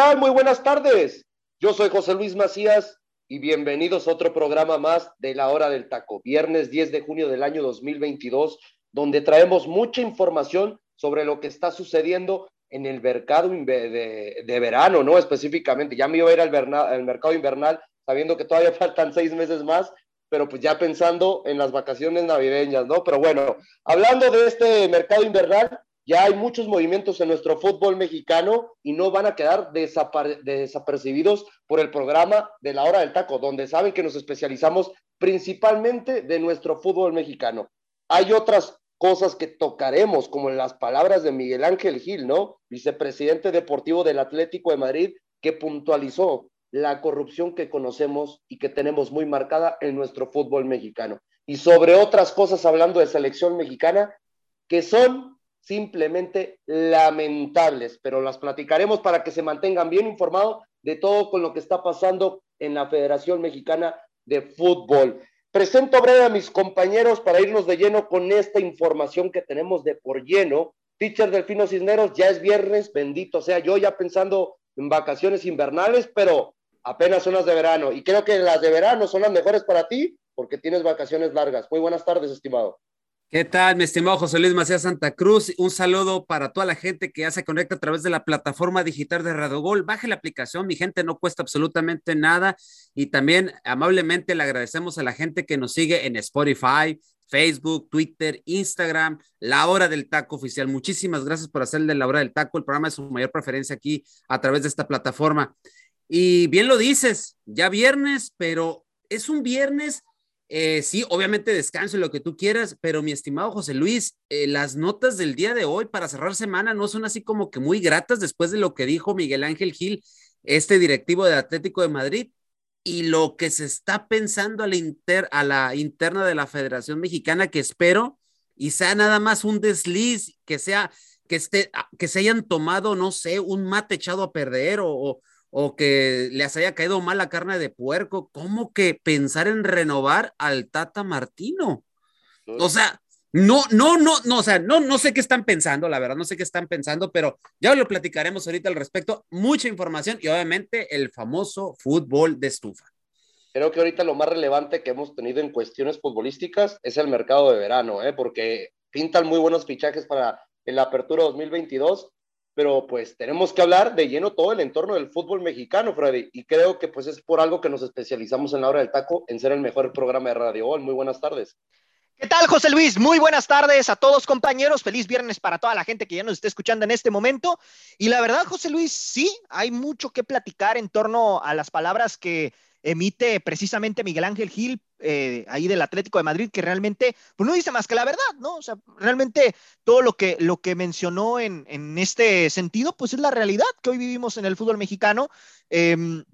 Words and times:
Tal? 0.00 0.16
Muy 0.16 0.30
buenas 0.30 0.62
tardes. 0.62 1.26
Yo 1.60 1.74
soy 1.74 1.90
José 1.90 2.14
Luis 2.14 2.34
Macías 2.34 2.98
y 3.28 3.38
bienvenidos 3.38 4.08
a 4.08 4.12
otro 4.12 4.32
programa 4.32 4.78
más 4.78 5.12
de 5.18 5.34
la 5.34 5.50
hora 5.50 5.68
del 5.68 5.90
taco, 5.90 6.22
viernes 6.24 6.70
10 6.70 6.90
de 6.90 7.02
junio 7.02 7.28
del 7.28 7.42
año 7.42 7.62
2022, 7.62 8.58
donde 8.92 9.20
traemos 9.20 9.68
mucha 9.68 10.00
información 10.00 10.80
sobre 10.96 11.26
lo 11.26 11.38
que 11.38 11.48
está 11.48 11.70
sucediendo 11.70 12.48
en 12.70 12.86
el 12.86 13.02
mercado 13.02 13.50
de, 13.50 14.58
verano, 14.58 15.02
¿no? 15.02 15.18
Específicamente, 15.18 15.96
ya 15.96 16.08
me 16.08 16.16
iba 16.16 16.30
a 16.30 16.32
ir 16.32 16.40
al, 16.40 17.04
mercado 17.04 17.34
invernal, 17.34 17.78
sabiendo 18.06 18.38
que 18.38 18.46
todavía 18.46 18.72
faltan 18.78 19.12
seis 19.12 19.34
meses 19.34 19.62
más, 19.62 19.92
pero 20.30 20.48
pues 20.48 20.62
ya 20.62 20.78
pensando 20.78 21.42
en 21.44 21.58
las 21.58 21.72
vacaciones 21.72 22.24
navideñas, 22.24 22.86
¿no? 22.86 23.04
Pero 23.04 23.18
bueno, 23.18 23.58
hablando 23.84 24.30
de 24.30 24.46
este 24.46 24.88
mercado 24.88 25.24
invernal, 25.24 25.78
ya 26.10 26.24
hay 26.24 26.34
muchos 26.34 26.66
movimientos 26.66 27.20
en 27.20 27.28
nuestro 27.28 27.56
fútbol 27.60 27.96
mexicano 27.96 28.72
y 28.82 28.94
no 28.94 29.12
van 29.12 29.26
a 29.26 29.36
quedar 29.36 29.70
desapercibidos 29.70 31.46
por 31.68 31.78
el 31.78 31.92
programa 31.92 32.50
de 32.60 32.74
la 32.74 32.82
hora 32.82 32.98
del 32.98 33.12
taco, 33.12 33.38
donde 33.38 33.68
saben 33.68 33.92
que 33.92 34.02
nos 34.02 34.16
especializamos 34.16 34.90
principalmente 35.18 36.22
de 36.22 36.40
nuestro 36.40 36.80
fútbol 36.80 37.12
mexicano. 37.12 37.68
Hay 38.08 38.32
otras 38.32 38.76
cosas 38.98 39.36
que 39.36 39.46
tocaremos, 39.46 40.28
como 40.28 40.50
las 40.50 40.74
palabras 40.74 41.22
de 41.22 41.30
Miguel 41.30 41.62
Ángel 41.62 42.00
Gil, 42.00 42.26
¿no? 42.26 42.56
Vicepresidente 42.68 43.52
deportivo 43.52 44.02
del 44.02 44.18
Atlético 44.18 44.72
de 44.72 44.78
Madrid, 44.78 45.16
que 45.40 45.52
puntualizó 45.52 46.50
la 46.72 47.02
corrupción 47.02 47.54
que 47.54 47.70
conocemos 47.70 48.42
y 48.48 48.58
que 48.58 48.68
tenemos 48.68 49.12
muy 49.12 49.26
marcada 49.26 49.78
en 49.80 49.94
nuestro 49.94 50.32
fútbol 50.32 50.64
mexicano. 50.64 51.20
Y 51.46 51.58
sobre 51.58 51.94
otras 51.94 52.32
cosas, 52.32 52.66
hablando 52.66 52.98
de 52.98 53.06
selección 53.06 53.56
mexicana, 53.56 54.12
que 54.66 54.82
son 54.82 55.38
simplemente 55.60 56.58
lamentables, 56.66 57.98
pero 58.02 58.20
las 58.20 58.38
platicaremos 58.38 59.00
para 59.00 59.22
que 59.22 59.30
se 59.30 59.42
mantengan 59.42 59.90
bien 59.90 60.06
informados 60.06 60.62
de 60.82 60.96
todo 60.96 61.30
con 61.30 61.42
lo 61.42 61.52
que 61.52 61.60
está 61.60 61.82
pasando 61.82 62.42
en 62.58 62.74
la 62.74 62.88
Federación 62.88 63.40
Mexicana 63.40 63.94
de 64.24 64.42
Fútbol. 64.42 65.20
Presento 65.50 66.00
breve 66.00 66.24
a 66.24 66.28
mis 66.28 66.50
compañeros 66.50 67.20
para 67.20 67.40
irnos 67.40 67.66
de 67.66 67.76
lleno 67.76 68.08
con 68.08 68.30
esta 68.30 68.60
información 68.60 69.30
que 69.32 69.42
tenemos 69.42 69.82
de 69.84 69.96
por 69.96 70.24
lleno. 70.24 70.74
Teacher 70.98 71.30
Delfino 71.30 71.66
Cisneros, 71.66 72.12
ya 72.14 72.28
es 72.28 72.40
viernes, 72.40 72.92
bendito 72.92 73.42
sea 73.42 73.58
yo 73.58 73.76
ya 73.76 73.96
pensando 73.96 74.56
en 74.76 74.88
vacaciones 74.88 75.44
invernales, 75.44 76.10
pero 76.14 76.54
apenas 76.84 77.22
son 77.22 77.34
las 77.34 77.46
de 77.46 77.54
verano. 77.54 77.90
Y 77.92 78.04
creo 78.04 78.24
que 78.24 78.38
las 78.38 78.60
de 78.60 78.70
verano 78.70 79.06
son 79.06 79.22
las 79.22 79.32
mejores 79.32 79.64
para 79.64 79.88
ti 79.88 80.16
porque 80.34 80.58
tienes 80.58 80.82
vacaciones 80.82 81.34
largas. 81.34 81.66
Muy 81.70 81.80
buenas 81.80 82.04
tardes, 82.04 82.30
estimado. 82.30 82.78
¿Qué 83.32 83.44
tal, 83.44 83.76
mi 83.76 83.84
estimado 83.84 84.18
José 84.18 84.40
Luis 84.40 84.54
Macías 84.54 84.82
Santa 84.82 85.12
Cruz? 85.12 85.54
Un 85.56 85.70
saludo 85.70 86.26
para 86.26 86.52
toda 86.52 86.66
la 86.66 86.74
gente 86.74 87.12
que 87.12 87.20
ya 87.20 87.30
se 87.30 87.44
conecta 87.44 87.76
a 87.76 87.78
través 87.78 88.02
de 88.02 88.10
la 88.10 88.24
plataforma 88.24 88.82
digital 88.82 89.22
de 89.22 89.32
Radio 89.32 89.60
Gol. 89.60 89.84
Baje 89.84 90.08
la 90.08 90.16
aplicación, 90.16 90.66
mi 90.66 90.74
gente, 90.74 91.04
no 91.04 91.16
cuesta 91.16 91.44
absolutamente 91.44 92.16
nada. 92.16 92.56
Y 92.92 93.06
también 93.06 93.52
amablemente 93.62 94.34
le 94.34 94.42
agradecemos 94.42 94.98
a 94.98 95.04
la 95.04 95.12
gente 95.12 95.46
que 95.46 95.58
nos 95.58 95.74
sigue 95.74 96.08
en 96.08 96.16
Spotify, 96.16 97.00
Facebook, 97.28 97.88
Twitter, 97.88 98.42
Instagram, 98.46 99.20
La 99.38 99.68
Hora 99.68 99.88
del 99.88 100.08
Taco 100.08 100.34
Oficial. 100.34 100.66
Muchísimas 100.66 101.24
gracias 101.24 101.48
por 101.48 101.62
hacerle 101.62 101.94
La 101.94 102.08
Hora 102.08 102.18
del 102.18 102.32
Taco. 102.32 102.58
El 102.58 102.64
programa 102.64 102.88
es 102.88 102.94
su 102.94 103.08
mayor 103.12 103.30
preferencia 103.30 103.76
aquí 103.76 104.02
a 104.28 104.40
través 104.40 104.62
de 104.62 104.68
esta 104.68 104.88
plataforma. 104.88 105.54
Y 106.08 106.48
bien 106.48 106.66
lo 106.66 106.76
dices, 106.76 107.36
ya 107.46 107.68
viernes, 107.68 108.34
pero 108.36 108.84
es 109.08 109.28
un 109.28 109.44
viernes 109.44 110.02
eh, 110.52 110.82
sí, 110.82 111.04
obviamente 111.10 111.54
descanso 111.54 111.96
y 111.96 112.00
lo 112.00 112.10
que 112.10 112.18
tú 112.18 112.36
quieras, 112.36 112.76
pero 112.80 113.04
mi 113.04 113.12
estimado 113.12 113.52
José 113.52 113.72
Luis, 113.72 114.18
eh, 114.28 114.48
las 114.48 114.74
notas 114.74 115.16
del 115.16 115.36
día 115.36 115.54
de 115.54 115.64
hoy 115.64 115.84
para 115.84 116.08
cerrar 116.08 116.34
semana 116.34 116.74
no 116.74 116.88
son 116.88 117.04
así 117.04 117.22
como 117.22 117.50
que 117.52 117.60
muy 117.60 117.78
gratas 117.78 118.18
después 118.18 118.50
de 118.50 118.58
lo 118.58 118.74
que 118.74 118.84
dijo 118.84 119.14
Miguel 119.14 119.44
Ángel 119.44 119.72
Gil, 119.72 120.02
este 120.42 120.80
directivo 120.80 121.24
del 121.24 121.38
Atlético 121.38 121.82
de 121.82 121.88
Madrid, 121.88 122.32
y 122.82 123.04
lo 123.04 123.36
que 123.36 123.50
se 123.50 123.64
está 123.64 124.08
pensando 124.08 124.64
a 124.64 124.66
la, 124.66 124.76
a 125.30 125.44
la 125.44 125.74
interna 125.76 126.26
de 126.26 126.34
la 126.34 126.48
Federación 126.48 126.98
Mexicana, 126.98 127.46
que 127.46 127.60
espero 127.60 128.18
y 128.56 128.72
sea 128.72 128.96
nada 128.96 129.20
más 129.20 129.44
un 129.44 129.60
desliz, 129.60 130.36
que 130.44 130.58
sea 130.58 130.90
que, 131.28 131.36
esté, 131.36 131.70
que 131.96 132.08
se 132.08 132.18
hayan 132.18 132.42
tomado, 132.42 132.96
no 132.96 133.12
sé, 133.12 133.38
un 133.38 133.64
mate 133.64 133.94
echado 133.94 134.24
a 134.24 134.32
perder 134.32 134.80
o 134.82 135.20
que 135.76 136.28
les 136.32 136.56
haya 136.56 136.74
caído 136.74 137.00
mal 137.00 137.18
la 137.18 137.28
carne 137.28 137.58
de 137.58 137.70
puerco, 137.70 138.30
¿cómo 138.32 138.72
que 138.72 138.94
pensar 138.94 139.48
en 139.48 139.64
renovar 139.64 140.34
al 140.38 140.68
Tata 140.68 141.02
Martino? 141.02 141.84
O 142.46 142.68
sea, 142.68 143.00
no, 143.32 143.62
no, 143.70 143.96
no, 143.96 144.14
no, 144.24 144.38
o 144.38 144.42
sea, 144.42 144.58
no, 144.58 144.80
no 144.80 144.98
sé 144.98 145.14
qué 145.14 145.20
están 145.20 145.44
pensando, 145.44 145.88
la 145.88 146.00
verdad, 146.00 146.16
no 146.16 146.24
sé 146.24 146.36
qué 146.36 146.42
están 146.42 146.66
pensando, 146.66 147.12
pero 147.12 147.38
ya 147.60 147.74
lo 147.74 147.86
platicaremos 147.86 148.46
ahorita 148.46 148.68
al 148.68 148.74
respecto. 148.74 149.24
Mucha 149.30 149.68
información 149.68 150.18
y 150.20 150.28
obviamente 150.28 150.94
el 150.94 151.10
famoso 151.10 151.74
fútbol 151.78 152.40
de 152.40 152.48
estufa. 152.48 152.86
Creo 153.52 153.70
que 153.72 153.80
ahorita 153.80 154.04
lo 154.04 154.14
más 154.14 154.28
relevante 154.28 154.82
que 154.82 154.90
hemos 154.90 155.14
tenido 155.14 155.40
en 155.40 155.50
cuestiones 155.50 156.00
futbolísticas 156.00 156.78
es 156.82 156.96
el 156.96 157.08
mercado 157.08 157.52
de 157.52 157.58
verano, 157.58 158.02
¿eh? 158.02 158.12
porque 158.12 158.70
pintan 158.90 159.26
muy 159.26 159.38
buenos 159.38 159.66
fichajes 159.66 160.06
para 160.06 160.40
la 160.64 160.82
apertura 160.82 161.24
2022 161.24 162.10
pero 162.60 162.86
pues 162.86 163.16
tenemos 163.16 163.54
que 163.54 163.62
hablar 163.62 163.94
de 163.94 164.06
lleno 164.06 164.34
todo 164.34 164.52
el 164.52 164.60
entorno 164.60 164.92
del 164.92 165.08
fútbol 165.08 165.40
mexicano, 165.40 165.94
Freddy, 165.94 166.28
y 166.34 166.44
creo 166.44 166.78
que 166.78 166.88
pues 166.88 167.06
es 167.06 167.22
por 167.22 167.40
algo 167.40 167.58
que 167.62 167.70
nos 167.70 167.80
especializamos 167.80 168.52
en 168.52 168.60
la 168.60 168.68
hora 168.68 168.80
del 168.80 168.90
taco, 168.90 169.24
en 169.28 169.40
ser 169.40 169.52
el 169.52 169.60
mejor 169.60 169.94
programa 169.94 170.28
de 170.28 170.34
Radio 170.34 170.66
Gol. 170.66 170.82
Muy 170.82 170.92
buenas 170.92 171.22
tardes. 171.22 171.56
¿Qué 172.18 172.26
tal, 172.26 172.46
José 172.48 172.68
Luis? 172.68 172.98
Muy 172.98 173.18
buenas 173.18 173.46
tardes 173.46 173.88
a 173.88 173.96
todos, 173.96 174.26
compañeros. 174.26 174.82
Feliz 174.82 175.06
viernes 175.06 175.40
para 175.40 175.56
toda 175.56 175.74
la 175.74 175.84
gente 175.84 176.06
que 176.06 176.16
ya 176.16 176.22
nos 176.22 176.34
está 176.34 176.48
escuchando 176.48 176.84
en 176.84 176.90
este 176.90 177.10
momento. 177.10 177.58
Y 177.96 178.10
la 178.10 178.20
verdad, 178.20 178.44
José 178.44 178.68
Luis, 178.68 178.92
sí, 178.92 179.34
hay 179.48 179.70
mucho 179.70 180.10
que 180.10 180.22
platicar 180.22 180.76
en 180.76 180.90
torno 180.90 181.42
a 181.42 181.54
las 181.54 181.70
palabras 181.70 182.18
que 182.18 182.52
emite 182.82 183.40
precisamente 183.40 184.04
Miguel 184.04 184.24
Ángel 184.24 184.50
Gil, 184.50 184.82
eh, 184.98 185.44
ahí 185.48 185.68
del 185.68 185.82
Atlético 185.82 186.18
de 186.18 186.24
Madrid, 186.24 186.50
que 186.52 186.62
realmente, 186.62 187.16
pues 187.36 187.46
no 187.46 187.54
dice 187.54 187.70
más 187.70 187.86
que 187.86 187.94
la 187.94 188.04
verdad, 188.04 188.34
¿no? 188.38 188.56
O 188.56 188.62
sea, 188.62 188.76
realmente 188.98 189.54
todo 189.84 190.02
lo 190.02 190.14
que, 190.14 190.36
lo 190.40 190.58
que 190.60 190.74
mencionó 190.74 191.40
en, 191.40 191.64
en 191.68 191.98
este 191.98 192.50
sentido, 192.50 192.96
pues 192.96 193.14
es 193.14 193.20
la 193.20 193.30
realidad 193.30 193.66
que 193.82 193.90
hoy 193.90 193.98
vivimos 193.98 194.36
en 194.36 194.44
el 194.44 194.56
fútbol 194.56 194.78
mexicano. 194.78 195.28
Em, 195.68 196.24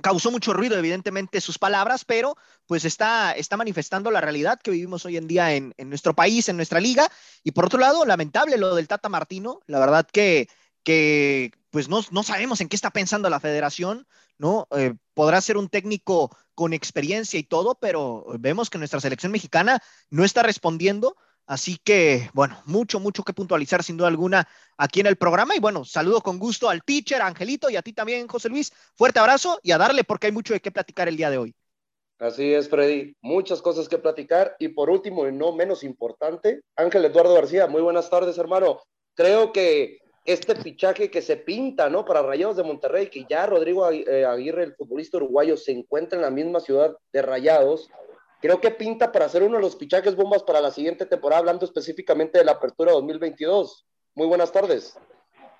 causó 0.00 0.30
mucho 0.30 0.54
ruido, 0.54 0.78
evidentemente, 0.78 1.40
sus 1.40 1.58
palabras, 1.58 2.04
pero 2.04 2.36
pues 2.66 2.84
está, 2.84 3.32
está 3.32 3.56
manifestando 3.56 4.10
la 4.10 4.22
realidad 4.22 4.60
que 4.62 4.70
vivimos 4.70 5.04
hoy 5.04 5.18
en 5.18 5.26
día 5.26 5.54
en, 5.54 5.74
en, 5.76 5.88
nuestro 5.90 6.14
país, 6.14 6.48
en 6.48 6.56
nuestra 6.56 6.80
liga. 6.80 7.10
Y 7.44 7.52
por 7.52 7.66
otro 7.66 7.78
lado, 7.78 8.04
lamentable 8.06 8.56
lo 8.56 8.74
del 8.74 8.88
Tata 8.88 9.08
Martino, 9.10 9.60
la 9.66 9.80
verdad 9.80 10.06
que, 10.10 10.48
que 10.82 11.52
pues 11.72 11.88
no, 11.88 12.02
no 12.10 12.22
sabemos 12.22 12.60
en 12.60 12.68
qué 12.68 12.76
está 12.76 12.90
pensando 12.90 13.30
la 13.30 13.40
federación, 13.40 14.06
¿no? 14.36 14.68
Eh, 14.76 14.94
podrá 15.14 15.40
ser 15.40 15.56
un 15.56 15.70
técnico 15.70 16.36
con 16.54 16.74
experiencia 16.74 17.40
y 17.40 17.44
todo, 17.44 17.76
pero 17.80 18.26
vemos 18.38 18.68
que 18.68 18.76
nuestra 18.76 19.00
selección 19.00 19.32
mexicana 19.32 19.82
no 20.10 20.22
está 20.22 20.42
respondiendo. 20.42 21.16
Así 21.46 21.78
que, 21.82 22.28
bueno, 22.34 22.62
mucho, 22.66 23.00
mucho 23.00 23.24
que 23.24 23.32
puntualizar 23.32 23.82
sin 23.82 23.96
duda 23.96 24.08
alguna 24.08 24.46
aquí 24.76 25.00
en 25.00 25.06
el 25.06 25.16
programa. 25.16 25.56
Y 25.56 25.60
bueno, 25.60 25.86
saludo 25.86 26.20
con 26.20 26.38
gusto 26.38 26.68
al 26.68 26.84
teacher, 26.84 27.22
Angelito, 27.22 27.70
y 27.70 27.76
a 27.76 27.82
ti 27.82 27.94
también, 27.94 28.28
José 28.28 28.50
Luis. 28.50 28.70
Fuerte 28.94 29.18
abrazo 29.18 29.58
y 29.62 29.72
a 29.72 29.78
darle 29.78 30.04
porque 30.04 30.26
hay 30.26 30.32
mucho 30.32 30.52
de 30.52 30.60
qué 30.60 30.70
platicar 30.70 31.08
el 31.08 31.16
día 31.16 31.30
de 31.30 31.38
hoy. 31.38 31.54
Así 32.18 32.52
es, 32.52 32.68
Freddy. 32.68 33.16
Muchas 33.22 33.62
cosas 33.62 33.88
que 33.88 33.96
platicar. 33.96 34.56
Y 34.58 34.68
por 34.68 34.90
último, 34.90 35.26
y 35.26 35.32
no 35.32 35.52
menos 35.52 35.82
importante, 35.84 36.60
Ángel 36.76 37.06
Eduardo 37.06 37.32
García. 37.32 37.66
Muy 37.66 37.80
buenas 37.80 38.10
tardes, 38.10 38.36
hermano. 38.36 38.78
Creo 39.14 39.52
que 39.52 40.01
este 40.24 40.54
fichaje 40.54 41.10
que 41.10 41.22
se 41.22 41.36
pinta, 41.36 41.90
¿no? 41.90 42.04
Para 42.04 42.22
Rayados 42.22 42.56
de 42.56 42.62
Monterrey, 42.62 43.08
que 43.08 43.26
ya 43.28 43.46
Rodrigo 43.46 43.90
eh, 43.90 44.24
Aguirre, 44.24 44.64
el 44.64 44.74
futbolista 44.74 45.16
uruguayo, 45.16 45.56
se 45.56 45.72
encuentra 45.72 46.16
en 46.16 46.22
la 46.22 46.30
misma 46.30 46.60
ciudad 46.60 46.96
de 47.12 47.22
Rayados. 47.22 47.90
Creo 48.40 48.60
que 48.60 48.70
pinta 48.70 49.10
para 49.10 49.28
ser 49.28 49.42
uno 49.42 49.56
de 49.56 49.62
los 49.62 49.76
fichajes 49.76 50.16
bombas 50.16 50.42
para 50.42 50.60
la 50.60 50.70
siguiente 50.70 51.06
temporada, 51.06 51.40
hablando 51.40 51.64
específicamente 51.64 52.38
de 52.38 52.44
la 52.44 52.52
apertura 52.52 52.92
2022. 52.92 53.86
Muy 54.14 54.26
buenas 54.26 54.52
tardes. 54.52 54.96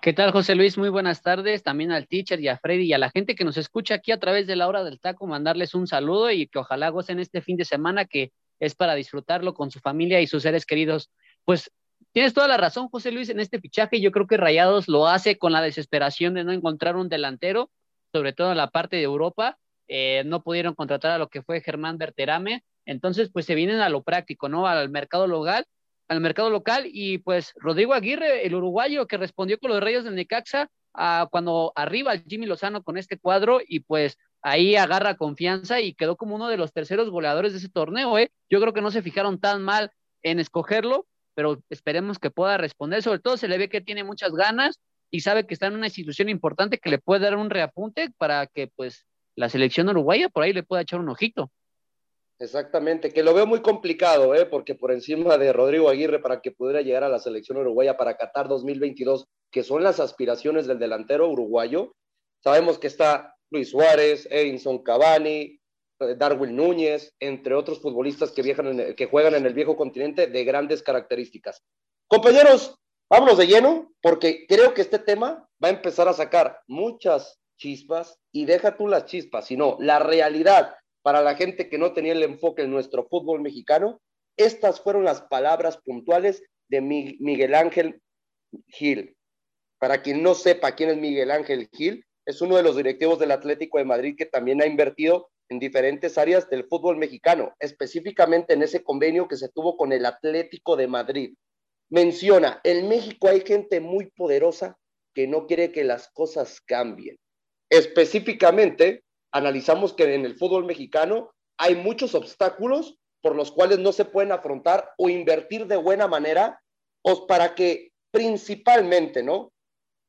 ¿Qué 0.00 0.12
tal, 0.12 0.32
José 0.32 0.56
Luis? 0.56 0.76
Muy 0.76 0.88
buenas 0.88 1.22
tardes. 1.22 1.62
También 1.62 1.92
al 1.92 2.08
teacher 2.08 2.40
y 2.40 2.48
a 2.48 2.58
Freddy 2.58 2.86
y 2.86 2.92
a 2.92 2.98
la 2.98 3.10
gente 3.10 3.36
que 3.36 3.44
nos 3.44 3.56
escucha 3.56 3.94
aquí 3.94 4.10
a 4.10 4.18
través 4.18 4.48
de 4.48 4.56
la 4.56 4.66
hora 4.66 4.82
del 4.82 4.98
taco, 4.98 5.28
mandarles 5.28 5.74
un 5.74 5.86
saludo 5.86 6.30
y 6.32 6.48
que 6.48 6.58
ojalá 6.58 6.88
gocen 6.88 7.20
este 7.20 7.40
fin 7.40 7.56
de 7.56 7.64
semana 7.64 8.04
que 8.04 8.32
es 8.58 8.74
para 8.74 8.94
disfrutarlo 8.94 9.54
con 9.54 9.70
su 9.70 9.78
familia 9.78 10.20
y 10.20 10.26
sus 10.26 10.42
seres 10.42 10.66
queridos. 10.66 11.10
Pues 11.44 11.70
tienes 12.12 12.34
toda 12.34 12.48
la 12.48 12.56
razón, 12.56 12.88
José 12.88 13.10
Luis, 13.12 13.28
en 13.28 13.40
este 13.40 13.60
fichaje. 13.60 14.00
Yo 14.00 14.12
creo 14.12 14.26
que 14.26 14.36
Rayados 14.36 14.88
lo 14.88 15.06
hace 15.06 15.38
con 15.38 15.52
la 15.52 15.62
desesperación 15.62 16.34
de 16.34 16.44
no 16.44 16.52
encontrar 16.52 16.96
un 16.96 17.08
delantero, 17.08 17.70
sobre 18.12 18.32
todo 18.32 18.52
en 18.52 18.58
la 18.58 18.70
parte 18.70 18.96
de 18.96 19.02
Europa. 19.02 19.58
Eh, 19.88 20.22
no 20.26 20.42
pudieron 20.42 20.74
contratar 20.74 21.12
a 21.12 21.18
lo 21.18 21.28
que 21.28 21.42
fue 21.42 21.60
Germán 21.60 21.98
Berterame. 21.98 22.64
Entonces, 22.86 23.30
pues 23.32 23.46
se 23.46 23.54
vienen 23.54 23.80
a 23.80 23.88
lo 23.88 24.02
práctico, 24.02 24.48
¿no? 24.48 24.66
Al 24.66 24.88
mercado 24.90 25.26
local, 25.26 25.66
al 26.08 26.20
mercado 26.20 26.50
local. 26.50 26.84
Y 26.86 27.18
pues 27.18 27.52
Rodrigo 27.56 27.94
Aguirre, 27.94 28.46
el 28.46 28.54
uruguayo 28.54 29.06
que 29.06 29.16
respondió 29.16 29.58
con 29.58 29.70
los 29.70 29.80
Reyes 29.82 30.04
del 30.04 30.14
Necaxa, 30.14 30.70
a 30.94 31.28
cuando 31.30 31.72
arriba 31.74 32.18
Jimmy 32.28 32.46
Lozano 32.46 32.82
con 32.82 32.98
este 32.98 33.18
cuadro 33.18 33.60
y 33.66 33.80
pues 33.80 34.18
ahí 34.42 34.76
agarra 34.76 35.16
confianza 35.16 35.80
y 35.80 35.94
quedó 35.94 36.16
como 36.16 36.34
uno 36.34 36.48
de 36.48 36.56
los 36.56 36.72
terceros 36.72 37.08
goleadores 37.10 37.52
de 37.52 37.58
ese 37.58 37.68
torneo, 37.68 38.18
¿eh? 38.18 38.30
Yo 38.50 38.60
creo 38.60 38.72
que 38.72 38.82
no 38.82 38.90
se 38.90 39.02
fijaron 39.02 39.40
tan 39.40 39.62
mal 39.62 39.90
en 40.22 40.40
escogerlo 40.40 41.06
pero 41.34 41.62
esperemos 41.70 42.18
que 42.18 42.30
pueda 42.30 42.56
responder. 42.56 43.02
Sobre 43.02 43.20
todo 43.20 43.36
se 43.36 43.48
le 43.48 43.58
ve 43.58 43.68
que 43.68 43.80
tiene 43.80 44.04
muchas 44.04 44.32
ganas 44.32 44.80
y 45.10 45.20
sabe 45.20 45.46
que 45.46 45.54
está 45.54 45.66
en 45.66 45.74
una 45.74 45.86
institución 45.86 46.28
importante 46.28 46.78
que 46.78 46.90
le 46.90 46.98
puede 46.98 47.20
dar 47.20 47.36
un 47.36 47.50
reapunte 47.50 48.10
para 48.16 48.46
que 48.46 48.68
pues 48.68 49.06
la 49.36 49.48
selección 49.48 49.88
uruguaya 49.88 50.28
por 50.28 50.42
ahí 50.42 50.52
le 50.52 50.62
pueda 50.62 50.82
echar 50.82 51.00
un 51.00 51.08
ojito. 51.08 51.50
Exactamente, 52.38 53.12
que 53.12 53.22
lo 53.22 53.34
veo 53.34 53.46
muy 53.46 53.62
complicado, 53.62 54.34
¿eh? 54.34 54.46
porque 54.46 54.74
por 54.74 54.90
encima 54.90 55.38
de 55.38 55.52
Rodrigo 55.52 55.88
Aguirre 55.88 56.18
para 56.18 56.40
que 56.40 56.50
pudiera 56.50 56.82
llegar 56.82 57.04
a 57.04 57.08
la 57.08 57.20
selección 57.20 57.58
uruguaya 57.58 57.96
para 57.96 58.16
Qatar 58.16 58.48
2022, 58.48 59.28
que 59.50 59.62
son 59.62 59.84
las 59.84 60.00
aspiraciones 60.00 60.66
del 60.66 60.80
delantero 60.80 61.28
uruguayo, 61.28 61.94
sabemos 62.42 62.80
que 62.80 62.88
está 62.88 63.36
Luis 63.50 63.70
Suárez, 63.70 64.26
Edinson 64.28 64.82
Cavani, 64.82 65.60
Darwin 66.16 66.56
Núñez, 66.56 67.14
entre 67.20 67.54
otros 67.54 67.80
futbolistas 67.80 68.32
que, 68.32 68.42
viajan 68.42 68.94
que 68.94 69.06
juegan 69.06 69.34
en 69.34 69.46
el 69.46 69.54
viejo 69.54 69.76
continente 69.76 70.26
de 70.26 70.44
grandes 70.44 70.82
características. 70.82 71.62
Compañeros, 72.08 72.78
vámonos 73.08 73.38
de 73.38 73.46
lleno, 73.46 73.92
porque 74.02 74.46
creo 74.46 74.74
que 74.74 74.82
este 74.82 74.98
tema 74.98 75.48
va 75.62 75.68
a 75.68 75.72
empezar 75.72 76.08
a 76.08 76.12
sacar 76.12 76.60
muchas 76.66 77.38
chispas, 77.62 78.18
y 78.32 78.44
deja 78.44 78.76
tú 78.76 78.88
las 78.88 79.06
chispas, 79.06 79.46
sino 79.46 79.76
la 79.78 79.98
realidad 79.98 80.74
para 81.02 81.20
la 81.20 81.36
gente 81.36 81.68
que 81.68 81.78
no 81.78 81.92
tenía 81.92 82.12
el 82.12 82.22
enfoque 82.22 82.62
en 82.62 82.70
nuestro 82.70 83.06
fútbol 83.08 83.40
mexicano. 83.40 84.00
Estas 84.36 84.80
fueron 84.80 85.04
las 85.04 85.22
palabras 85.22 85.76
puntuales 85.78 86.42
de 86.68 86.80
Miguel 86.80 87.54
Ángel 87.54 88.00
Gil. 88.68 89.16
Para 89.78 90.02
quien 90.02 90.22
no 90.22 90.34
sepa 90.34 90.74
quién 90.74 90.90
es 90.90 90.96
Miguel 90.96 91.30
Ángel 91.30 91.68
Gil, 91.72 92.04
es 92.24 92.40
uno 92.40 92.56
de 92.56 92.62
los 92.62 92.76
directivos 92.76 93.18
del 93.18 93.32
Atlético 93.32 93.78
de 93.78 93.84
Madrid 93.84 94.14
que 94.16 94.26
también 94.26 94.62
ha 94.62 94.66
invertido 94.66 95.30
en 95.52 95.58
diferentes 95.58 96.16
áreas 96.16 96.48
del 96.48 96.64
fútbol 96.64 96.96
mexicano, 96.96 97.54
específicamente 97.60 98.54
en 98.54 98.62
ese 98.62 98.82
convenio 98.82 99.28
que 99.28 99.36
se 99.36 99.50
tuvo 99.50 99.76
con 99.76 99.92
el 99.92 100.06
Atlético 100.06 100.76
de 100.76 100.88
Madrid. 100.88 101.34
Menciona, 101.90 102.60
en 102.64 102.88
México 102.88 103.28
hay 103.28 103.42
gente 103.42 103.80
muy 103.80 104.10
poderosa 104.10 104.78
que 105.14 105.26
no 105.26 105.46
quiere 105.46 105.70
que 105.70 105.84
las 105.84 106.08
cosas 106.08 106.60
cambien. 106.62 107.18
Específicamente, 107.70 109.04
analizamos 109.30 109.92
que 109.92 110.14
en 110.14 110.24
el 110.24 110.36
fútbol 110.36 110.64
mexicano 110.64 111.32
hay 111.58 111.76
muchos 111.76 112.14
obstáculos 112.14 112.96
por 113.20 113.36
los 113.36 113.52
cuales 113.52 113.78
no 113.78 113.92
se 113.92 114.06
pueden 114.06 114.32
afrontar 114.32 114.90
o 114.96 115.10
invertir 115.10 115.66
de 115.66 115.76
buena 115.76 116.08
manera, 116.08 116.60
pues 117.02 117.20
para 117.28 117.54
que 117.54 117.92
principalmente, 118.10 119.22
¿no? 119.22 119.52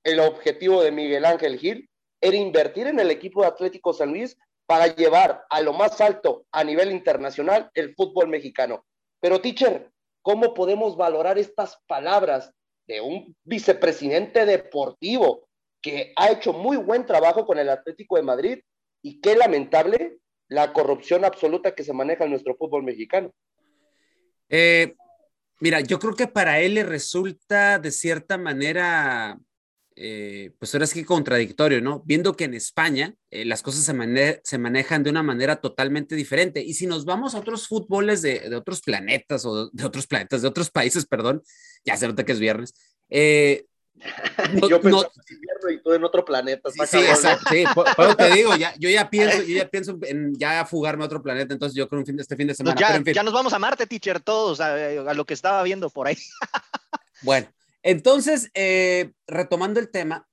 El 0.06 0.22
objetivo 0.22 0.82
de 0.82 0.92
Miguel 0.92 1.26
Ángel 1.26 1.60
Gil 1.60 1.90
era 2.22 2.38
invertir 2.38 2.88
en 2.88 3.00
el 3.00 3.12
equipo 3.12 3.42
de 3.42 3.48
Atlético 3.48 3.94
San 3.94 4.12
Luis 4.12 4.38
para 4.66 4.88
llevar 4.88 5.46
a 5.50 5.62
lo 5.62 5.74
más 5.74 6.00
alto 6.02 6.46
a 6.52 6.64
nivel 6.64 6.92
internacional 6.92 7.70
el 7.74 7.94
fútbol 7.96 8.28
mexicano. 8.28 8.86
Pero, 9.20 9.42
teacher, 9.42 9.92
¿cómo 10.22 10.54
podemos 10.54 10.96
valorar 10.98 11.38
estas 11.38 11.78
palabras 11.88 12.54
de 12.88 13.02
un 13.02 13.36
vicepresidente 13.44 14.46
deportivo 14.46 15.48
que 15.82 16.14
ha 16.16 16.32
hecho 16.32 16.54
muy 16.54 16.78
buen 16.78 17.06
trabajo 17.06 17.46
con 17.46 17.58
el 17.58 17.70
Atlético 17.70 18.16
de 18.16 18.24
Madrid 18.24 18.60
y 19.02 19.20
qué 19.20 19.36
lamentable 19.36 20.18
la 20.48 20.72
corrupción 20.72 21.26
absoluta 21.26 21.76
que 21.76 21.84
se 21.84 21.94
maneja 21.94 22.24
en 22.24 22.32
nuestro 22.32 22.56
fútbol 22.56 22.84
mexicano? 22.84 23.32
Eh, 24.50 24.96
mira, 25.60 25.82
yo 25.82 26.00
creo 26.00 26.16
que 26.16 26.28
para 26.28 26.60
él 26.60 26.76
le 26.76 26.84
resulta 26.84 27.80
de 27.80 27.92
cierta 27.92 28.38
manera 28.38 29.38
eh, 29.96 30.52
pues 30.60 30.74
ahora 30.74 30.86
es 30.86 30.94
que 30.94 31.06
contradictorio, 31.06 31.82
¿no? 31.82 32.02
Viendo 32.06 32.34
que 32.34 32.46
en 32.46 32.54
España 32.54 33.16
eh, 33.30 33.46
las 33.46 33.62
cosas 33.62 33.84
se, 33.84 34.58
manejan 34.58 35.04
de 35.04 35.10
una 35.10 35.24
manera 35.24 35.58
totalmente 35.58 36.16
diferente. 36.16 36.62
Y 36.62 36.74
si 36.74 36.88
nos 36.88 37.06
vamos 37.06 37.36
a 37.36 37.40
otros 37.40 37.68
fútboles 37.68 38.22
de, 38.22 38.56
otros 38.56 38.82
planetas 38.82 39.46
o 39.46 39.70
de, 39.70 39.86
otros 39.86 40.08
planetas, 40.08 40.42
de 40.42 40.48
otros 40.48 40.72
países, 40.72 41.06
perdón, 41.06 41.44
ya 41.86 41.98
se 41.98 42.08
nota 42.08 42.24
que 42.24 42.32
es 42.32 42.40
viernes. 42.40 42.74
Eh, 43.10 43.66
yo 44.70 44.82
pienso 44.82 45.12
en 45.30 45.36
invierno 45.36 45.70
y 45.72 45.84
tú 45.84 45.94
en 45.94 46.04
otro 46.04 46.26
planeta. 46.26 46.70
Sí, 46.72 46.98
exacto. 46.98 47.50
Sí, 47.50 47.64
por, 47.74 48.16
te 48.16 48.32
digo, 48.32 48.56
ya, 48.56 48.74
yo 48.80 48.90
ya 48.90 49.10
pienso, 49.10 49.44
yo 49.44 49.56
ya 49.56 49.68
pienso 49.72 49.98
en 50.02 50.34
ya 50.36 50.66
fugarme 50.66 51.04
a 51.04 51.06
otro 51.06 51.22
planeta, 51.22 51.54
entonces 51.54 51.76
yo 51.76 51.88
creo 51.88 52.00
un 52.00 52.06
fin 52.06 52.16
de 52.16 52.24
este 52.24 52.36
fin 52.36 52.48
de 52.48 52.56
semana. 52.56 52.80
ya, 52.80 53.02
ya, 53.12 53.24
nos 53.24 53.34
vamos 53.34 53.54
a 53.54 53.60
Marte, 53.60 53.86
teacher, 53.86 54.20
todos, 54.20 54.60
a 54.60 55.14
lo 55.14 55.26
que 55.26 55.34
estaba 55.34 55.62
viendo 55.64 55.90
por 55.90 56.08
ahí. 56.08 56.18
bueno, 57.22 57.48
entonces, 57.84 58.50
eh, 58.54 59.12
retomando 59.28 59.80
el 59.80 59.92
tema, 59.92 60.28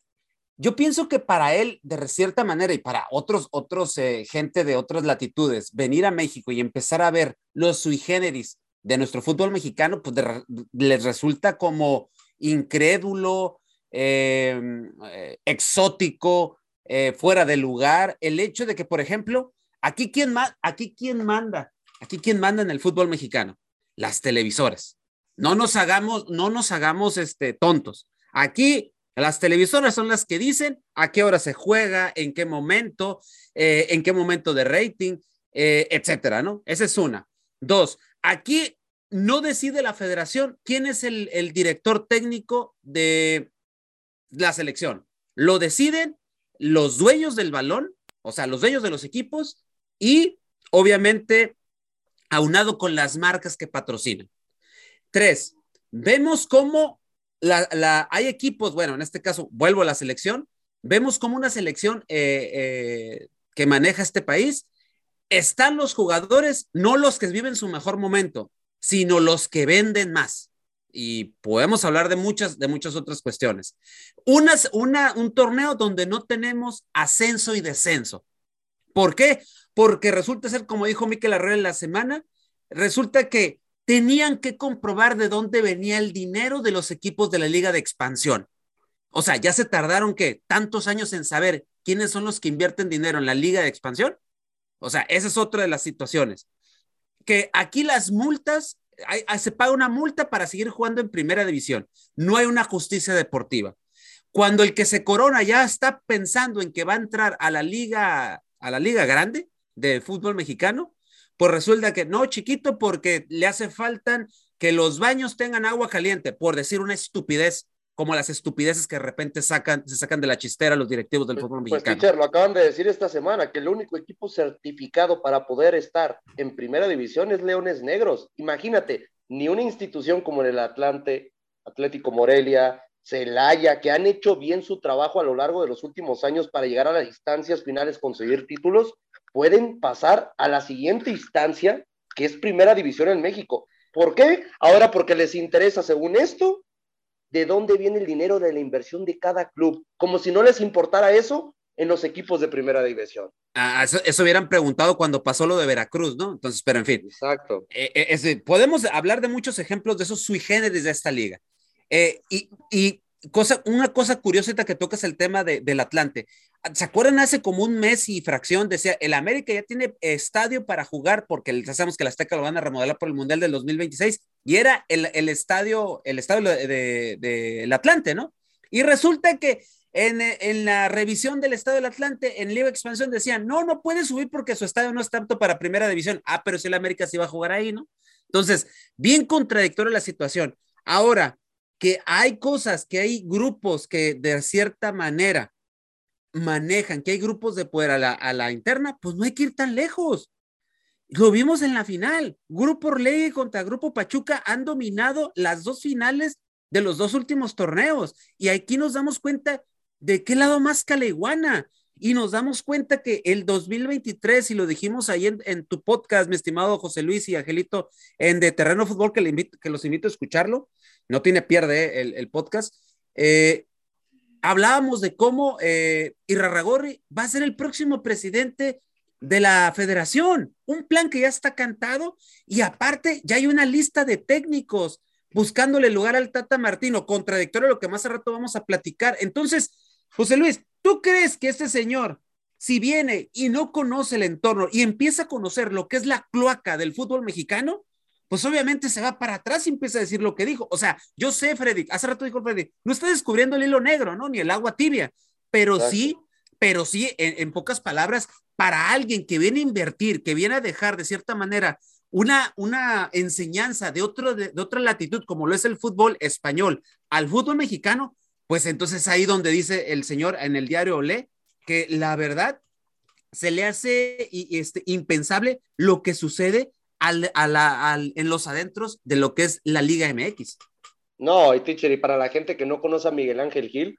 yo 0.56 0.76
pienso 0.76 1.08
que 1.08 1.19
para 1.19 1.55
él, 1.55 1.81
de 1.82 2.06
cierta 2.06 2.44
manera, 2.44 2.73
y 2.73 2.79
para 2.79 3.06
otros, 3.11 3.49
otros 3.50 3.99
eh, 3.99 4.25
gente 4.31 4.62
de 4.62 4.76
otras 4.76 5.05
latitudes, 5.05 5.75
venir 5.75 6.06
a 6.06 6.11
México 6.11 6.52
y 6.52 6.61
empezar 6.61 7.02
a 7.02 7.11
ver 7.11 7.37
los 7.52 7.79
sui 7.79 7.99
generis 7.99 8.58
de 8.82 8.99
nuestro 8.99 9.20
fútbol 9.20 9.50
mexicano, 9.50 10.00
pues 10.00 10.17
les 10.73 11.02
resulta 11.02 11.58
como 11.58 12.11
incrédulo, 12.38 13.61
em, 13.91 14.93
eh, 15.06 15.38
exótico, 15.44 16.56
fuera 17.17 17.44
de 17.44 17.56
lugar. 17.56 18.17
El 18.20 18.41
hecho 18.41 18.67
de 18.67 18.75
que, 18.75 18.85
por 18.85 19.00
ejemplo, 19.00 19.55
aquí 19.81 20.11
quién, 20.11 20.35
aquí 20.61 20.93
quién 20.97 21.25
manda, 21.25 21.73
aquí 22.00 22.19
quién 22.19 22.41
manda 22.41 22.62
en 22.62 22.70
el 22.73 22.81
fútbol 22.81 23.06
mexicano, 23.06 23.56
las 23.94 24.20
televisoras. 24.20 25.00
No 25.41 25.55
nos 25.55 25.75
hagamos, 25.77 26.29
no 26.29 26.51
nos 26.51 26.71
hagamos 26.71 27.17
este, 27.17 27.55
tontos. 27.55 28.07
Aquí 28.33 28.93
las 29.17 29.41
televisoras 29.41 29.95
son 29.95 30.07
las 30.07 30.27
que 30.27 30.39
dicen 30.39 30.83
a 30.95 31.13
qué 31.13 31.25
hora 31.25 31.39
se 31.39 31.55
juega, 31.55 32.13
en 32.15 32.35
qué 32.35 32.45
momento, 32.45 33.23
eh, 33.55 33.87
en 33.89 34.03
qué 34.03 34.13
momento 34.13 34.53
de 34.53 34.65
rating, 34.65 35.17
eh, 35.53 35.89
etcétera, 35.91 36.43
¿no? 36.43 36.63
Esa 36.67 36.85
es 36.85 36.99
una. 36.99 37.27
Dos, 37.59 37.99
aquí 38.21 38.77
no 39.09 39.41
decide 39.41 39.83
la 39.83 39.95
federación 39.95 40.59
quién 40.63 40.85
es 40.85 41.05
el, 41.05 41.31
el 41.33 41.55
director 41.55 42.07
técnico 42.07 42.77
de 42.83 43.51
la 44.29 44.53
selección. 44.53 45.07
Lo 45.35 45.59
deciden 45.59 46.19
los 46.59 46.99
dueños 46.99 47.35
del 47.35 47.50
balón, 47.50 47.95
o 48.21 48.31
sea, 48.31 48.47
los 48.47 48.61
dueños 48.61 48.83
de 48.83 48.91
los 48.91 49.05
equipos 49.05 49.64
y 49.99 50.38
obviamente 50.71 51.57
aunado 52.29 52.76
con 52.76 52.95
las 52.95 53.17
marcas 53.17 53.57
que 53.57 53.67
patrocinan. 53.67 54.29
Tres, 55.11 55.55
vemos 55.90 56.47
cómo 56.47 57.00
la, 57.40 58.09
hay 58.11 58.26
equipos, 58.26 58.75
bueno, 58.75 58.95
en 58.95 59.02
este 59.02 59.23
caso 59.23 59.49
vuelvo 59.50 59.83
a 59.83 59.87
la 59.87 59.95
selección, 59.95 60.49
vemos 60.83 61.19
como 61.19 61.37
una 61.37 61.50
selección 61.50 62.05
eh, 62.09 62.50
eh, 62.52 63.29
que 63.55 63.67
maneja 63.67 64.02
este 64.02 64.23
país, 64.23 64.67
están 65.29 65.76
los 65.76 65.95
jugadores, 65.95 66.69
no 66.73 66.97
los 66.97 67.19
que 67.19 67.29
viven 67.29 67.57
su 67.57 67.69
mejor 67.69 67.97
momento, 67.97 68.50
sino 68.81 69.21
los 69.21 69.49
que 69.49 69.67
venden 69.67 70.12
más. 70.12 70.50
Y 70.93 71.37
podemos 71.40 71.85
hablar 71.85 72.09
de 72.09 72.17
muchas, 72.17 72.59
de 72.59 72.67
muchas 72.67 72.97
otras 72.97 73.23
cuestiones. 73.23 73.76
una, 74.25 75.12
un 75.14 75.33
torneo 75.33 75.76
donde 75.76 76.07
no 76.07 76.23
tenemos 76.25 76.85
ascenso 76.93 77.55
y 77.55 77.61
descenso. 77.61 78.25
¿Por 78.93 79.14
qué? 79.14 79.40
Porque 79.73 80.11
resulta 80.11 80.49
ser, 80.49 80.67
como 80.67 80.87
dijo 80.87 81.07
Miquel 81.07 81.33
Arreo 81.33 81.55
en 81.55 81.62
la 81.62 81.75
semana, 81.75 82.25
resulta 82.71 83.29
que 83.29 83.61
tenían 83.90 84.38
que 84.38 84.56
comprobar 84.56 85.16
de 85.16 85.28
dónde 85.28 85.62
venía 85.62 85.99
el 85.99 86.12
dinero 86.12 86.62
de 86.62 86.70
los 86.70 86.92
equipos 86.92 87.28
de 87.28 87.40
la 87.40 87.49
liga 87.49 87.73
de 87.73 87.80
expansión. 87.80 88.47
O 89.09 89.20
sea, 89.20 89.35
ya 89.35 89.52
se 89.52 89.64
tardaron 89.64 90.14
que 90.14 90.44
tantos 90.47 90.87
años 90.87 91.12
en 91.12 91.25
saber 91.25 91.66
quiénes 91.82 92.12
son 92.12 92.25
los 92.25 92.38
que 92.38 92.47
invierten 92.47 92.88
dinero 92.88 93.18
en 93.18 93.26
la 93.26 93.35
liga 93.35 93.62
de 93.62 93.66
expansión. 93.66 94.16
O 94.78 94.90
sea, 94.90 95.00
esa 95.09 95.26
es 95.26 95.37
otra 95.37 95.62
de 95.62 95.68
las 95.68 95.82
situaciones. 95.82 96.47
Que 97.25 97.50
aquí 97.52 97.82
las 97.82 98.12
multas, 98.12 98.78
se 99.37 99.50
paga 99.50 99.73
una 99.73 99.88
multa 99.88 100.30
para 100.30 100.47
seguir 100.47 100.68
jugando 100.68 101.00
en 101.00 101.09
primera 101.09 101.44
división. 101.44 101.88
No 102.14 102.37
hay 102.37 102.47
una 102.47 102.62
justicia 102.62 103.12
deportiva. 103.14 103.75
Cuando 104.30 104.62
el 104.62 104.73
que 104.73 104.85
se 104.85 105.02
corona 105.02 105.42
ya 105.42 105.64
está 105.64 106.00
pensando 106.06 106.62
en 106.62 106.73
que 106.73 106.85
va 106.85 106.92
a 106.92 106.99
entrar 106.99 107.37
a 107.40 107.50
la 107.50 107.64
liga, 107.64 108.44
a 108.61 108.70
la 108.70 108.78
liga 108.78 109.04
grande 109.04 109.49
de 109.75 110.00
fútbol 110.00 110.37
mexicano, 110.37 110.94
pues 111.40 111.52
resulta 111.52 111.94
que 111.94 112.04
no, 112.04 112.26
chiquito, 112.26 112.78
porque 112.78 113.25
le 113.30 113.47
hace 113.47 113.70
falta 113.70 114.26
que 114.59 114.73
los 114.73 114.99
baños 114.99 115.38
tengan 115.38 115.64
agua 115.64 115.88
caliente, 115.88 116.35
por 116.35 116.54
decir 116.54 116.82
una 116.82 116.92
estupidez, 116.92 117.66
como 117.94 118.14
las 118.14 118.28
estupideces 118.28 118.87
que 118.87 118.97
de 118.97 119.02
repente 119.02 119.40
sacan, 119.40 119.88
se 119.88 119.97
sacan 119.97 120.20
de 120.20 120.26
la 120.26 120.37
chistera 120.37 120.76
los 120.76 120.90
directivos 120.90 121.26
del 121.26 121.37
pues, 121.37 121.47
fútbol 121.47 121.62
pues, 121.62 121.73
mexicano. 121.73 121.99
Pues, 121.99 122.14
lo 122.14 122.25
acaban 122.25 122.52
de 122.52 122.61
decir 122.61 122.87
esta 122.88 123.09
semana, 123.09 123.50
que 123.50 123.61
el 123.61 123.68
único 123.68 123.97
equipo 123.97 124.28
certificado 124.28 125.23
para 125.23 125.47
poder 125.47 125.75
estar 125.75 126.20
en 126.37 126.54
primera 126.54 126.87
división 126.87 127.32
es 127.32 127.40
Leones 127.40 127.82
Negros. 127.82 128.28
Imagínate, 128.37 129.09
ni 129.30 129.49
una 129.49 129.62
institución 129.62 130.20
como 130.20 130.42
el 130.42 130.59
Atlante, 130.59 131.32
Atlético 131.64 132.11
Morelia, 132.11 132.85
Celaya, 133.02 133.80
que 133.80 133.90
han 133.90 134.06
hecho 134.06 134.37
bien 134.37 134.62
su 134.62 134.78
trabajo 134.78 135.20
a 135.20 135.25
lo 135.25 135.35
largo 135.35 135.62
de 135.62 135.68
los 135.68 135.85
últimos 135.85 136.23
años 136.23 136.50
para 136.50 136.66
llegar 136.66 136.87
a 136.87 136.92
las 136.92 137.06
instancias 137.06 137.64
finales, 137.64 137.99
conseguir 137.99 138.47
títulos, 138.47 138.92
pueden 139.33 139.81
pasar 139.81 140.33
a 140.39 140.49
la 140.49 140.61
siguiente 140.61 141.11
instancia, 141.11 141.85
que 142.15 142.25
es 142.25 142.37
Primera 142.37 142.75
División 142.75 143.09
en 143.09 143.23
México. 143.23 143.69
¿Por 143.93 144.15
qué? 144.15 144.45
Ahora 144.61 144.91
porque 144.91 145.15
les 145.15 145.35
interesa, 145.35 145.83
según 145.83 146.17
esto, 146.17 146.65
de 147.31 147.47
dónde 147.47 147.77
viene 147.77 147.99
el 147.99 148.07
dinero 148.07 148.39
de 148.39 148.53
la 148.53 148.61
inversión 148.61 149.05
de 149.05 149.19
cada 149.19 149.51
club, 149.51 149.85
como 149.97 150.19
si 150.19 150.33
no 150.33 150.43
les 150.43 150.61
importara 150.61 151.13
eso 151.13 151.55
en 151.77 151.89
los 151.89 152.05
equipos 152.05 152.41
de 152.41 152.49
Primera 152.49 152.83
División. 152.83 153.31
Ah, 153.55 153.85
eso, 153.85 154.23
hubieran 154.23 154.49
preguntado 154.49 154.97
cuando 154.97 155.23
pasó 155.23 155.47
lo 155.47 155.57
de 155.57 155.67
Veracruz, 155.67 156.17
¿no? 156.17 156.33
Entonces, 156.33 156.63
pero 156.63 156.79
en 156.79 156.85
fin. 156.85 157.01
Exacto. 157.05 157.67
Eh, 157.71 157.91
eh, 157.95 158.37
podemos 158.45 158.85
hablar 158.85 159.21
de 159.21 159.29
muchos 159.29 159.59
ejemplos 159.59 159.97
de 159.97 160.05
esos 160.05 160.23
sui 160.23 160.39
generis 160.39 160.85
de 160.85 160.91
esta 160.91 161.11
liga. 161.11 161.41
Eh, 161.89 162.21
y, 162.29 163.03
cosa, 163.31 163.63
una 163.65 163.93
cosa 163.93 164.21
curiosa 164.21 164.55
que 164.55 164.75
tocas 164.75 165.05
el 165.05 165.17
tema 165.17 165.43
del 165.43 165.81
Atlante. 165.81 166.27
¿Se 166.75 166.85
acuerdan 166.85 167.19
hace 167.19 167.40
como 167.40 167.64
un 167.64 167.79
mes 167.79 168.09
y 168.11 168.21
fracción? 168.21 168.69
Decía, 168.69 168.97
el 169.00 169.14
América 169.14 169.52
ya 169.52 169.62
tiene 169.62 169.95
estadio 170.02 170.67
para 170.67 170.85
jugar 170.85 171.25
porque 171.26 171.62
ya 171.62 171.73
sabemos 171.73 171.97
que 171.97 172.05
la 172.05 172.11
Azteca 172.11 172.37
lo 172.37 172.43
van 172.43 172.59
a 172.59 172.61
remodelar 172.61 172.99
por 172.99 173.09
el 173.09 173.14
Mundial 173.14 173.40
del 173.40 173.52
2026 173.52 174.21
y 174.45 174.57
era 174.57 174.85
el, 174.88 175.29
estadio, 175.31 176.02
el 176.05 176.19
estadio 176.19 176.50
del 176.50 177.19
de, 177.19 177.71
Atlante, 177.73 178.14
¿no? 178.14 178.35
Y 178.71 178.83
resulta 178.83 179.38
que 179.38 179.64
en, 179.95 180.21
en, 180.21 180.67
la 180.67 180.88
revisión 180.88 181.40
del 181.40 181.55
estadio 181.55 181.76
del 181.76 181.87
Atlante, 181.87 182.43
en 182.43 182.55
Liga 182.55 182.69
Expansión, 182.69 183.11
decían, 183.11 183.47
no, 183.47 183.64
no 183.64 183.81
puede 183.81 184.05
subir 184.05 184.29
porque 184.29 184.55
su 184.55 184.67
estadio 184.67 184.93
no 184.93 185.00
está 185.00 185.19
apto 185.19 185.38
para 185.38 185.59
primera 185.59 185.88
división. 185.88 186.21
Ah, 186.26 186.43
pero 186.45 186.59
si 186.59 186.69
el 186.69 186.75
América 186.75 187.07
se 187.07 187.17
iba 187.17 187.25
a 187.25 187.29
jugar 187.29 187.52
ahí, 187.52 187.73
¿no? 187.73 187.88
Entonces, 188.26 188.67
bien 188.97 189.25
contradictoria 189.25 189.93
la 189.93 190.00
situación. 190.00 190.57
Ahora, 190.85 191.38
que 191.79 192.00
hay 192.05 192.38
cosas, 192.38 192.85
que 192.85 193.00
hay 193.00 193.23
grupos 193.25 193.88
que 193.88 194.14
de 194.14 194.43
cierta 194.43 194.93
manera 194.93 195.52
manejan, 196.33 197.03
que 197.03 197.13
hay 197.13 197.19
grupos 197.19 197.57
de 197.57 197.65
poder 197.65 197.91
a 197.91 198.33
la, 198.33 198.53
interna, 198.53 198.99
pues 199.01 199.17
no 199.17 199.25
hay 199.25 199.33
que 199.33 199.45
ir 199.45 199.55
tan 199.55 199.75
lejos. 199.75 200.31
Lo 201.09 201.31
vimos 201.31 201.63
en 201.63 201.75
la 201.75 201.85
final. 201.85 202.37
Grupo 202.49 202.89
Orlegui 202.89 203.33
contra 203.33 203.65
Grupo 203.65 203.93
Pachuca 203.93 204.43
han 204.47 204.65
dominado 204.65 205.33
las 205.35 205.65
dos 205.65 205.83
finales 205.83 206.39
de 206.71 206.83
los 206.83 206.99
dos 206.99 207.15
últimos 207.15 207.57
torneos. 207.57 208.15
Y 208.39 208.49
aquí 208.49 208.77
nos 208.77 208.93
damos 208.93 209.19
cuenta 209.19 209.63
de 209.99 210.23
qué 210.23 210.37
lado 210.37 210.61
más 210.61 210.85
caleguana. 210.85 211.69
Y 211.99 212.15
nos 212.15 212.31
damos 212.31 212.63
cuenta 212.63 213.03
que 213.03 213.21
el 213.25 213.45
2023, 213.45 214.51
y 214.53 214.55
lo 214.55 214.67
dijimos 214.67 215.11
ahí 215.11 215.27
en, 215.27 215.67
tu 215.67 215.83
podcast, 215.83 216.31
mi 216.31 216.37
estimado 216.37 216.79
José 216.79 217.03
Luis 217.03 217.29
y 217.29 217.37
Angelito, 217.37 217.91
en 218.17 218.41
De 218.41 218.53
Terreno 218.53 218.87
Fútbol, 218.87 219.13
que, 219.13 219.69
los 219.69 219.85
invito 219.85 220.09
a 220.09 220.11
escucharlo, 220.11 220.71
no 221.09 221.21
tiene 221.21 221.43
pierde 221.43 222.01
el, 222.01 222.15
el 222.15 222.31
podcast. 222.31 222.75
Eh, 223.17 223.67
hablábamos 224.42 225.00
de 225.00 225.16
cómo 225.16 225.56
eh, 225.61 226.14
Irarragorri 226.26 227.02
va 227.16 227.25
a 227.25 227.28
ser 227.28 227.42
el 227.42 227.56
próximo 227.56 228.02
presidente 228.02 228.80
de 229.20 229.40
la 229.40 229.73
federación, 229.75 230.54
un 230.64 230.85
plan 230.85 231.11
que 231.11 231.20
ya 231.20 231.28
está 231.28 231.54
cantado 231.54 232.16
y 232.47 232.62
aparte 232.62 233.20
ya 233.25 233.37
hay 233.37 233.47
una 233.47 233.66
lista 233.66 234.04
de 234.04 234.16
técnicos 234.16 235.00
buscándole 235.32 235.90
lugar 235.90 236.16
al 236.16 236.32
Tata 236.32 236.59
Martino, 236.59 237.06
contradictorio 237.06 237.68
a 237.68 237.70
lo 237.70 237.78
que 237.78 237.88
más 237.88 238.04
a 238.06 238.09
rato 238.09 238.32
vamos 238.32 238.56
a 238.56 238.64
platicar. 238.64 239.16
Entonces, 239.20 239.70
José 240.11 240.37
Luis, 240.37 240.61
¿tú 240.82 241.02
crees 241.02 241.37
que 241.37 241.49
este 241.49 241.68
señor, 241.68 242.20
si 242.56 242.80
viene 242.80 243.30
y 243.32 243.49
no 243.49 243.73
conoce 243.73 244.16
el 244.16 244.23
entorno 244.23 244.68
y 244.73 244.82
empieza 244.82 245.23
a 245.23 245.28
conocer 245.28 245.73
lo 245.73 245.87
que 245.88 245.97
es 245.97 246.06
la 246.06 246.26
cloaca 246.32 246.76
del 246.76 246.94
fútbol 246.94 247.23
mexicano, 247.23 247.85
pues 248.31 248.45
obviamente 248.45 248.89
se 248.89 249.01
va 249.01 249.19
para 249.19 249.35
atrás 249.35 249.67
y 249.67 249.71
empieza 249.71 249.99
a 249.99 250.03
decir 250.03 250.23
lo 250.23 250.37
que 250.37 250.47
dijo. 250.47 250.69
O 250.71 250.79
sea, 250.79 250.97
yo 251.17 251.33
sé, 251.33 251.57
Freddy, 251.57 251.89
hace 251.91 252.07
rato 252.07 252.25
dijo 252.25 252.41
Freddy, 252.41 252.71
no 252.85 252.93
está 252.93 253.09
descubriendo 253.09 253.57
el 253.57 253.65
hilo 253.65 253.81
negro, 253.81 254.15
¿no? 254.15 254.29
Ni 254.29 254.39
el 254.39 254.53
agua 254.53 254.77
tibia, 254.77 255.11
pero 255.51 255.81
sí, 255.91 256.17
pero 256.61 256.85
sí, 256.85 257.11
en, 257.19 257.51
pocas 257.51 257.81
palabras, 257.81 258.29
para 258.55 258.93
alguien 258.93 259.27
que 259.27 259.41
viene 259.41 259.59
a 259.59 259.65
invertir, 259.65 260.23
que 260.23 260.35
viene 260.35 260.55
a 260.55 260.61
dejar 260.61 260.97
de 260.97 261.05
cierta 261.05 261.35
manera 261.35 261.81
una, 262.11 262.53
una 262.55 263.11
enseñanza 263.13 263.91
de, 263.91 264.01
otro, 264.01 264.37
de, 264.37 264.53
otra 264.57 264.79
latitud, 264.79 265.25
como 265.27 265.49
lo 265.49 265.57
es 265.57 265.65
el 265.65 265.77
fútbol 265.77 266.17
español, 266.21 266.85
al 267.11 267.29
fútbol 267.29 267.57
mexicano, 267.57 268.17
pues 268.47 268.65
entonces 268.65 269.09
ahí 269.09 269.27
donde 269.27 269.51
dice 269.51 269.93
el 269.93 270.05
señor 270.05 270.37
en 270.39 270.55
el 270.55 270.69
diario 270.69 270.99
Olé, 270.99 271.31
que 271.67 271.89
la 271.91 272.15
verdad 272.15 272.61
se 273.33 273.51
le 273.51 273.65
hace 273.65 274.29
este, 274.31 274.85
impensable 274.87 275.63
lo 275.77 276.03
que 276.03 276.15
sucede 276.15 276.71
en 277.00 278.28
los 278.28 278.47
adentros 278.47 279.00
de 279.04 279.16
lo 279.16 279.35
que 279.35 279.45
es 279.45 279.61
la 279.64 279.83
Liga 279.83 280.12
MX. 280.12 280.59
No, 281.19 281.54
y 281.54 281.61
teacher, 281.61 281.90
y 281.90 281.99
para 281.99 282.16
la 282.16 282.28
gente 282.28 282.57
que 282.57 282.66
no 282.66 282.80
conoce 282.80 283.09
a 283.09 283.11
Miguel 283.11 283.40
Ángel 283.40 283.69
Gil, 283.69 283.99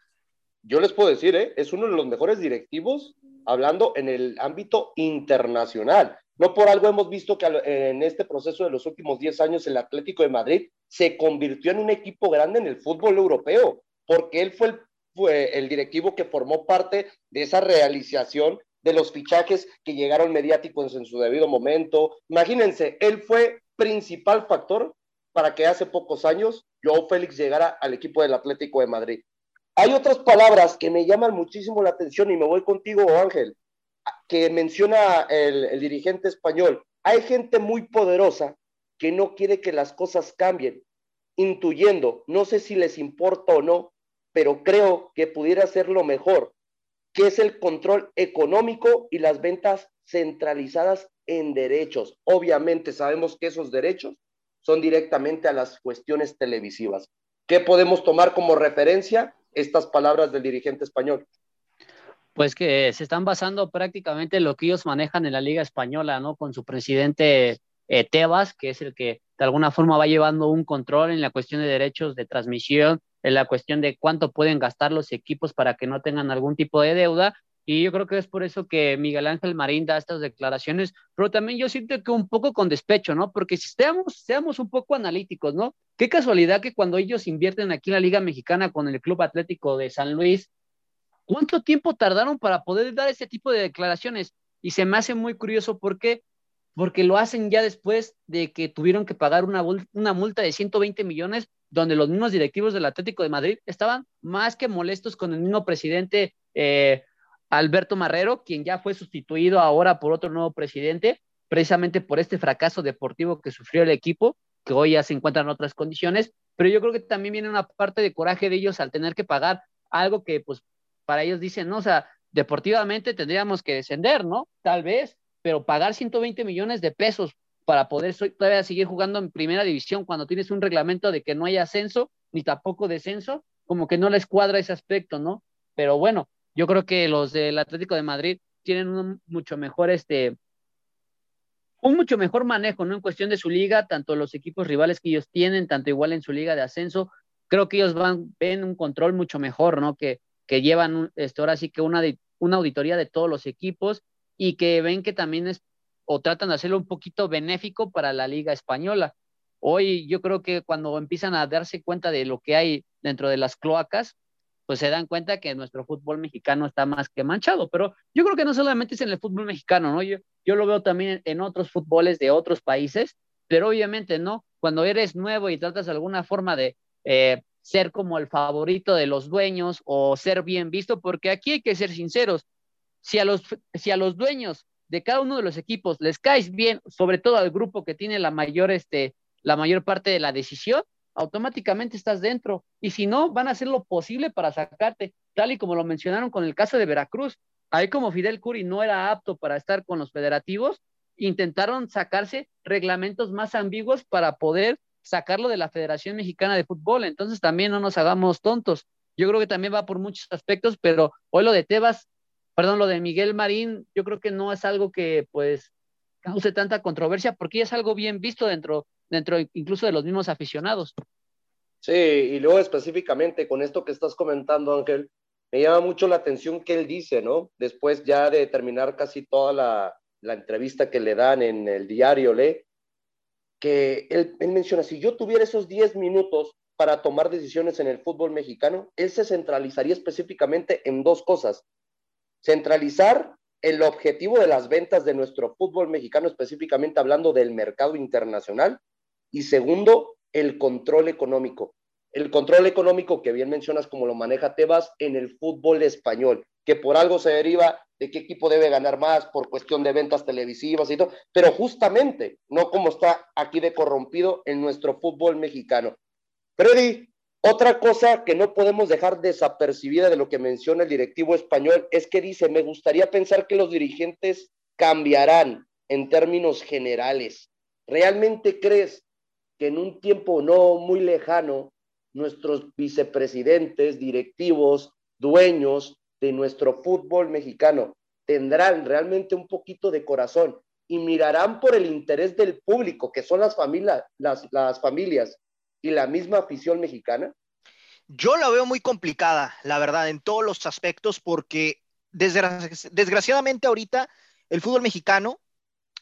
yo 0.63 0.79
les 0.79 0.93
puedo 0.93 1.09
decir, 1.09 1.35
¿eh? 1.35 1.53
es 1.57 1.73
uno 1.73 1.87
de 1.87 1.95
los 1.95 2.05
mejores 2.05 2.39
directivos 2.39 3.15
hablando 3.45 3.93
en 3.95 4.09
el 4.09 4.35
ámbito 4.39 4.93
internacional. 4.95 6.17
No 6.37 6.53
por 6.53 6.69
algo 6.69 6.87
hemos 6.87 7.09
visto 7.09 7.37
que 7.37 7.45
en 7.45 8.01
este 8.03 8.25
proceso 8.25 8.63
de 8.63 8.71
los 8.71 8.85
últimos 8.85 9.19
10 9.19 9.41
años 9.41 9.67
el 9.67 9.77
Atlético 9.77 10.23
de 10.23 10.29
Madrid 10.29 10.69
se 10.87 11.17
convirtió 11.17 11.71
en 11.71 11.79
un 11.79 11.89
equipo 11.89 12.29
grande 12.29 12.59
en 12.59 12.67
el 12.67 12.77
fútbol 12.77 13.17
europeo, 13.17 13.83
porque 14.05 14.41
él 14.41 14.51
fue 14.51 14.67
el, 14.69 14.79
fue 15.13 15.57
el 15.57 15.69
directivo 15.69 16.15
que 16.15 16.25
formó 16.25 16.65
parte 16.65 17.07
de 17.29 17.43
esa 17.43 17.61
realización 17.61 18.59
de 18.83 18.93
los 18.93 19.11
fichajes 19.11 19.67
que 19.83 19.93
llegaron 19.93 20.31
mediáticos 20.31 20.95
en 20.95 21.05
su 21.05 21.19
debido 21.19 21.47
momento. 21.47 22.17
Imagínense, 22.29 22.97
él 22.99 23.21
fue 23.21 23.61
principal 23.75 24.47
factor 24.47 24.95
para 25.33 25.55
que 25.55 25.65
hace 25.65 25.85
pocos 25.85 26.25
años 26.25 26.65
Joao 26.83 27.07
Félix 27.07 27.37
llegara 27.37 27.77
al 27.81 27.93
equipo 27.93 28.21
del 28.21 28.33
Atlético 28.33 28.81
de 28.81 28.87
Madrid. 28.87 29.21
Hay 29.75 29.93
otras 29.93 30.19
palabras 30.19 30.77
que 30.77 30.89
me 30.89 31.05
llaman 31.05 31.33
muchísimo 31.33 31.81
la 31.81 31.91
atención 31.91 32.29
y 32.31 32.37
me 32.37 32.45
voy 32.45 32.63
contigo, 32.63 33.09
Ángel, 33.09 33.55
que 34.27 34.49
menciona 34.49 35.21
el, 35.29 35.65
el 35.65 35.79
dirigente 35.79 36.27
español. 36.27 36.83
Hay 37.03 37.21
gente 37.21 37.59
muy 37.59 37.87
poderosa 37.87 38.55
que 38.97 39.11
no 39.11 39.35
quiere 39.35 39.61
que 39.61 39.71
las 39.71 39.93
cosas 39.93 40.33
cambien, 40.33 40.83
intuyendo, 41.37 42.23
no 42.27 42.45
sé 42.45 42.59
si 42.59 42.75
les 42.75 42.97
importa 42.97 43.53
o 43.55 43.61
no, 43.61 43.93
pero 44.33 44.63
creo 44.63 45.11
que 45.15 45.27
pudiera 45.27 45.65
ser 45.67 45.89
lo 45.89 46.03
mejor 46.03 46.53
que 47.13 47.27
es 47.27 47.39
el 47.39 47.59
control 47.59 48.11
económico 48.15 49.07
y 49.11 49.19
las 49.19 49.41
ventas 49.41 49.89
centralizadas 50.05 51.09
en 51.25 51.53
derechos. 51.53 52.17
Obviamente 52.23 52.91
sabemos 52.93 53.37
que 53.39 53.47
esos 53.47 53.71
derechos 53.71 54.15
son 54.61 54.81
directamente 54.81 55.47
a 55.47 55.53
las 55.53 55.79
cuestiones 55.79 56.37
televisivas. 56.37 57.09
¿Qué 57.47 57.59
podemos 57.59 58.03
tomar 58.03 58.33
como 58.33 58.55
referencia 58.55 59.35
estas 59.53 59.87
palabras 59.87 60.31
del 60.31 60.43
dirigente 60.43 60.83
español? 60.83 61.27
Pues 62.33 62.55
que 62.55 62.93
se 62.93 63.03
están 63.03 63.25
basando 63.25 63.69
prácticamente 63.71 64.37
en 64.37 64.45
lo 64.45 64.55
que 64.55 64.67
ellos 64.67 64.85
manejan 64.85 65.25
en 65.25 65.33
la 65.33 65.41
Liga 65.41 65.61
Española, 65.61 66.19
¿no? 66.19 66.35
Con 66.35 66.53
su 66.53 66.63
presidente 66.63 67.57
eh, 67.87 68.07
Tebas, 68.09 68.53
que 68.53 68.69
es 68.69 68.81
el 68.81 68.95
que 68.95 69.21
de 69.37 69.45
alguna 69.45 69.71
forma 69.71 69.97
va 69.97 70.07
llevando 70.07 70.47
un 70.47 70.63
control 70.63 71.11
en 71.11 71.19
la 71.19 71.31
cuestión 71.31 71.61
de 71.61 71.67
derechos 71.67 72.15
de 72.15 72.25
transmisión, 72.25 73.01
en 73.23 73.33
la 73.33 73.45
cuestión 73.45 73.81
de 73.81 73.97
cuánto 73.97 74.31
pueden 74.31 74.59
gastar 74.59 74.91
los 74.91 75.11
equipos 75.11 75.53
para 75.53 75.75
que 75.75 75.87
no 75.87 76.01
tengan 76.01 76.31
algún 76.31 76.55
tipo 76.55 76.81
de 76.81 76.93
deuda. 76.93 77.35
Y 77.65 77.83
yo 77.83 77.91
creo 77.91 78.07
que 78.07 78.17
es 78.17 78.27
por 78.27 78.43
eso 78.43 78.67
que 78.67 78.97
Miguel 78.97 79.27
Ángel 79.27 79.53
Marín 79.53 79.85
da 79.85 79.97
estas 79.97 80.19
declaraciones, 80.19 80.93
pero 81.15 81.29
también 81.29 81.59
yo 81.59 81.69
siento 81.69 82.01
que 82.03 82.11
un 82.11 82.27
poco 82.27 82.53
con 82.53 82.69
despecho, 82.69 83.13
¿no? 83.13 83.31
Porque 83.31 83.55
si 83.55 83.69
seamos, 83.69 84.15
seamos 84.25 84.57
un 84.57 84.69
poco 84.69 84.95
analíticos, 84.95 85.53
¿no? 85.53 85.75
Qué 85.95 86.09
casualidad 86.09 86.61
que 86.61 86.73
cuando 86.73 86.97
ellos 86.97 87.27
invierten 87.27 87.71
aquí 87.71 87.91
en 87.91 87.95
la 87.95 87.99
Liga 87.99 88.19
Mexicana 88.19 88.71
con 88.71 88.87
el 88.87 88.99
Club 88.99 89.21
Atlético 89.21 89.77
de 89.77 89.91
San 89.91 90.13
Luis, 90.13 90.49
¿cuánto 91.25 91.61
tiempo 91.61 91.93
tardaron 91.93 92.39
para 92.39 92.63
poder 92.63 92.95
dar 92.95 93.09
ese 93.09 93.27
tipo 93.27 93.51
de 93.51 93.61
declaraciones? 93.61 94.33
Y 94.63 94.71
se 94.71 94.85
me 94.85 94.97
hace 94.97 95.13
muy 95.13 95.35
curioso 95.35 95.77
porque 95.77 96.23
porque 96.73 97.03
lo 97.03 97.17
hacen 97.17 97.51
ya 97.51 97.61
después 97.61 98.15
de 98.27 98.53
que 98.53 98.69
tuvieron 98.69 99.05
que 99.05 99.13
pagar 99.13 99.43
una, 99.43 99.61
una 99.91 100.13
multa 100.13 100.41
de 100.41 100.51
120 100.51 101.03
millones 101.03 101.49
donde 101.71 101.95
los 101.95 102.09
mismos 102.09 102.31
directivos 102.31 102.73
del 102.73 102.85
Atlético 102.85 103.23
de 103.23 103.29
Madrid 103.29 103.57
estaban 103.65 104.05
más 104.21 104.55
que 104.55 104.67
molestos 104.67 105.15
con 105.15 105.33
el 105.33 105.39
mismo 105.39 105.65
presidente 105.65 106.35
eh, 106.53 107.03
Alberto 107.49 107.95
Marrero, 107.95 108.43
quien 108.43 108.63
ya 108.63 108.79
fue 108.79 108.93
sustituido 108.93 109.59
ahora 109.59 109.99
por 109.99 110.13
otro 110.13 110.29
nuevo 110.29 110.51
presidente, 110.51 111.21
precisamente 111.47 112.01
por 112.01 112.19
este 112.19 112.37
fracaso 112.37 112.81
deportivo 112.81 113.41
que 113.41 113.51
sufrió 113.51 113.83
el 113.83 113.89
equipo, 113.89 114.37
que 114.65 114.73
hoy 114.73 114.91
ya 114.91 115.03
se 115.03 115.13
encuentra 115.13 115.41
en 115.41 115.49
otras 115.49 115.73
condiciones, 115.73 116.33
pero 116.55 116.69
yo 116.69 116.81
creo 116.81 116.93
que 116.93 116.99
también 116.99 117.33
viene 117.33 117.49
una 117.49 117.63
parte 117.63 118.01
de 118.01 118.13
coraje 118.13 118.49
de 118.49 118.57
ellos 118.57 118.79
al 118.79 118.91
tener 118.91 119.15
que 119.15 119.23
pagar 119.23 119.63
algo 119.89 120.23
que 120.23 120.41
pues 120.41 120.61
para 121.05 121.23
ellos 121.23 121.39
dicen, 121.39 121.67
no, 121.67 121.77
o 121.77 121.81
sea, 121.81 122.07
deportivamente 122.31 123.13
tendríamos 123.13 123.63
que 123.63 123.75
descender, 123.75 124.23
¿no? 124.25 124.47
Tal 124.61 124.83
vez, 124.83 125.17
pero 125.41 125.65
pagar 125.65 125.93
120 125.93 126.43
millones 126.45 126.81
de 126.81 126.91
pesos 126.91 127.31
para 127.65 127.89
poder 127.89 128.15
todavía 128.15 128.63
seguir 128.63 128.85
jugando 128.87 129.19
en 129.19 129.31
primera 129.31 129.63
división 129.63 130.05
cuando 130.05 130.27
tienes 130.27 130.51
un 130.51 130.61
reglamento 130.61 131.11
de 131.11 131.21
que 131.21 131.35
no 131.35 131.45
hay 131.45 131.57
ascenso 131.57 132.11
ni 132.31 132.43
tampoco 132.43 132.87
descenso, 132.87 133.43
como 133.65 133.87
que 133.87 133.97
no 133.97 134.09
les 134.09 134.25
cuadra 134.25 134.59
ese 134.59 134.73
aspecto, 134.73 135.19
¿no? 135.19 135.43
Pero 135.75 135.97
bueno, 135.97 136.29
yo 136.55 136.67
creo 136.67 136.85
que 136.85 137.07
los 137.07 137.31
del 137.31 137.57
Atlético 137.57 137.95
de 137.95 138.03
Madrid 138.03 138.39
tienen 138.63 138.89
un 138.89 139.21
mucho 139.27 139.57
mejor 139.57 139.89
este 139.89 140.37
un 141.81 141.95
mucho 141.95 142.17
mejor 142.17 142.43
manejo, 142.43 142.85
¿no? 142.85 142.95
En 142.95 143.01
cuestión 143.01 143.29
de 143.29 143.37
su 143.37 143.49
liga, 143.49 143.87
tanto 143.87 144.15
los 144.15 144.35
equipos 144.35 144.67
rivales 144.67 144.99
que 144.99 145.09
ellos 145.09 145.27
tienen, 145.29 145.67
tanto 145.67 145.89
igual 145.89 146.13
en 146.13 146.21
su 146.21 146.31
liga 146.31 146.55
de 146.55 146.61
ascenso, 146.61 147.11
creo 147.47 147.67
que 147.67 147.77
ellos 147.77 147.95
van, 147.95 148.35
ven 148.39 148.63
un 148.63 148.75
control 148.75 149.13
mucho 149.13 149.39
mejor, 149.39 149.81
¿no? 149.81 149.95
Que, 149.95 150.21
que 150.45 150.61
llevan 150.61 151.11
esto, 151.15 151.41
ahora 151.41 151.57
sí 151.57 151.69
que 151.69 151.81
una, 151.81 152.03
una 152.37 152.57
auditoría 152.57 152.97
de 152.97 153.07
todos 153.07 153.29
los 153.29 153.47
equipos 153.47 154.03
y 154.37 154.57
que 154.57 154.81
ven 154.81 155.01
que 155.01 155.13
también 155.13 155.47
es, 155.47 155.63
o 156.13 156.19
tratan 156.19 156.49
de 156.49 156.55
hacerlo 156.55 156.77
un 156.77 156.85
poquito 156.85 157.29
benéfico 157.29 157.89
para 157.89 158.11
la 158.11 158.27
liga 158.27 158.51
española. 158.51 159.15
Hoy 159.61 160.07
yo 160.09 160.21
creo 160.21 160.41
que 160.41 160.61
cuando 160.61 160.97
empiezan 160.97 161.35
a 161.35 161.47
darse 161.47 161.81
cuenta 161.81 162.11
de 162.11 162.25
lo 162.25 162.39
que 162.39 162.57
hay 162.57 162.83
dentro 163.01 163.29
de 163.29 163.37
las 163.37 163.55
cloacas, 163.55 164.17
pues 164.65 164.79
se 164.79 164.89
dan 164.89 165.07
cuenta 165.07 165.39
que 165.39 165.55
nuestro 165.55 165.85
fútbol 165.85 166.17
mexicano 166.17 166.65
está 166.65 166.85
más 166.85 167.07
que 167.07 167.23
manchado. 167.23 167.69
Pero 167.69 167.95
yo 168.13 168.25
creo 168.25 168.35
que 168.35 168.43
no 168.43 168.53
solamente 168.53 168.95
es 168.95 169.01
en 169.01 169.09
el 169.09 169.19
fútbol 169.19 169.45
mexicano, 169.45 169.93
¿no? 169.93 170.03
Yo, 170.03 170.17
yo 170.43 170.55
lo 170.55 170.65
veo 170.65 170.81
también 170.81 171.21
en 171.23 171.39
otros 171.39 171.71
fútboles 171.71 172.19
de 172.19 172.29
otros 172.31 172.61
países, 172.61 173.15
pero 173.47 173.69
obviamente 173.69 174.19
no. 174.19 174.43
Cuando 174.59 174.83
eres 174.83 175.15
nuevo 175.15 175.49
y 175.49 175.57
tratas 175.57 175.85
de 175.85 175.93
alguna 175.93 176.23
forma 176.23 176.57
de 176.57 176.75
eh, 177.05 177.41
ser 177.61 177.93
como 177.93 178.17
el 178.17 178.27
favorito 178.27 178.95
de 178.95 179.07
los 179.07 179.29
dueños 179.29 179.81
o 179.85 180.17
ser 180.17 180.43
bien 180.43 180.71
visto, 180.71 180.99
porque 180.99 181.29
aquí 181.29 181.51
hay 181.51 181.61
que 181.61 181.75
ser 181.75 181.89
sinceros. 181.89 182.45
Si 182.99 183.17
a 183.17 183.23
los, 183.23 183.43
si 183.73 183.91
a 183.91 183.97
los 183.97 184.17
dueños 184.17 184.65
de 184.91 185.03
cada 185.03 185.21
uno 185.21 185.37
de 185.37 185.43
los 185.43 185.57
equipos 185.57 185.95
les 186.01 186.19
caes 186.19 186.51
bien, 186.51 186.81
sobre 186.85 187.17
todo 187.17 187.37
al 187.37 187.49
grupo 187.49 187.85
que 187.85 187.95
tiene 187.95 188.19
la 188.19 188.29
mayor, 188.29 188.71
este, 188.71 189.15
la 189.41 189.55
mayor 189.55 189.85
parte 189.85 190.09
de 190.09 190.19
la 190.19 190.33
decisión, 190.33 190.83
automáticamente 191.15 191.95
estás 191.95 192.19
dentro. 192.19 192.65
Y 192.81 192.91
si 192.91 193.07
no, 193.07 193.31
van 193.31 193.47
a 193.47 193.51
hacer 193.51 193.69
lo 193.69 193.85
posible 193.85 194.31
para 194.31 194.51
sacarte, 194.51 195.13
tal 195.33 195.53
y 195.53 195.57
como 195.57 195.75
lo 195.75 195.85
mencionaron 195.85 196.29
con 196.29 196.43
el 196.43 196.55
caso 196.55 196.77
de 196.77 196.85
Veracruz. 196.85 197.37
Ahí 197.69 197.87
como 197.87 198.11
Fidel 198.11 198.41
Curi 198.41 198.65
no 198.65 198.83
era 198.83 199.11
apto 199.11 199.37
para 199.37 199.55
estar 199.55 199.85
con 199.85 199.97
los 199.97 200.11
federativos, 200.11 200.81
intentaron 201.15 201.89
sacarse 201.89 202.49
reglamentos 202.65 203.31
más 203.31 203.55
ambiguos 203.55 204.03
para 204.03 204.35
poder 204.35 204.77
sacarlo 205.03 205.47
de 205.47 205.55
la 205.55 205.69
Federación 205.69 206.17
Mexicana 206.17 206.57
de 206.57 206.65
Fútbol. 206.65 207.05
Entonces 207.05 207.39
también 207.39 207.71
no 207.71 207.79
nos 207.79 207.97
hagamos 207.97 208.41
tontos. 208.41 208.87
Yo 209.15 209.29
creo 209.29 209.39
que 209.39 209.47
también 209.47 209.73
va 209.73 209.85
por 209.85 209.99
muchos 209.99 210.27
aspectos, 210.31 210.77
pero 210.81 211.13
hoy 211.29 211.45
lo 211.45 211.53
de 211.53 211.63
Tebas, 211.63 212.09
perdón, 212.55 212.79
lo 212.79 212.87
de 212.87 212.99
Miguel 212.99 213.33
Marín, 213.33 213.87
yo 213.95 214.03
creo 214.03 214.19
que 214.19 214.31
no 214.31 214.51
es 214.51 214.65
algo 214.65 214.91
que 214.91 215.27
pues 215.31 215.71
cause 216.21 216.51
tanta 216.51 216.81
controversia 216.81 217.33
porque 217.33 217.61
es 217.61 217.73
algo 217.73 217.95
bien 217.95 218.19
visto 218.19 218.45
dentro 218.45 218.85
dentro 219.09 219.37
incluso 219.53 219.85
de 219.85 219.91
los 219.91 220.03
mismos 220.03 220.29
aficionados. 220.29 220.95
Sí, 221.79 221.91
y 221.91 222.39
luego 222.39 222.59
específicamente 222.59 223.47
con 223.47 223.61
esto 223.61 223.83
que 223.83 223.91
estás 223.91 224.15
comentando, 224.15 224.73
Ángel, 224.73 225.09
me 225.51 225.61
llama 225.61 225.81
mucho 225.81 226.07
la 226.07 226.17
atención 226.17 226.63
que 226.63 226.75
él 226.75 226.87
dice, 226.87 227.21
¿no? 227.21 227.51
Después 227.57 228.03
ya 228.05 228.29
de 228.29 228.47
terminar 228.47 228.95
casi 228.95 229.25
toda 229.25 229.51
la, 229.51 229.95
la 230.21 230.33
entrevista 230.33 230.89
que 230.89 230.99
le 230.99 231.15
dan 231.15 231.41
en 231.41 231.67
el 231.67 231.87
diario, 231.87 232.33
Le, 232.33 232.65
que 233.59 234.07
él, 234.09 234.35
él 234.39 234.51
menciona, 234.51 234.83
si 234.83 234.99
yo 234.99 235.17
tuviera 235.17 235.43
esos 235.43 235.67
10 235.67 235.95
minutos 235.95 236.55
para 236.77 237.01
tomar 237.01 237.29
decisiones 237.29 237.79
en 237.79 237.87
el 237.87 237.99
fútbol 237.99 238.31
mexicano, 238.31 238.91
él 238.95 239.09
se 239.09 239.25
centralizaría 239.25 239.93
específicamente 239.93 240.81
en 240.87 241.03
dos 241.03 241.21
cosas. 241.23 241.63
Centralizar 242.43 243.35
el 243.61 243.81
objetivo 243.83 244.39
de 244.39 244.47
las 244.47 244.67
ventas 244.67 245.05
de 245.05 245.13
nuestro 245.13 245.55
fútbol 245.55 245.87
mexicano, 245.87 246.27
específicamente 246.27 246.99
hablando 246.99 247.33
del 247.33 247.51
mercado 247.51 247.95
internacional, 247.95 248.79
y 249.31 249.43
segundo, 249.43 250.15
el 250.33 250.57
control 250.57 251.07
económico. 251.07 251.75
El 252.11 252.29
control 252.31 252.65
económico 252.65 253.21
que 253.21 253.31
bien 253.31 253.49
mencionas 253.49 253.87
como 253.87 254.05
lo 254.05 254.15
maneja 254.15 254.55
Tebas 254.55 254.91
en 254.99 255.15
el 255.15 255.37
fútbol 255.37 255.81
español, 255.83 256.43
que 256.65 256.75
por 256.75 256.97
algo 256.97 257.19
se 257.19 257.29
deriva 257.29 257.79
de 257.99 258.09
qué 258.09 258.19
equipo 258.19 258.49
debe 258.49 258.69
ganar 258.69 258.97
más 258.97 259.27
por 259.27 259.49
cuestión 259.49 259.83
de 259.83 259.93
ventas 259.93 260.25
televisivas 260.25 260.89
y 260.89 260.97
todo, 260.97 261.11
pero 261.31 261.51
justamente 261.51 262.39
no 262.49 262.69
como 262.69 262.89
está 262.89 263.29
aquí 263.35 263.59
de 263.59 263.73
corrompido 263.73 264.41
en 264.45 264.59
nuestro 264.59 264.99
fútbol 264.99 265.35
mexicano. 265.35 265.95
Freddy, 266.57 267.10
otra 267.41 267.79
cosa 267.79 268.23
que 268.23 268.35
no 268.35 268.53
podemos 268.53 268.89
dejar 268.89 269.21
desapercibida 269.21 270.09
de 270.09 270.15
lo 270.15 270.29
que 270.29 270.39
menciona 270.39 270.83
el 270.83 270.89
directivo 270.89 271.33
español 271.35 271.87
es 271.91 272.07
que 272.07 272.21
dice, 272.21 272.49
me 272.49 272.61
gustaría 272.61 273.09
pensar 273.09 273.47
que 273.47 273.55
los 273.55 273.71
dirigentes 273.71 274.51
cambiarán 274.77 275.65
en 275.89 276.09
términos 276.09 276.61
generales. 276.61 277.49
¿Realmente 277.87 278.59
crees 278.59 279.03
que 279.57 279.67
en 279.67 279.77
un 279.77 279.99
tiempo 279.99 280.41
no 280.41 280.75
muy 280.75 280.99
lejano 280.99 281.73
nuestros 282.13 282.67
vicepresidentes, 282.75 283.99
directivos, 283.99 284.91
dueños 285.19 285.97
de 286.19 286.31
nuestro 286.33 286.81
fútbol 286.83 287.29
mexicano 287.29 287.95
tendrán 288.25 288.85
realmente 288.85 289.35
un 289.35 289.47
poquito 289.47 289.91
de 289.91 290.05
corazón 290.05 290.59
y 290.87 290.99
mirarán 290.99 291.59
por 291.59 291.75
el 291.75 291.85
interés 291.85 292.35
del 292.35 292.59
público, 292.63 293.11
que 293.11 293.23
son 293.23 293.39
las 293.39 293.55
familias, 293.55 294.03
las, 294.17 294.81
familias 294.81 295.37
y 295.81 295.91
la 295.91 296.07
misma 296.07 296.39
afición 296.39 296.79
mexicana? 296.79 297.33
Yo 298.07 298.35
la 298.37 298.49
veo 298.49 298.65
muy 298.65 298.79
complicada, 298.79 299.55
la 299.63 299.79
verdad, 299.79 300.09
en 300.09 300.19
todos 300.19 300.43
los 300.43 300.65
aspectos, 300.65 301.19
porque 301.19 301.81
desgraciadamente 302.11 303.67
ahorita 303.67 304.09
el 304.49 304.61
fútbol 304.61 304.81
mexicano 304.81 305.39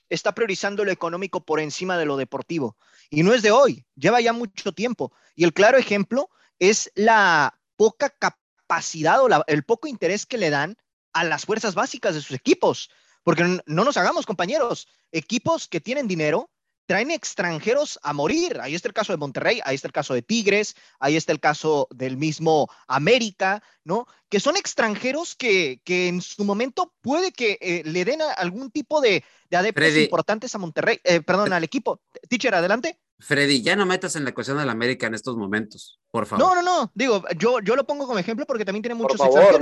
está 0.09 0.33
priorizando 0.33 0.83
lo 0.83 0.91
económico 0.91 1.45
por 1.45 1.59
encima 1.59 1.97
de 1.97 2.05
lo 2.05 2.17
deportivo. 2.17 2.77
Y 3.11 3.21
no 3.23 3.33
es 3.33 3.43
de 3.43 3.51
hoy, 3.51 3.85
lleva 3.95 4.21
ya 4.21 4.33
mucho 4.33 4.71
tiempo. 4.71 5.13
Y 5.35 5.43
el 5.43 5.53
claro 5.53 5.77
ejemplo 5.77 6.29
es 6.57 6.91
la 6.95 7.59
poca 7.75 8.09
capacidad 8.09 9.21
o 9.21 9.29
el 9.45 9.63
poco 9.63 9.87
interés 9.87 10.25
que 10.25 10.39
le 10.39 10.49
dan 10.49 10.77
a 11.13 11.23
las 11.23 11.45
fuerzas 11.45 11.75
básicas 11.75 12.15
de 12.15 12.21
sus 12.21 12.35
equipos. 12.35 12.89
Porque 13.23 13.43
no 13.43 13.83
nos 13.83 13.97
hagamos, 13.97 14.25
compañeros, 14.25 14.87
equipos 15.11 15.67
que 15.67 15.79
tienen 15.79 16.07
dinero 16.07 16.49
traen 16.89 17.11
extranjeros 17.11 17.99
a 18.01 18.13
morir. 18.13 18.59
Ahí 18.59 18.73
está 18.73 18.87
el 18.87 18.95
caso 18.95 19.13
de 19.13 19.17
Monterrey, 19.17 19.61
ahí 19.63 19.75
está 19.75 19.87
el 19.87 19.93
caso 19.93 20.15
de 20.15 20.23
Tigres, 20.23 20.75
ahí 20.99 21.15
está 21.15 21.31
el 21.31 21.39
caso 21.39 21.87
del 21.91 22.17
mismo 22.17 22.67
América, 22.87 23.61
¿no? 23.83 24.07
Que 24.27 24.39
son 24.39 24.57
extranjeros 24.57 25.35
que, 25.35 25.81
que 25.83 26.07
en 26.07 26.19
su 26.19 26.43
momento 26.45 26.91
puede 27.01 27.31
que 27.31 27.59
eh, 27.61 27.83
le 27.85 28.05
den 28.05 28.23
algún 28.37 28.71
tipo 28.71 29.01
de, 29.01 29.23
de 29.51 29.57
adeptos 29.57 29.95
importantes 29.97 30.55
a 30.55 30.57
Monterrey, 30.57 30.99
eh, 31.03 31.21
perdón, 31.21 31.53
al 31.53 31.63
equipo. 31.63 32.01
Teacher, 32.27 32.55
adelante. 32.55 32.99
Freddy, 33.21 33.61
ya 33.61 33.75
no 33.75 33.85
metas 33.85 34.15
en 34.15 34.23
la 34.23 34.29
ecuación 34.29 34.57
de 34.57 34.65
la 34.65 34.71
América 34.71 35.07
en 35.07 35.13
estos 35.13 35.35
momentos, 35.35 35.99
por 36.09 36.25
favor. 36.25 36.45
No, 36.45 36.55
no, 36.55 36.61
no, 36.61 36.91
digo, 36.95 37.21
yo, 37.37 37.59
yo 37.59 37.75
lo 37.75 37.85
pongo 37.85 38.07
como 38.07 38.17
ejemplo 38.17 38.45
porque 38.45 38.63
también 38.63 38.81
tiene 38.81 38.95
muchos 38.95 39.17
por 39.17 39.33
favor, 39.33 39.59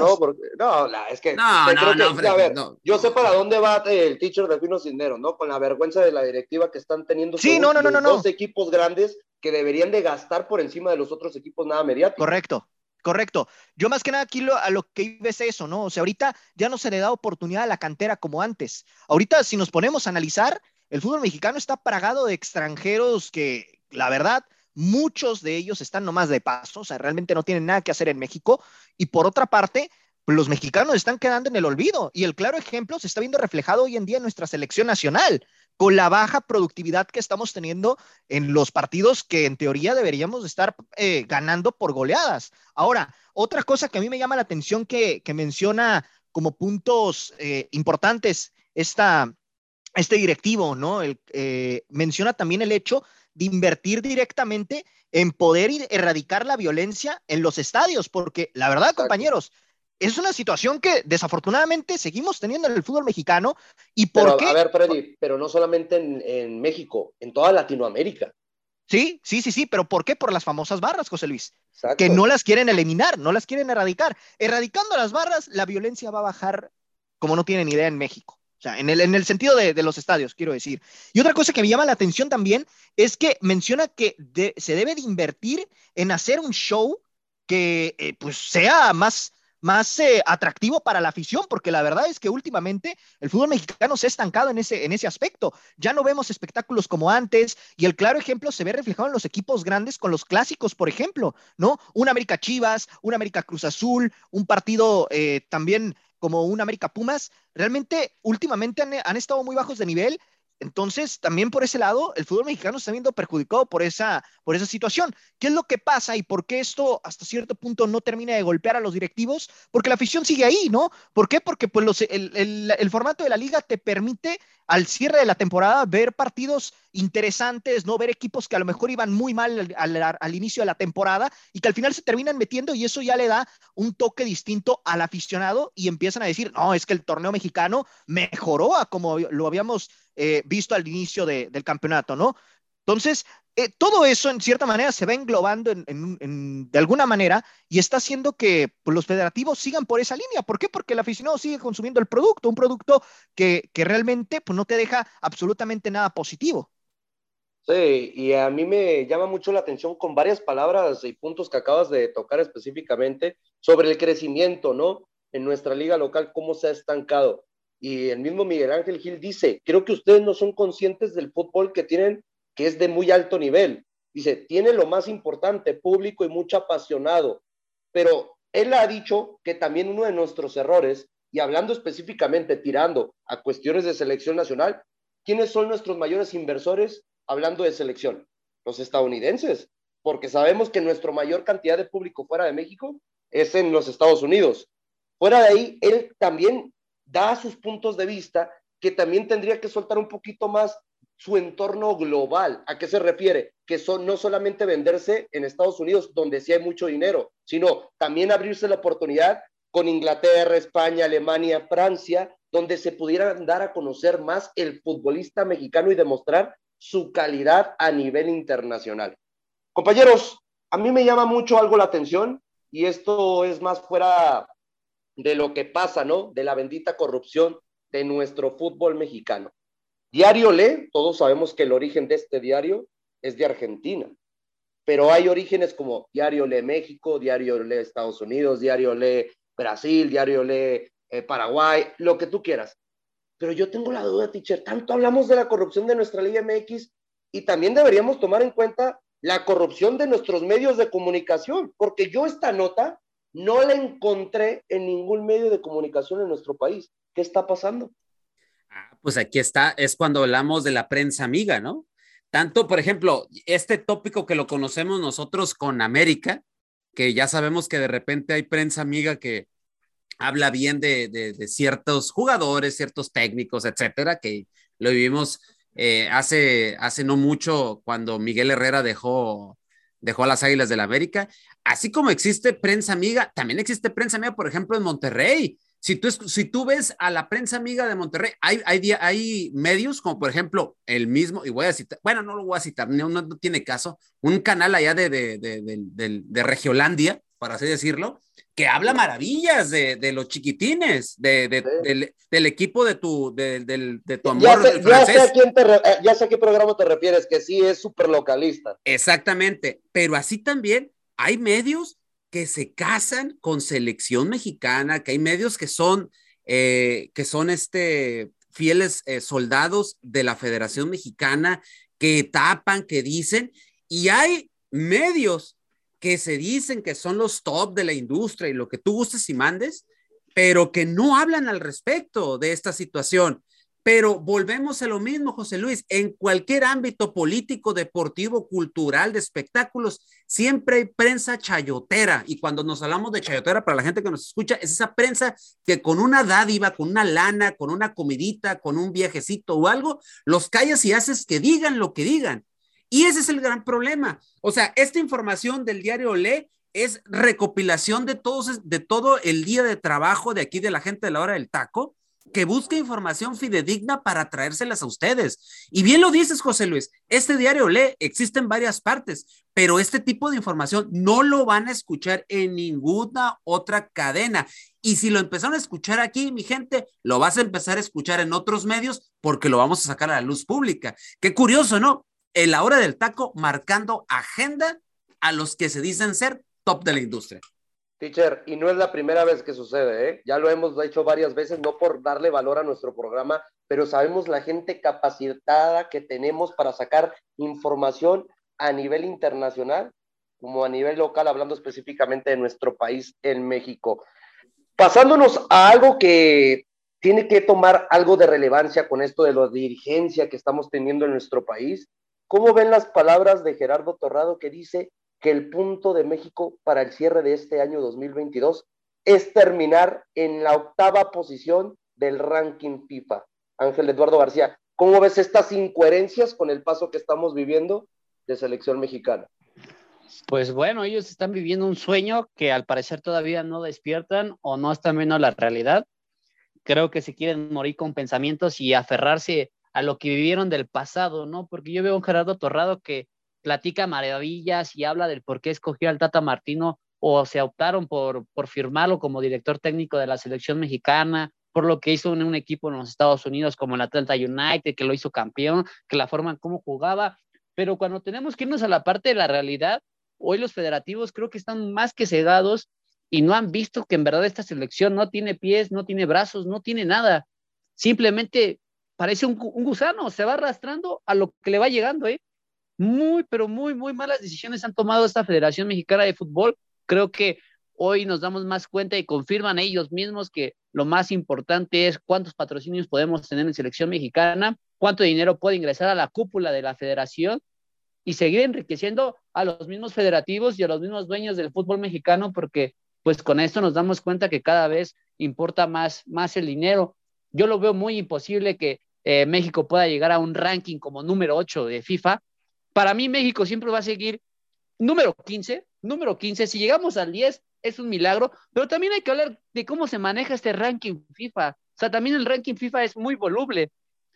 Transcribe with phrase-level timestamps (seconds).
[0.60, 4.20] No, no, es que, no, no, no, a ver, yo sé para dónde va el
[4.20, 5.38] teacher de Fino Cisneros, ¿no?
[5.38, 8.70] Con la vergüenza de la directiva que están teniendo sí, no, no, no, dos equipos
[8.70, 12.24] grandes que deberían de gastar por encima de los otros equipos nada mediáticos.
[12.24, 12.68] Correcto,
[13.02, 13.48] correcto.
[13.76, 15.86] Yo más que nada aquí a lo que iba es eso, ¿no?
[15.86, 18.86] O sea, ahorita ya no se le da oportunidad a la cantera como antes.
[19.08, 24.10] Ahorita, si nos ponemos a analizar, el fútbol mexicano está plagado de extranjeros que, la
[24.10, 27.92] verdad, muchos de ellos están nomás de paso, o sea, realmente no tienen nada que
[27.92, 28.64] hacer en México.
[28.96, 29.90] Y por otra parte,
[30.28, 32.12] los mexicanos están quedando en el olvido.
[32.14, 35.46] Y el claro ejemplo se está viendo reflejado hoy en día en nuestra selección nacional,
[35.78, 37.98] con la baja productividad que estamos teniendo
[38.28, 42.52] en los partidos que en teoría deberíamos estar eh, ganando por goleadas.
[42.76, 47.70] Ahora, otra cosa que a mí me llama la atención que, menciona como puntos eh,
[47.72, 49.34] importantes esta,
[49.98, 51.02] este directivo, ¿no?
[51.04, 57.58] Eh, menciona también el hecho de invertir directamente en poder erradicar la violencia en los
[57.58, 59.52] estadios, porque la verdad, compañeros,
[60.00, 63.56] es una situación que desafortunadamente seguimos teniendo en el fútbol mexicano.
[63.96, 64.46] ¿Y por pero, qué?
[64.46, 68.32] A ver, Freddy, pero no solamente en, México, en toda Latinoamérica.
[68.90, 70.16] Sí, sí, sí, sí, pero ¿por qué?
[70.16, 71.54] Por las famosas barras, José Luis,
[71.98, 74.16] que no las quieren eliminar, no las quieren erradicar.
[74.40, 76.72] Erradicando las barras, la violencia va a bajar
[77.20, 78.37] como no tienen idea en México.
[78.60, 80.82] O sea, en el, en el sentido de, de, los estadios, quiero decir.
[81.14, 82.66] Y otra cosa que me llama la atención también
[82.96, 84.16] es que menciona que
[84.58, 87.00] se debe de invertir en hacer un show
[87.48, 92.20] que eh, pues sea más, más eh, atractivo para la afición, porque la verdad es
[92.20, 95.54] que últimamente el fútbol mexicano se ha estancado en ese, en ese aspecto.
[95.78, 99.26] Ya no vemos espectáculos como antes y el claro ejemplo se ve reflejado en los
[99.26, 101.80] equipos grandes con los clásicos, por ejemplo, ¿no?
[101.94, 107.32] Un América Chivas, un América Cruz Azul, un partido eh, también como un América Pumas,
[107.54, 110.20] realmente últimamente han, estado muy bajos de nivel
[110.60, 114.66] entonces, también por ese lado, el fútbol mexicano está viendo perjudicado por esa, por esa
[114.66, 115.14] situación.
[115.38, 118.42] ¿Qué es lo que pasa y por qué esto hasta cierto punto no termina de
[118.42, 119.50] golpear a los directivos?
[119.72, 120.92] Porque la afición sigue ahí, ¿no?
[121.14, 121.42] ¿Por qué?
[121.42, 126.14] Porque pues, el, formato de la liga te permite al cierre de la temporada ver
[126.14, 130.66] partidos interesantes, no ver equipos que a lo mejor iban muy mal al, inicio de
[130.66, 133.94] la temporada y que al final se terminan metiendo y eso ya le da un
[133.94, 138.76] toque distinto al aficionado y empiezan a decir, no, es que el torneo mexicano mejoró
[138.76, 142.36] a como lo habíamos eh, visto al inicio de, del campeonato, ¿no?
[142.80, 147.06] Entonces, eh, todo eso en cierta manera se va englobando en, en, en, de alguna
[147.06, 150.44] manera y está haciendo que pues, los federativos sigan por esa línea.
[150.44, 150.70] ¿Por qué?
[150.70, 153.04] Porque el aficionado sigue consumiendo el producto, un producto
[153.36, 156.72] que, que realmente pues, no te deja absolutamente nada positivo.
[157.68, 161.58] Sí, y a mí me llama mucho la atención con varias palabras y puntos que
[161.58, 165.10] acabas de tocar específicamente sobre el crecimiento, ¿no?
[165.34, 167.44] En nuestra liga local, cómo se ha estancado.
[167.82, 171.74] Y el mismo Miguel Ángel Gil dice, creo que ustedes no son conscientes del fútbol
[171.74, 172.24] que tienen,
[172.56, 173.86] que es de muy alto nivel.
[174.14, 177.44] Dice, tiene lo más importante, público y mucho apasionado.
[177.92, 183.42] Pero él ha dicho que también uno de nuestros errores, y hablando específicamente, tirando a
[183.42, 184.82] cuestiones de selección nacional,
[185.26, 188.28] ¿quiénes son nuestros mayores inversores hablando de selección?
[188.66, 189.70] Los estadounidenses,
[190.02, 193.00] porque sabemos que nuestra mayor cantidad de público fuera de México
[193.32, 194.70] es en los Estados Unidos.
[195.20, 196.74] Fuera de ahí, él también
[197.06, 200.78] da sus puntos de vista que también tendría que soltar un poquito más
[201.18, 202.64] su entorno global.
[202.68, 203.54] ¿A qué se refiere?
[203.66, 208.32] Que son no solamente venderse en Estados Unidos, donde sí hay mucho dinero, sino también
[208.32, 214.52] abrirse la oportunidad con Inglaterra, España, Alemania, Francia, donde se pudieran dar a conocer más
[214.56, 219.16] el futbolista mexicano y demostrar su calidad a nivel internacional.
[219.74, 220.40] Compañeros,
[220.72, 224.48] a mí me llama mucho algo la atención y esto es más fuera
[225.16, 226.32] de lo que pasa, ¿no?
[226.34, 227.60] De la bendita corrupción
[227.92, 229.52] de nuestro fútbol mexicano.
[230.12, 232.88] Diario Le, todos sabemos que el origen de este diario
[233.22, 234.10] es de Argentina,
[234.86, 240.44] pero hay orígenes como Diario Le México, Diario Le Estados Unidos, Diario Le Brasil, Diario
[240.44, 242.78] Le eh, Paraguay, lo que tú quieras.
[243.38, 246.92] Pero yo tengo la duda, teacher, tanto hablamos de la corrupción de nuestra Liga MX
[247.32, 252.26] y también deberíamos tomar en cuenta la corrupción de nuestros medios de comunicación, porque yo
[252.26, 253.00] esta nota
[253.34, 256.92] no la encontré en ningún medio de comunicación en nuestro país.
[257.14, 257.92] ¿Qué está pasando?
[258.70, 261.86] Ah, pues aquí está, es cuando hablamos de la prensa amiga, ¿no?
[262.30, 266.44] Tanto, por ejemplo, este tópico que lo conocemos nosotros con América,
[266.94, 269.48] que ya sabemos que de repente hay prensa amiga que
[270.18, 274.48] habla bien de, de, de ciertos jugadores, ciertos técnicos, etcétera, que
[274.80, 275.40] lo vivimos
[275.76, 279.58] eh, hace, hace no mucho cuando Miguel Herrera dejó
[280.00, 281.28] dejó a las Águilas del la América.
[281.64, 285.60] Así como existe prensa amiga, también existe prensa amiga, por ejemplo, en Monterrey.
[285.80, 290.02] Si tú, si tú ves a la prensa amiga de Monterrey, hay, hay, hay medios
[290.02, 292.90] como, por ejemplo, el mismo, y voy a citar, bueno, no lo voy a citar,
[292.90, 297.66] no, no, tiene caso, un canal allá de, de, de, de, de Regiolandia, para así
[297.66, 298.20] decirlo,
[298.58, 301.68] que habla maravillas de, de los chiquitines, de, de, sí.
[301.84, 304.44] del, del, equipo de tu, de, tu amor.
[304.44, 307.28] Ya sé, ya, sé a quién te, eh, ya sé a qué programa te refieres,
[307.30, 308.76] que sí es súper localista.
[308.84, 312.00] Exactamente, pero así también hay medios
[312.32, 316.10] que se casan con selección mexicana, que hay medios que son,
[316.48, 321.62] eh, que son este, fieles eh, soldados de la Federación Mexicana,
[322.00, 323.52] que tapan, que dicen,
[323.88, 325.57] y hay medios
[326.00, 329.30] que se dicen que son los top de la industria y lo que tú gustes
[329.30, 329.86] y mandes,
[330.34, 333.44] pero que no hablan al respecto de esta situación.
[333.88, 340.02] Pero volvemos a lo mismo, José Luis, en cualquier ámbito político, deportivo, cultural, de espectáculos,
[340.28, 342.26] siempre hay prensa chayotera.
[342.28, 345.38] Y cuando nos hablamos de chayotera, para la gente que nos escucha, es esa prensa
[345.66, 350.02] que con una dádiva, con una lana, con una comidita, con un viajecito o algo,
[350.26, 352.44] los callas y haces que digan lo que digan.
[352.90, 354.20] Y ese es el gran problema.
[354.42, 359.64] O sea, esta información del diario Le es recopilación de, todos, de todo el día
[359.64, 361.96] de trabajo de aquí de la gente de la hora del taco,
[362.34, 365.68] que busca información fidedigna para traérselas a ustedes.
[365.72, 370.00] Y bien lo dices, José Luis, este diario Le existe en varias partes, pero este
[370.00, 374.48] tipo de información no lo van a escuchar en ninguna otra cadena.
[374.82, 378.20] Y si lo empezaron a escuchar aquí, mi gente, lo vas a empezar a escuchar
[378.20, 380.96] en otros medios porque lo vamos a sacar a la luz pública.
[381.20, 382.06] Qué curioso, ¿no?
[382.38, 384.80] En la del taco marcando agenda
[385.22, 387.42] a los que se dicen ser top de la industria.
[387.98, 390.22] Teacher, y no es la primera vez que sucede, ¿eh?
[390.24, 394.28] ya lo hemos hecho varias veces, no por darle valor a nuestro programa, pero sabemos
[394.28, 398.28] la gente capacitada que tenemos para sacar información
[398.60, 399.92] a nivel internacional
[400.40, 404.06] como a nivel local, hablando específicamente de nuestro país en México.
[404.76, 406.68] Pasándonos a algo que
[407.00, 411.12] tiene que tomar algo de relevancia con esto de la dirigencia que estamos teniendo en
[411.12, 411.90] nuestro país,
[412.28, 416.82] ¿cómo ven las palabras de Gerardo Torrado que dice que el punto de México para
[416.82, 418.66] el cierre de este año 2022
[419.06, 423.26] es terminar en la octava posición del ranking FIFA.
[423.58, 427.88] Ángel Eduardo García, ¿cómo ves estas incoherencias con el paso que estamos viviendo
[428.28, 429.28] de selección mexicana?
[430.28, 434.72] Pues bueno, ellos están viviendo un sueño que al parecer todavía no despiertan o no
[434.72, 435.86] están viendo la realidad.
[436.64, 441.28] Creo que se quieren morir con pensamientos y aferrarse a lo que vivieron del pasado,
[441.28, 441.46] ¿no?
[441.46, 443.08] Porque yo veo a un Gerardo Torrado que
[443.44, 448.26] platica maravillas y habla del por qué escogió al Tata Martino o se optaron por,
[448.34, 452.34] por firmarlo como director técnico de la selección mexicana, por lo que hizo en un
[452.34, 456.08] equipo en los Estados Unidos como el Atlanta United, que lo hizo campeón, que la
[456.08, 457.20] forma en cómo jugaba.
[457.54, 459.84] Pero cuando tenemos que irnos a la parte de la realidad,
[460.18, 462.68] hoy los federativos creo que están más que cegados
[463.12, 466.48] y no han visto que en verdad esta selección no tiene pies, no tiene brazos,
[466.48, 467.28] no tiene nada.
[467.76, 468.60] Simplemente
[468.98, 472.20] parece un, un gusano, se va arrastrando a lo que le va llegando, ¿eh?
[472.78, 476.58] muy, pero muy, muy malas decisiones han tomado esta Federación Mexicana de Fútbol.
[476.86, 477.40] Creo que
[477.74, 482.34] hoy nos damos más cuenta y confirman ellos mismos que lo más importante es cuántos
[482.34, 486.76] patrocinios podemos tener en selección mexicana, cuánto dinero puede ingresar a la cúpula de la
[486.76, 487.40] federación
[488.04, 492.32] y seguir enriqueciendo a los mismos federativos y a los mismos dueños del fútbol mexicano,
[492.32, 496.96] porque pues con esto nos damos cuenta que cada vez importa más, más el dinero.
[497.32, 501.38] Yo lo veo muy imposible que eh, México pueda llegar a un ranking como número
[501.38, 502.22] 8 de FIFA,
[502.74, 504.20] para mí México siempre va a seguir
[504.78, 506.46] número 15, número 15.
[506.46, 509.98] Si llegamos al 10 es un milagro, pero también hay que hablar de cómo se
[509.98, 511.52] maneja este ranking FIFA.
[511.52, 513.72] O sea, también el ranking FIFA es muy voluble.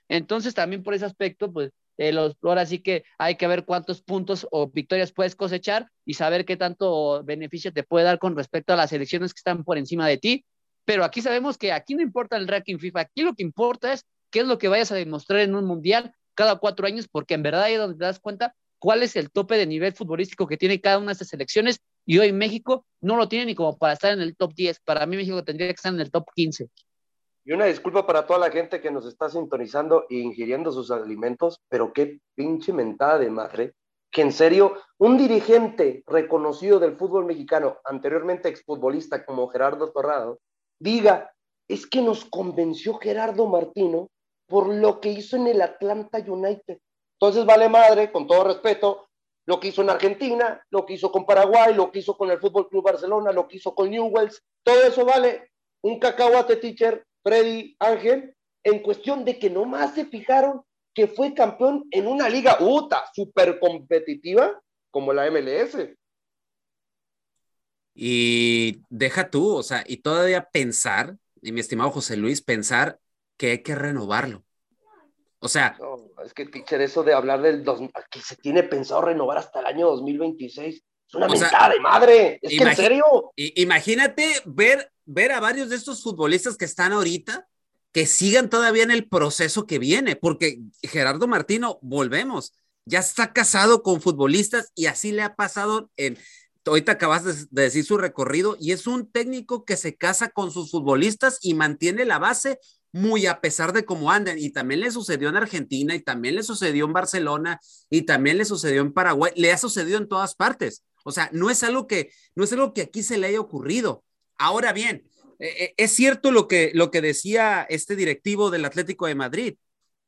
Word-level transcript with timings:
Entonces, 0.10 0.54
también 0.54 0.84
por 0.84 0.94
ese 0.94 1.06
aspecto, 1.06 1.54
pues, 1.54 1.72
eh, 1.96 2.12
los, 2.12 2.36
ahora 2.44 2.66
sí 2.66 2.80
que 2.80 3.06
hay 3.18 3.38
que 3.38 3.48
ver 3.48 3.64
cuántos 3.64 4.02
puntos 4.02 4.46
o 4.52 4.68
victorias 4.68 5.14
puedes 5.14 5.38
cosechar 5.38 5.88
y 6.04 6.16
saber 6.16 6.44
qué 6.44 6.58
tanto 6.58 7.24
beneficio 7.24 7.72
te 7.72 7.84
puede 7.84 8.04
dar 8.04 8.20
con 8.20 8.36
respecto 8.36 8.74
a 8.74 8.76
las 8.76 8.92
elecciones 8.92 9.34
que 9.34 9.40
están 9.40 9.64
por 9.64 9.78
encima 9.78 10.06
de 10.06 10.18
ti. 10.18 10.46
Pero 10.84 11.06
aquí 11.06 11.22
sabemos 11.22 11.58
que 11.58 11.72
aquí 11.72 11.96
no 11.96 12.02
importa 12.02 12.36
el 12.36 12.50
ranking 12.50 12.78
FIFA, 12.78 13.00
aquí 13.00 13.22
lo 13.22 13.34
que 13.34 13.44
importa 13.44 13.94
es 13.94 14.06
qué 14.32 14.40
es 14.40 14.48
lo 14.48 14.58
que 14.58 14.68
vayas 14.68 14.92
a 14.92 14.96
demostrar 14.96 15.42
en 15.42 15.56
un 15.56 15.66
mundial 15.66 16.16
cada 16.34 16.56
cuatro 16.56 16.88
años, 16.88 17.08
porque 17.08 17.36
en 17.36 17.44
verdad 17.44 17.64
ahí 17.64 17.74
es 17.74 17.80
donde 17.80 17.98
te 17.98 18.06
das 18.06 18.20
cuenta 18.20 18.56
cuál 18.80 19.04
es 19.04 19.16
el 19.16 19.30
tope 19.30 19.58
de 19.58 19.68
nivel 19.68 19.94
futbolístico 19.94 20.48
que 20.48 20.58
tiene 20.58 20.82
cada 20.82 20.98
una 20.98 21.08
de 21.08 21.14
estas 21.14 21.28
selecciones, 21.28 21.80
y 22.06 22.18
hoy 22.18 22.32
México 22.32 22.86
no 23.00 23.16
lo 23.16 23.30
tiene 23.30 23.46
ni 23.46 23.56
como 23.56 23.78
para 23.78 23.94
estar 23.94 24.12
en 24.12 24.22
el 24.22 24.36
top 24.36 24.54
10. 24.54 24.80
Para 24.80 25.06
mí 25.06 25.18
México 25.18 25.44
tendría 25.44 25.68
que 25.68 25.76
estar 25.76 25.94
en 25.94 26.00
el 26.00 26.10
top 26.10 26.26
15. 26.34 26.68
Y 27.44 27.54
una 27.54 27.66
disculpa 27.66 28.06
para 28.06 28.26
toda 28.26 28.40
la 28.40 28.52
gente 28.52 28.82
que 28.82 28.92
nos 28.92 29.06
está 29.06 29.30
sintonizando 29.30 30.06
e 30.10 30.16
ingiriendo 30.16 30.72
sus 30.72 30.92
alimentos, 30.92 31.60
pero 31.70 31.92
qué 31.92 32.20
pinche 32.36 32.72
mentada 32.72 33.18
de 33.18 33.30
madre, 33.30 33.74
que 34.12 34.22
en 34.22 34.32
serio, 34.32 34.78
un 34.98 35.18
dirigente 35.18 36.04
reconocido 36.06 36.80
del 36.80 36.98
fútbol 36.98 37.26
mexicano, 37.26 37.78
anteriormente 37.86 38.50
exfutbolista 38.50 39.26
como 39.26 39.48
Gerardo 39.48 39.92
Torrado, 39.92 40.40
diga, 40.80 41.32
es 41.68 41.88
que 41.88 42.02
nos 42.02 42.26
convenció 42.26 42.96
Gerardo 42.96 43.48
Martino 43.48 44.10
por 44.52 44.68
lo 44.68 45.00
que 45.00 45.10
hizo 45.10 45.38
en 45.38 45.48
el 45.48 45.62
Atlanta 45.62 46.18
United. 46.20 46.78
Entonces 47.18 47.46
vale 47.46 47.70
madre, 47.70 48.12
con 48.12 48.28
todo 48.28 48.44
respeto, 48.44 49.08
lo 49.46 49.62
que 49.62 49.70
hizo 49.70 49.82
en 49.82 49.90
Argentina, 49.90 50.62
lo 50.70 50.86
que 50.86 50.96
hizo 50.96 51.10
con 51.10 51.26
Paraguay, 51.26 51.74
lo 51.74 51.90
que 51.90 52.00
hizo 52.00 52.18
con 52.18 52.30
el 52.30 52.38
Fútbol 52.38 52.68
Club 52.68 52.84
Barcelona, 52.84 53.32
lo 53.32 53.48
que 53.48 53.56
hizo 53.56 53.74
con 53.74 53.90
Newells, 53.90 54.44
todo 54.62 54.84
eso 54.84 55.06
vale 55.06 55.52
un 55.82 56.00
cacahuate 56.00 56.58
teacher, 56.58 57.06
Freddy 57.24 57.78
Ángel, 57.80 58.36
en 58.62 58.80
cuestión 58.80 59.24
de 59.24 59.40
que 59.40 59.50
nomás 59.50 59.96
se 59.96 60.06
fijaron 60.06 60.64
que 60.94 61.08
fue 61.08 61.34
campeón 61.34 61.88
en 61.90 62.08
una 62.08 62.28
liga 62.28 62.58
UTA 62.60 63.06
súper 63.14 63.58
competitiva 63.58 64.62
como 64.92 65.14
la 65.14 65.32
MLS. 65.32 65.78
Y 67.96 68.82
deja 68.90 69.30
tú, 69.30 69.56
o 69.56 69.64
sea, 69.64 69.86
y 69.88 69.98
todavía 69.98 70.50
pensar, 70.50 71.16
y 71.42 71.54
mi 71.54 71.62
estimado 71.62 71.92
José 71.92 72.18
Luis, 72.18 72.42
pensar 72.42 73.00
que 73.42 73.50
hay 73.50 73.64
que 73.64 73.74
renovarlo. 73.74 74.46
O 75.40 75.50
sea. 75.50 75.76
es 76.24 76.32
que, 76.36 76.46
teacher, 76.46 76.80
eso 76.80 77.02
de 77.02 77.16
hablar 77.16 77.42
del 77.42 77.64
dos, 77.64 77.82
que 78.12 78.20
se 78.20 78.36
tiene 78.36 78.62
pensado 78.62 79.02
renovar 79.02 79.40
hasta 79.40 79.62
el 79.62 79.66
año 79.66 79.88
2026, 79.88 80.76
es 80.76 81.16
una 81.16 81.28
mentada 81.28 81.70
de 81.70 81.80
madre. 81.80 82.40
Es 82.40 82.56
que 82.56 82.64
en 82.64 82.76
serio. 82.76 83.04
Imagínate 83.36 84.32
ver, 84.46 84.92
ver 85.06 85.32
a 85.32 85.40
varios 85.40 85.70
de 85.70 85.76
estos 85.76 86.04
futbolistas 86.04 86.56
que 86.56 86.66
están 86.66 86.92
ahorita 86.92 87.48
que 87.92 88.06
sigan 88.06 88.48
todavía 88.48 88.84
en 88.84 88.92
el 88.92 89.10
proceso 89.10 89.66
que 89.66 89.80
viene, 89.80 90.16
porque 90.16 90.60
Gerardo 90.84 91.28
Martino, 91.28 91.80
volvemos, 91.82 92.54
ya 92.86 93.00
está 93.00 93.34
casado 93.34 93.82
con 93.82 94.02
futbolistas 94.02 94.72
y 94.76 94.86
así 94.86 95.12
le 95.12 95.24
ha 95.24 95.36
pasado 95.36 95.90
en, 95.98 96.16
ahorita 96.64 96.92
acabas 96.92 97.26
de, 97.26 97.64
decir 97.64 97.86
su 97.86 97.98
recorrido 97.98 98.56
y 98.60 98.72
es 98.72 98.86
un 98.86 99.12
técnico 99.12 99.66
que 99.66 99.78
se 99.78 99.98
casa 99.98 100.30
con 100.30 100.52
sus 100.52 100.70
futbolistas 100.70 101.40
y 101.42 101.56
mantiene 101.56 102.06
la 102.06 102.20
base 102.20 102.60
muy 102.92 103.26
a 103.26 103.42
pesar 103.42 103.74
de 103.74 103.86
cómo 103.86 104.12
andan. 104.12 104.38
Y 104.38 104.50
también 104.50 104.82
le 104.82 104.92
sucedió 104.92 105.30
en 105.30 105.38
Argentina 105.38 105.96
y 105.96 106.02
también 106.02 106.36
le 106.36 106.44
sucedió 106.44 106.86
en 106.86 106.94
Barcelona 106.94 107.60
y 107.90 108.04
también 108.04 108.38
le 108.38 108.46
sucedió 108.46 108.82
en 108.82 108.94
Paraguay, 108.94 109.32
le 109.36 109.52
ha 109.52 109.58
sucedido 109.58 109.98
en 109.98 110.08
todas 110.08 110.36
partes. 110.36 110.84
O 111.04 111.12
sea, 111.12 111.30
no 111.34 111.50
es 111.50 111.64
algo 111.64 111.88
que, 111.88 112.12
no 112.36 112.44
es 112.44 112.54
algo 112.54 112.74
que 112.74 112.82
aquí 112.82 113.04
se 113.04 113.18
le 113.18 113.28
haya 113.28 113.40
ocurrido. 113.40 114.04
Ahora 114.38 114.74
bien, 114.74 115.04
eh, 115.40 115.56
eh, 115.60 115.74
es 115.78 115.92
cierto 115.92 116.32
lo 116.32 116.48
que, 116.48 116.72
lo 116.74 116.92
que 116.92 117.02
decía 117.02 117.66
este 117.70 117.96
directivo 117.96 118.52
del 118.52 118.66
Atlético 118.66 119.08
de 119.08 119.16
Madrid. 119.16 119.56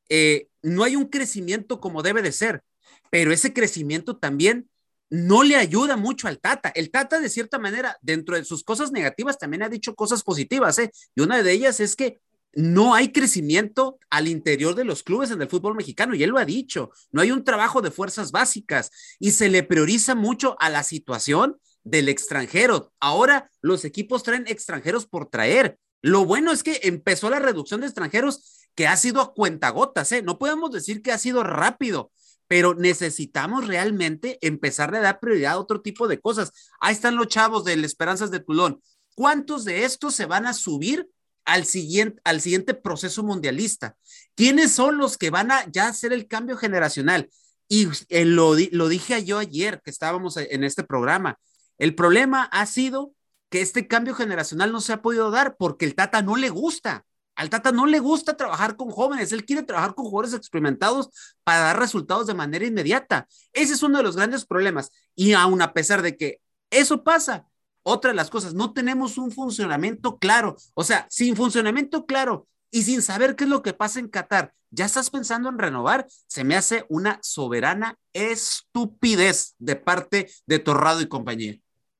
Eh, 0.08 0.48
no 0.62 0.84
hay 0.84 0.96
un 0.96 1.06
crecimiento 1.06 1.80
como 1.80 2.02
debe 2.02 2.22
de 2.22 2.32
ser, 2.32 2.62
pero 3.10 3.32
ese 3.32 3.52
crecimiento 3.52 4.16
también 4.16 4.68
no 5.10 5.42
le 5.42 5.56
ayuda 5.56 5.96
mucho 5.96 6.28
al 6.28 6.40
Tata. 6.40 6.70
El 6.74 6.90
Tata, 6.90 7.20
de 7.20 7.28
cierta 7.28 7.58
manera, 7.58 7.98
dentro 8.02 8.36
de 8.36 8.44
sus 8.44 8.64
cosas 8.64 8.92
negativas, 8.92 9.38
también 9.38 9.62
ha 9.62 9.68
dicho 9.68 9.94
cosas 9.94 10.22
positivas, 10.22 10.78
¿eh? 10.78 10.90
Y 11.14 11.20
una 11.20 11.42
de 11.42 11.52
ellas 11.52 11.80
es 11.80 11.94
que 11.94 12.20
no 12.56 12.94
hay 12.94 13.12
crecimiento 13.12 13.98
al 14.10 14.28
interior 14.28 14.74
de 14.74 14.84
los 14.84 15.02
clubes 15.02 15.30
en 15.30 15.40
el 15.42 15.48
fútbol 15.48 15.74
mexicano, 15.74 16.14
y 16.14 16.22
él 16.22 16.30
lo 16.30 16.38
ha 16.38 16.44
dicho, 16.44 16.90
no 17.12 17.22
hay 17.22 17.30
un 17.30 17.44
trabajo 17.44 17.82
de 17.82 17.90
fuerzas 17.90 18.32
básicas 18.32 18.90
y 19.18 19.32
se 19.32 19.48
le 19.48 19.62
prioriza 19.62 20.14
mucho 20.14 20.56
a 20.60 20.70
la 20.70 20.82
situación 20.82 21.56
del 21.84 22.08
extranjero. 22.08 22.92
Ahora 23.00 23.50
los 23.60 23.84
equipos 23.84 24.22
traen 24.22 24.46
extranjeros 24.46 25.06
por 25.06 25.28
traer. 25.28 25.78
Lo 26.02 26.24
bueno 26.24 26.52
es 26.52 26.62
que 26.62 26.80
empezó 26.82 27.30
la 27.30 27.38
reducción 27.38 27.80
de 27.80 27.86
extranjeros 27.86 28.68
que 28.74 28.86
ha 28.86 28.96
sido 28.96 29.20
a 29.20 29.32
cuentagotas, 29.32 30.10
¿eh? 30.12 30.22
No 30.22 30.38
podemos 30.38 30.70
decir 30.70 31.02
que 31.02 31.12
ha 31.12 31.18
sido 31.18 31.42
rápido, 31.44 32.10
pero 32.48 32.74
necesitamos 32.74 33.66
realmente 33.66 34.38
empezar 34.42 34.94
a 34.94 35.00
dar 35.00 35.20
prioridad 35.20 35.52
a 35.52 35.58
otro 35.58 35.80
tipo 35.80 36.08
de 36.08 36.20
cosas. 36.20 36.52
Ahí 36.80 36.92
están 36.92 37.16
los 37.16 37.28
chavos 37.28 37.64
de 37.64 37.74
Esperanzas 37.74 38.30
de 38.30 38.40
Tulón. 38.40 38.82
¿Cuántos 39.14 39.64
de 39.64 39.84
estos 39.84 40.14
se 40.14 40.26
van 40.26 40.46
a 40.46 40.54
subir 40.54 41.08
al 41.44 41.64
siguiente, 41.64 42.20
al 42.24 42.40
siguiente 42.40 42.74
proceso 42.74 43.22
mundialista. 43.22 43.96
¿Quiénes 44.34 44.72
son 44.72 44.98
los 44.98 45.18
que 45.18 45.30
van 45.30 45.50
a 45.52 45.70
ya 45.70 45.88
hacer 45.88 46.12
el 46.12 46.26
cambio 46.26 46.56
generacional? 46.56 47.30
Y 47.68 47.88
eh, 48.08 48.24
lo, 48.24 48.54
lo 48.72 48.88
dije 48.88 49.24
yo 49.24 49.38
ayer 49.38 49.80
que 49.82 49.90
estábamos 49.90 50.36
en 50.36 50.64
este 50.64 50.84
programa. 50.84 51.38
El 51.78 51.94
problema 51.94 52.44
ha 52.44 52.66
sido 52.66 53.14
que 53.50 53.60
este 53.60 53.86
cambio 53.86 54.14
generacional 54.14 54.72
no 54.72 54.80
se 54.80 54.92
ha 54.92 55.02
podido 55.02 55.30
dar 55.30 55.56
porque 55.56 55.84
el 55.84 55.94
Tata 55.94 56.22
no 56.22 56.36
le 56.36 56.50
gusta. 56.50 57.04
Al 57.36 57.50
Tata 57.50 57.72
no 57.72 57.86
le 57.86 57.98
gusta 57.98 58.36
trabajar 58.36 58.76
con 58.76 58.90
jóvenes, 58.90 59.32
él 59.32 59.44
quiere 59.44 59.62
trabajar 59.62 59.94
con 59.94 60.04
jugadores 60.06 60.34
experimentados 60.34 61.10
para 61.42 61.60
dar 61.60 61.78
resultados 61.78 62.26
de 62.26 62.34
manera 62.34 62.64
inmediata. 62.64 63.26
Ese 63.52 63.74
es 63.74 63.82
uno 63.82 63.98
de 63.98 64.04
los 64.04 64.16
grandes 64.16 64.44
problemas. 64.46 64.90
Y 65.14 65.32
aún 65.32 65.62
a 65.62 65.72
pesar 65.72 66.02
de 66.02 66.16
que 66.16 66.40
eso 66.70 67.02
pasa, 67.02 67.46
otra 67.84 68.10
de 68.10 68.16
las 68.16 68.30
cosas, 68.30 68.54
no 68.54 68.72
tenemos 68.72 69.18
un 69.18 69.30
funcionamiento 69.30 70.18
claro. 70.18 70.56
O 70.74 70.82
sea, 70.82 71.06
sin 71.10 71.36
funcionamiento 71.36 72.06
claro 72.06 72.46
y 72.70 72.82
sin 72.82 73.02
saber 73.02 73.36
qué 73.36 73.44
es 73.44 73.50
lo 73.50 73.62
que 73.62 73.74
pasa 73.74 74.00
en 74.00 74.08
Qatar, 74.08 74.52
¿ya 74.70 74.86
estás 74.86 75.10
pensando 75.10 75.48
en 75.48 75.58
renovar? 75.58 76.06
Se 76.26 76.42
me 76.42 76.56
hace 76.56 76.84
una 76.88 77.20
soberana 77.22 77.96
estupidez 78.12 79.54
de 79.58 79.76
parte 79.76 80.28
de 80.46 80.58
Torrado 80.58 81.00
y 81.00 81.08
compañía. 81.08 81.54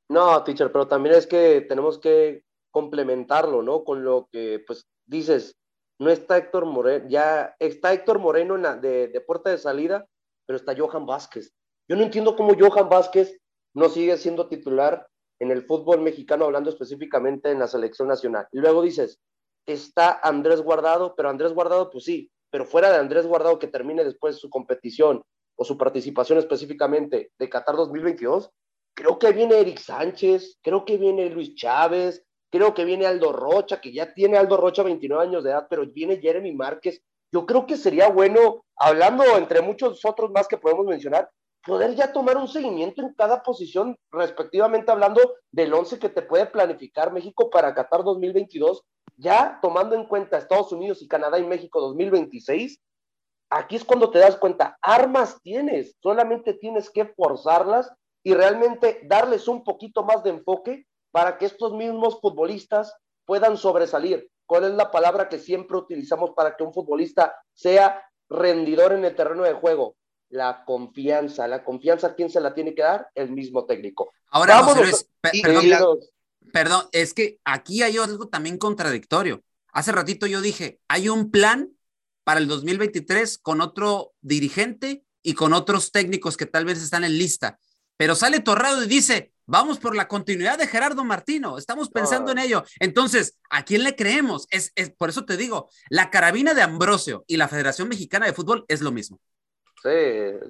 No, 0.08 0.42
teacher, 0.42 0.72
pero 0.72 0.88
también 0.88 1.14
es 1.14 1.26
que 1.26 1.60
tenemos 1.68 1.98
que 1.98 2.44
complementarlo, 2.70 3.62
¿no? 3.62 3.84
Con 3.84 4.04
lo 4.04 4.28
que, 4.32 4.62
pues, 4.66 4.86
dices, 5.06 5.54
no 5.98 6.10
está 6.10 6.36
Héctor 6.36 6.66
Moreno, 6.66 7.06
ya 7.08 7.54
está 7.58 7.92
Héctor 7.92 8.18
Moreno 8.18 8.58
de, 8.58 9.08
de 9.08 9.20
puerta 9.20 9.50
de 9.50 9.58
salida, 9.58 10.06
pero 10.46 10.56
está 10.56 10.74
Johan 10.76 11.06
Vázquez. 11.06 11.52
Yo 11.88 11.96
no 11.96 12.02
entiendo 12.02 12.34
cómo 12.36 12.54
Johan 12.58 12.88
Vázquez 12.88 13.38
no 13.74 13.88
sigue 13.88 14.16
siendo 14.16 14.48
titular 14.48 15.06
en 15.40 15.50
el 15.50 15.62
fútbol 15.62 16.00
mexicano, 16.00 16.44
hablando 16.44 16.70
específicamente 16.70 17.50
en 17.50 17.58
la 17.58 17.66
selección 17.66 18.08
nacional. 18.08 18.46
Y 18.52 18.58
luego 18.58 18.82
dices, 18.82 19.20
está 19.66 20.20
Andrés 20.22 20.60
Guardado, 20.62 21.14
pero 21.16 21.30
Andrés 21.30 21.52
Guardado, 21.52 21.90
pues 21.90 22.04
sí, 22.04 22.30
pero 22.50 22.64
fuera 22.64 22.90
de 22.90 22.98
Andrés 22.98 23.26
Guardado 23.26 23.58
que 23.58 23.66
termine 23.66 24.04
después 24.04 24.36
su 24.36 24.48
competición 24.48 25.22
o 25.56 25.64
su 25.64 25.76
participación 25.76 26.38
específicamente 26.38 27.32
de 27.38 27.48
Qatar 27.48 27.76
2022, 27.76 28.50
creo 28.94 29.18
que 29.18 29.32
viene 29.32 29.58
Eric 29.58 29.78
Sánchez, 29.78 30.58
creo 30.62 30.84
que 30.84 30.96
viene 30.96 31.30
Luis 31.30 31.54
Chávez, 31.54 32.24
creo 32.50 32.72
que 32.74 32.84
viene 32.84 33.06
Aldo 33.06 33.32
Rocha, 33.32 33.80
que 33.80 33.92
ya 33.92 34.14
tiene 34.14 34.38
Aldo 34.38 34.56
Rocha 34.56 34.82
29 34.82 35.24
años 35.24 35.44
de 35.44 35.50
edad, 35.50 35.66
pero 35.68 35.86
viene 35.86 36.20
Jeremy 36.20 36.52
Márquez. 36.52 37.02
Yo 37.32 37.46
creo 37.46 37.66
que 37.66 37.76
sería 37.76 38.08
bueno, 38.08 38.64
hablando 38.76 39.24
entre 39.36 39.60
muchos 39.60 40.04
otros 40.04 40.30
más 40.30 40.46
que 40.46 40.58
podemos 40.58 40.86
mencionar, 40.86 41.28
poder 41.64 41.94
ya 41.94 42.12
tomar 42.12 42.37
un 42.37 42.48
seguimiento 42.48 43.03
en 43.03 43.14
cada 43.14 43.42
posición, 43.42 43.96
respectivamente 44.12 44.92
hablando 44.92 45.20
del 45.50 45.72
11 45.72 45.98
que 45.98 46.09
te 46.09 46.22
puede 46.22 46.46
planificar 46.46 47.12
México 47.12 47.50
para 47.50 47.74
Qatar 47.74 48.05
2022, 48.05 48.83
ya 49.16 49.59
tomando 49.62 49.94
en 49.94 50.07
cuenta 50.07 50.38
Estados 50.38 50.72
Unidos 50.72 51.00
y 51.03 51.09
Canadá 51.09 51.38
y 51.38 51.46
México 51.46 51.81
2026, 51.81 52.81
aquí 53.50 53.77
es 53.77 53.85
cuando 53.85 54.11
te 54.11 54.18
das 54.18 54.37
cuenta, 54.37 54.77
armas 54.83 55.40
tienes, 55.42 55.96
solamente 56.03 56.55
tienes 56.55 56.90
que 56.90 57.07
forzarlas 57.07 57.90
y 58.22 58.35
realmente 58.35 59.00
darles 59.05 59.48
un 59.48 59.64
poquito 59.64 60.03
más 60.03 60.22
de 60.22 60.31
enfoque 60.31 60.87
para 61.11 61.38
que 61.38 61.46
estos 61.46 61.72
mismos 61.72 62.20
futbolistas 62.20 62.94
puedan 63.24 63.57
sobresalir. 63.57 64.29
¿Cuál 64.46 64.64
es 64.64 64.72
la 64.72 64.90
palabra 64.90 65.29
que 65.29 65.38
siempre 65.38 65.77
utilizamos 65.79 66.33
para 66.33 66.57
que 66.57 66.64
un 66.64 66.74
futbolista 66.74 67.35
sea 67.55 68.03
rendidor 68.29 68.92
en 68.92 69.05
el 69.05 69.14
terreno 69.14 69.44
de 69.44 69.55
juego? 69.55 69.96
La 70.30 70.64
confianza. 70.64 71.46
La 71.46 71.64
confianza, 71.64 72.14
¿quién 72.14 72.30
se 72.30 72.40
la 72.40 72.54
tiene 72.54 72.74
que 72.74 72.82
dar? 72.82 73.08
El 73.14 73.30
mismo 73.30 73.64
técnico. 73.64 74.12
Ahora, 74.30 74.62
José 74.62 75.06
perdón, 75.20 76.00
perdón, 76.52 76.88
es 76.92 77.14
que 77.14 77.38
aquí 77.44 77.82
hay 77.82 77.96
algo 77.96 78.28
también 78.28 78.58
contradictorio. 78.58 79.42
Hace 79.72 79.92
ratito 79.92 80.26
yo 80.26 80.40
dije, 80.40 80.80
hay 80.88 81.08
un 81.08 81.30
plan 81.30 81.70
para 82.24 82.40
el 82.40 82.48
2023 82.48 83.38
con 83.38 83.60
otro 83.60 84.12
dirigente 84.20 85.04
y 85.22 85.34
con 85.34 85.52
otros 85.52 85.92
técnicos 85.92 86.37
que 86.37 86.46
tal 86.46 86.64
vez 86.64 86.82
están 86.82 87.04
en 87.04 87.18
lista. 87.18 87.58
Pero 87.96 88.14
sale 88.14 88.40
Torrado 88.40 88.82
y 88.82 88.88
dice, 88.88 89.32
vamos 89.46 89.78
por 89.78 89.94
la 89.94 90.08
continuidad 90.08 90.58
de 90.58 90.66
Gerardo 90.66 91.04
Martino, 91.04 91.58
estamos 91.58 91.90
pensando 91.90 92.32
en 92.32 92.38
ello. 92.38 92.64
Entonces, 92.80 93.38
¿a 93.50 93.64
quién 93.64 93.84
le 93.84 93.94
creemos? 93.94 94.46
Es, 94.50 94.72
es, 94.74 94.90
por 94.90 95.10
eso 95.10 95.24
te 95.24 95.37
digo, 95.37 95.70
la 95.90 96.10
carabina 96.10 96.54
de 96.54 96.62
Ambrosio 96.62 97.24
y 97.26 97.37
la 97.37 97.48
Federación 97.48 97.88
Mexicana 97.88 98.26
de 98.26 98.32
Fútbol 98.32 98.64
es 98.68 98.80
lo 98.80 98.90
mismo. 98.90 99.20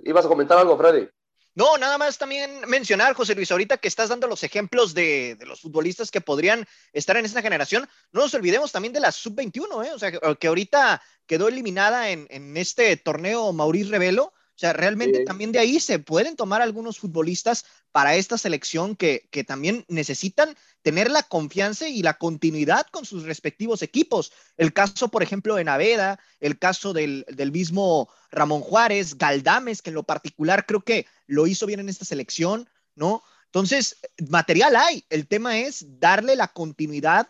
Ibas 0.04 0.24
a 0.24 0.28
comentar 0.28 0.58
algo, 0.58 0.76
Freddy. 0.76 1.08
No, 1.56 1.78
nada 1.78 1.98
más 1.98 2.18
también 2.18 2.62
mencionar, 2.66 3.14
José 3.14 3.36
Luis, 3.36 3.52
ahorita 3.52 3.76
que 3.76 3.86
estás 3.86 4.08
dando 4.08 4.26
los 4.26 4.42
ejemplos 4.42 4.92
de, 4.92 5.36
de 5.38 5.46
los 5.46 5.60
futbolistas 5.60 6.10
que 6.10 6.20
podrían 6.20 6.66
estar 6.92 7.16
en 7.16 7.24
esta 7.24 7.42
generación, 7.42 7.88
no 8.10 8.22
nos 8.22 8.34
olvidemos 8.34 8.72
también 8.72 8.92
de 8.92 8.98
la 8.98 9.12
sub-21, 9.12 9.86
¿eh? 9.86 9.92
o 9.92 9.98
sea, 9.98 10.10
que, 10.36 10.46
ahorita 10.48 11.00
quedó 11.26 11.46
eliminada 11.46 12.10
en, 12.10 12.26
en 12.30 12.56
este 12.56 12.96
torneo 12.96 13.52
Maurice 13.52 13.90
Revelo, 13.90 14.32
o 14.56 14.58
sea, 14.58 14.72
realmente 14.72 15.24
también 15.24 15.50
de 15.50 15.58
ahí 15.58 15.80
se 15.80 15.98
pueden 15.98 16.36
tomar 16.36 16.62
algunos 16.62 16.98
futbolistas 16.98 17.64
para 17.90 18.14
esta 18.14 18.38
selección 18.38 18.94
que, 18.94 19.26
que, 19.32 19.42
también 19.42 19.84
necesitan 19.88 20.56
tener 20.82 21.10
la 21.10 21.24
confianza 21.24 21.88
y 21.88 22.02
la 22.02 22.18
continuidad 22.18 22.86
con 22.92 23.04
sus 23.04 23.24
respectivos 23.24 23.82
equipos. 23.82 24.32
El 24.56 24.72
caso, 24.72 25.08
por 25.08 25.24
ejemplo, 25.24 25.56
de 25.56 25.64
Naveda, 25.64 26.20
el 26.38 26.56
caso 26.56 26.92
del, 26.92 27.24
del 27.28 27.50
mismo 27.50 28.08
Ramón 28.34 28.60
Juárez, 28.60 29.16
Galdames, 29.16 29.82
que 29.82 29.90
en 29.90 29.94
lo 29.94 30.02
particular 30.02 30.66
creo 30.66 30.82
que 30.82 31.06
lo 31.26 31.46
hizo 31.46 31.66
bien 31.66 31.80
en 31.80 31.88
esta 31.88 32.04
selección, 32.04 32.68
¿no? 32.94 33.22
Entonces, 33.46 33.98
material 34.28 34.74
hay. 34.76 35.04
El 35.10 35.28
tema 35.28 35.58
es 35.58 36.00
darle 36.00 36.34
la 36.34 36.48
continuidad 36.48 37.28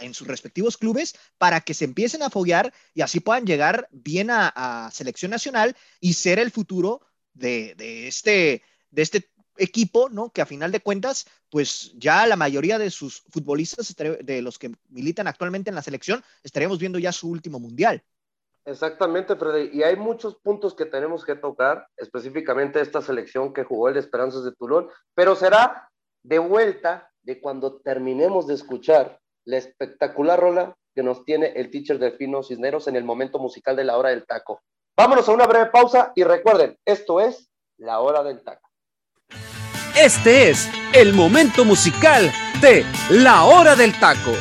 en 0.00 0.12
sus 0.12 0.26
respectivos 0.26 0.76
clubes 0.76 1.14
para 1.38 1.60
que 1.60 1.72
se 1.72 1.84
empiecen 1.84 2.22
a 2.22 2.30
foguear 2.30 2.74
y 2.94 3.00
así 3.00 3.20
puedan 3.20 3.46
llegar 3.46 3.88
bien 3.90 4.28
a, 4.30 4.90
selección 4.92 5.30
nacional 5.30 5.76
y 6.00 6.14
ser 6.14 6.38
el 6.38 6.50
futuro 6.50 7.00
de, 7.32 7.74
este, 8.06 8.62
de 8.90 9.02
este 9.02 9.30
equipo, 9.56 10.08
¿no? 10.10 10.30
Que 10.30 10.42
a 10.42 10.46
final 10.46 10.72
de 10.72 10.80
cuentas, 10.80 11.26
pues 11.48 11.92
ya 11.94 12.26
la 12.26 12.36
mayoría 12.36 12.78
de 12.78 12.90
sus 12.90 13.22
futbolistas, 13.30 13.94
de 13.96 14.42
los 14.42 14.58
que 14.58 14.72
militan 14.88 15.26
actualmente 15.26 15.70
en 15.70 15.76
la 15.76 15.82
selección, 15.82 16.22
estaríamos 16.42 16.78
viendo 16.78 16.98
ya 16.98 17.12
su 17.12 17.30
último 17.30 17.58
mundial. 17.58 18.02
Exactamente, 18.64 19.36
Freddy. 19.36 19.70
Y 19.76 19.82
hay 19.82 19.96
muchos 19.96 20.36
puntos 20.36 20.74
que 20.74 20.86
tenemos 20.86 21.24
que 21.24 21.34
tocar, 21.34 21.86
específicamente 21.96 22.80
esta 22.80 23.02
selección 23.02 23.52
que 23.52 23.64
jugó 23.64 23.88
el 23.88 23.96
Esperanzas 23.96 24.44
de 24.44 24.52
Tulón, 24.52 24.88
pero 25.14 25.34
será 25.34 25.88
de 26.22 26.38
vuelta 26.38 27.10
de 27.22 27.40
cuando 27.40 27.80
terminemos 27.80 28.46
de 28.46 28.54
escuchar 28.54 29.18
la 29.44 29.56
espectacular 29.56 30.38
rola 30.38 30.76
que 30.94 31.02
nos 31.02 31.24
tiene 31.24 31.52
el 31.56 31.70
teacher 31.70 31.98
Delfino 31.98 32.42
Cisneros 32.42 32.86
en 32.86 32.96
el 32.96 33.04
momento 33.04 33.38
musical 33.38 33.74
de 33.76 33.84
la 33.84 33.96
hora 33.96 34.10
del 34.10 34.26
taco. 34.26 34.60
Vámonos 34.96 35.28
a 35.28 35.32
una 35.32 35.46
breve 35.46 35.66
pausa 35.66 36.12
y 36.14 36.22
recuerden, 36.22 36.76
esto 36.84 37.20
es 37.20 37.50
la 37.78 38.00
hora 38.00 38.22
del 38.22 38.42
taco. 38.44 38.68
Este 39.98 40.50
es 40.50 40.68
el 40.94 41.12
momento 41.12 41.64
musical 41.64 42.30
de 42.60 42.84
la 43.10 43.44
hora 43.44 43.74
del 43.74 43.98
taco. 43.98 44.32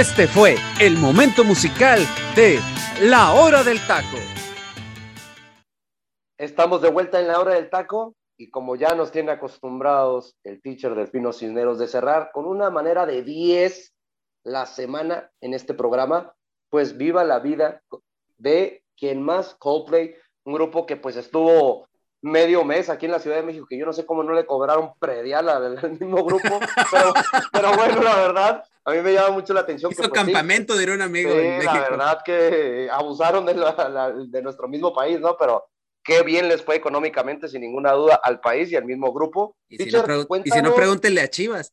Este 0.00 0.26
fue 0.26 0.54
el 0.80 0.96
momento 0.96 1.44
musical 1.44 2.00
de 2.34 2.58
La 3.02 3.34
Hora 3.34 3.62
del 3.62 3.76
Taco. 3.86 4.16
Estamos 6.38 6.80
de 6.80 6.90
vuelta 6.90 7.20
en 7.20 7.28
la 7.28 7.38
hora 7.38 7.52
del 7.52 7.68
taco 7.68 8.14
y 8.38 8.48
como 8.48 8.76
ya 8.76 8.94
nos 8.94 9.12
tiene 9.12 9.32
acostumbrados 9.32 10.38
el 10.42 10.62
teacher 10.62 10.94
Delfino 10.94 11.34
Cisneros 11.34 11.78
de 11.78 11.86
cerrar 11.86 12.30
con 12.32 12.46
una 12.46 12.70
manera 12.70 13.04
de 13.04 13.22
10 13.22 13.92
la 14.44 14.64
semana 14.64 15.30
en 15.42 15.52
este 15.52 15.74
programa, 15.74 16.34
pues 16.70 16.96
viva 16.96 17.22
la 17.22 17.38
vida 17.40 17.82
de 18.38 18.82
quien 18.96 19.20
más 19.20 19.54
Coldplay, 19.56 20.14
un 20.44 20.54
grupo 20.54 20.86
que 20.86 20.96
pues 20.96 21.16
estuvo 21.16 21.89
medio 22.22 22.64
mes 22.64 22.88
aquí 22.90 23.06
en 23.06 23.12
la 23.12 23.18
Ciudad 23.18 23.36
de 23.36 23.42
México, 23.42 23.66
que 23.68 23.78
yo 23.78 23.86
no 23.86 23.92
sé 23.92 24.04
cómo 24.04 24.22
no 24.22 24.32
le 24.32 24.44
cobraron 24.46 24.92
predial 24.98 25.48
al, 25.48 25.78
al 25.78 25.90
mismo 26.00 26.24
grupo, 26.24 26.60
pero, 26.90 27.12
pero 27.52 27.72
bueno, 27.76 28.02
la 28.02 28.16
verdad, 28.16 28.64
a 28.84 28.90
mí 28.92 28.98
me 29.00 29.12
llama 29.12 29.30
mucho 29.30 29.54
la 29.54 29.60
atención. 29.60 29.90
Hizo 29.92 30.02
que, 30.02 30.08
pues, 30.08 30.20
sí, 30.20 30.26
campamento, 30.26 30.76
diría 30.76 30.94
un 30.94 31.02
amigo 31.02 31.30
Sí, 31.32 31.38
en 31.38 31.58
México. 31.58 31.72
la 31.74 31.80
verdad 31.90 32.18
que 32.24 32.88
abusaron 32.92 33.46
de, 33.46 33.54
la- 33.54 33.88
la- 33.88 34.10
de 34.12 34.42
nuestro 34.42 34.68
mismo 34.68 34.92
país, 34.94 35.18
¿no? 35.20 35.36
Pero 35.38 35.64
qué 36.04 36.22
bien 36.22 36.48
les 36.48 36.62
fue 36.62 36.76
económicamente, 36.76 37.48
sin 37.48 37.62
ninguna 37.62 37.92
duda, 37.92 38.20
al 38.22 38.40
país 38.40 38.70
y 38.72 38.76
al 38.76 38.84
mismo 38.84 39.12
grupo. 39.12 39.56
Y 39.68 39.76
si, 39.78 39.90
no, 39.90 39.98
y 39.98 40.20
si 40.20 40.26
cuéntanos- 40.26 40.62
no, 40.62 40.74
pregúntenle 40.74 41.20
a 41.22 41.28
Chivas. 41.28 41.72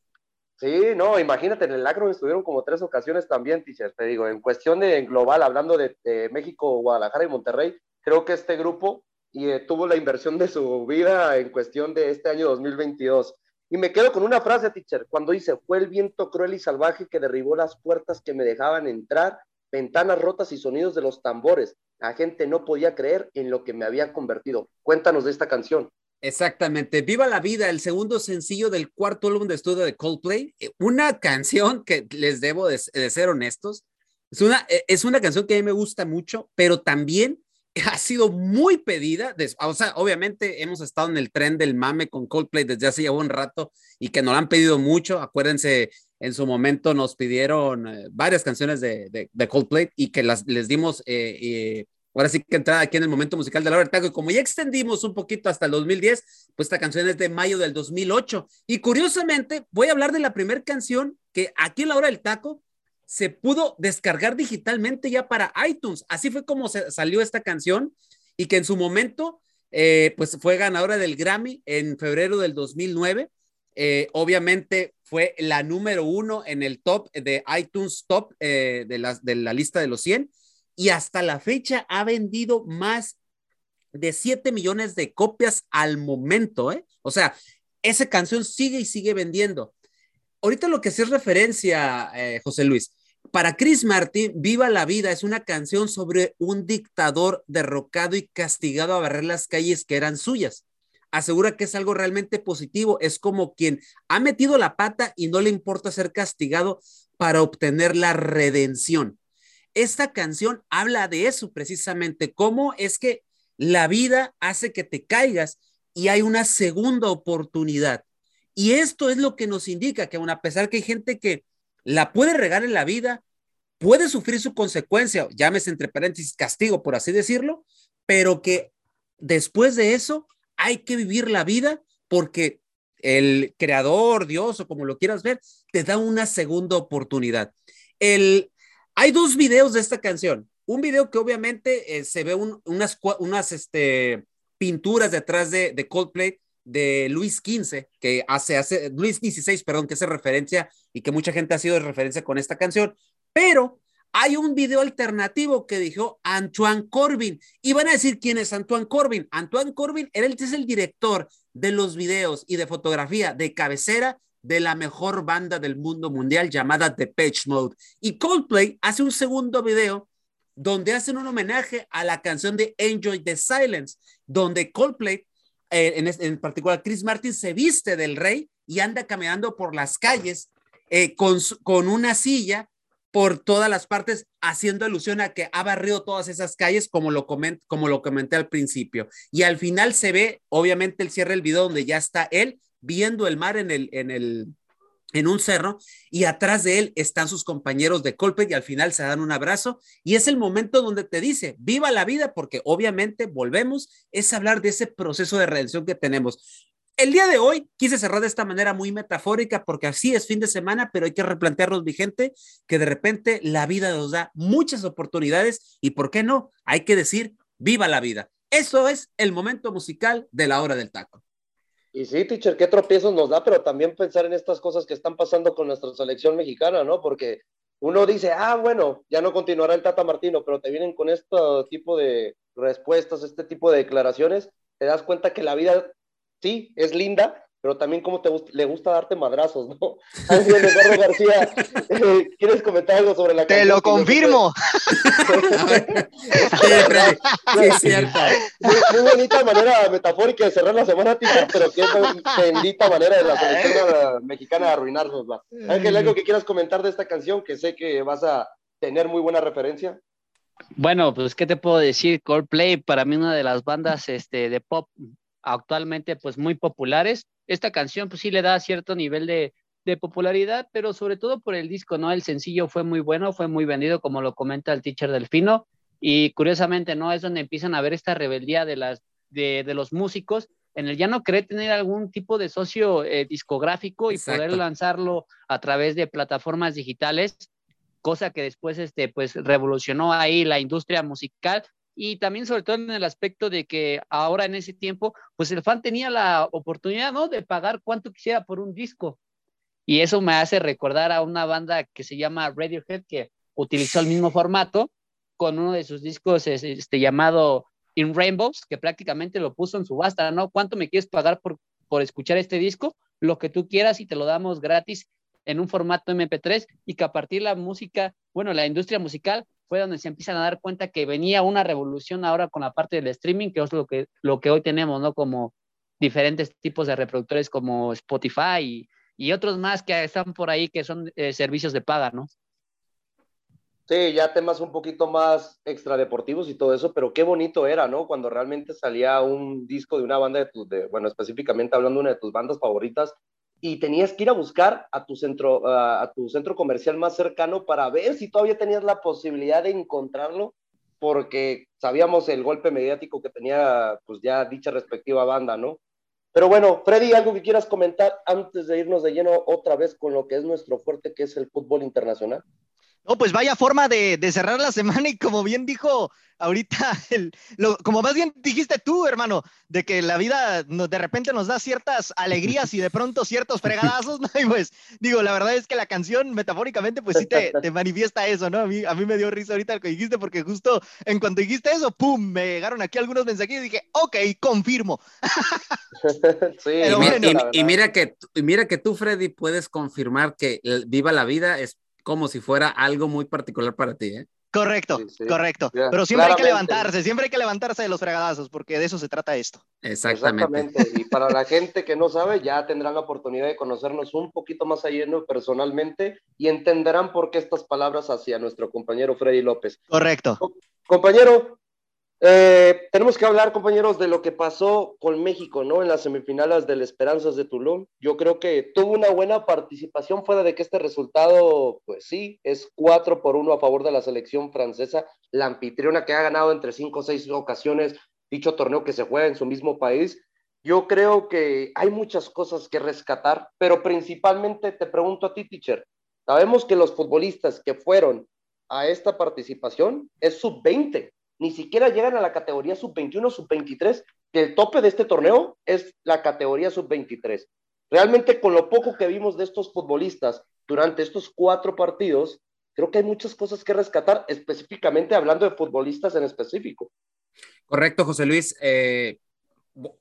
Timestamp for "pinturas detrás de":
144.58-145.72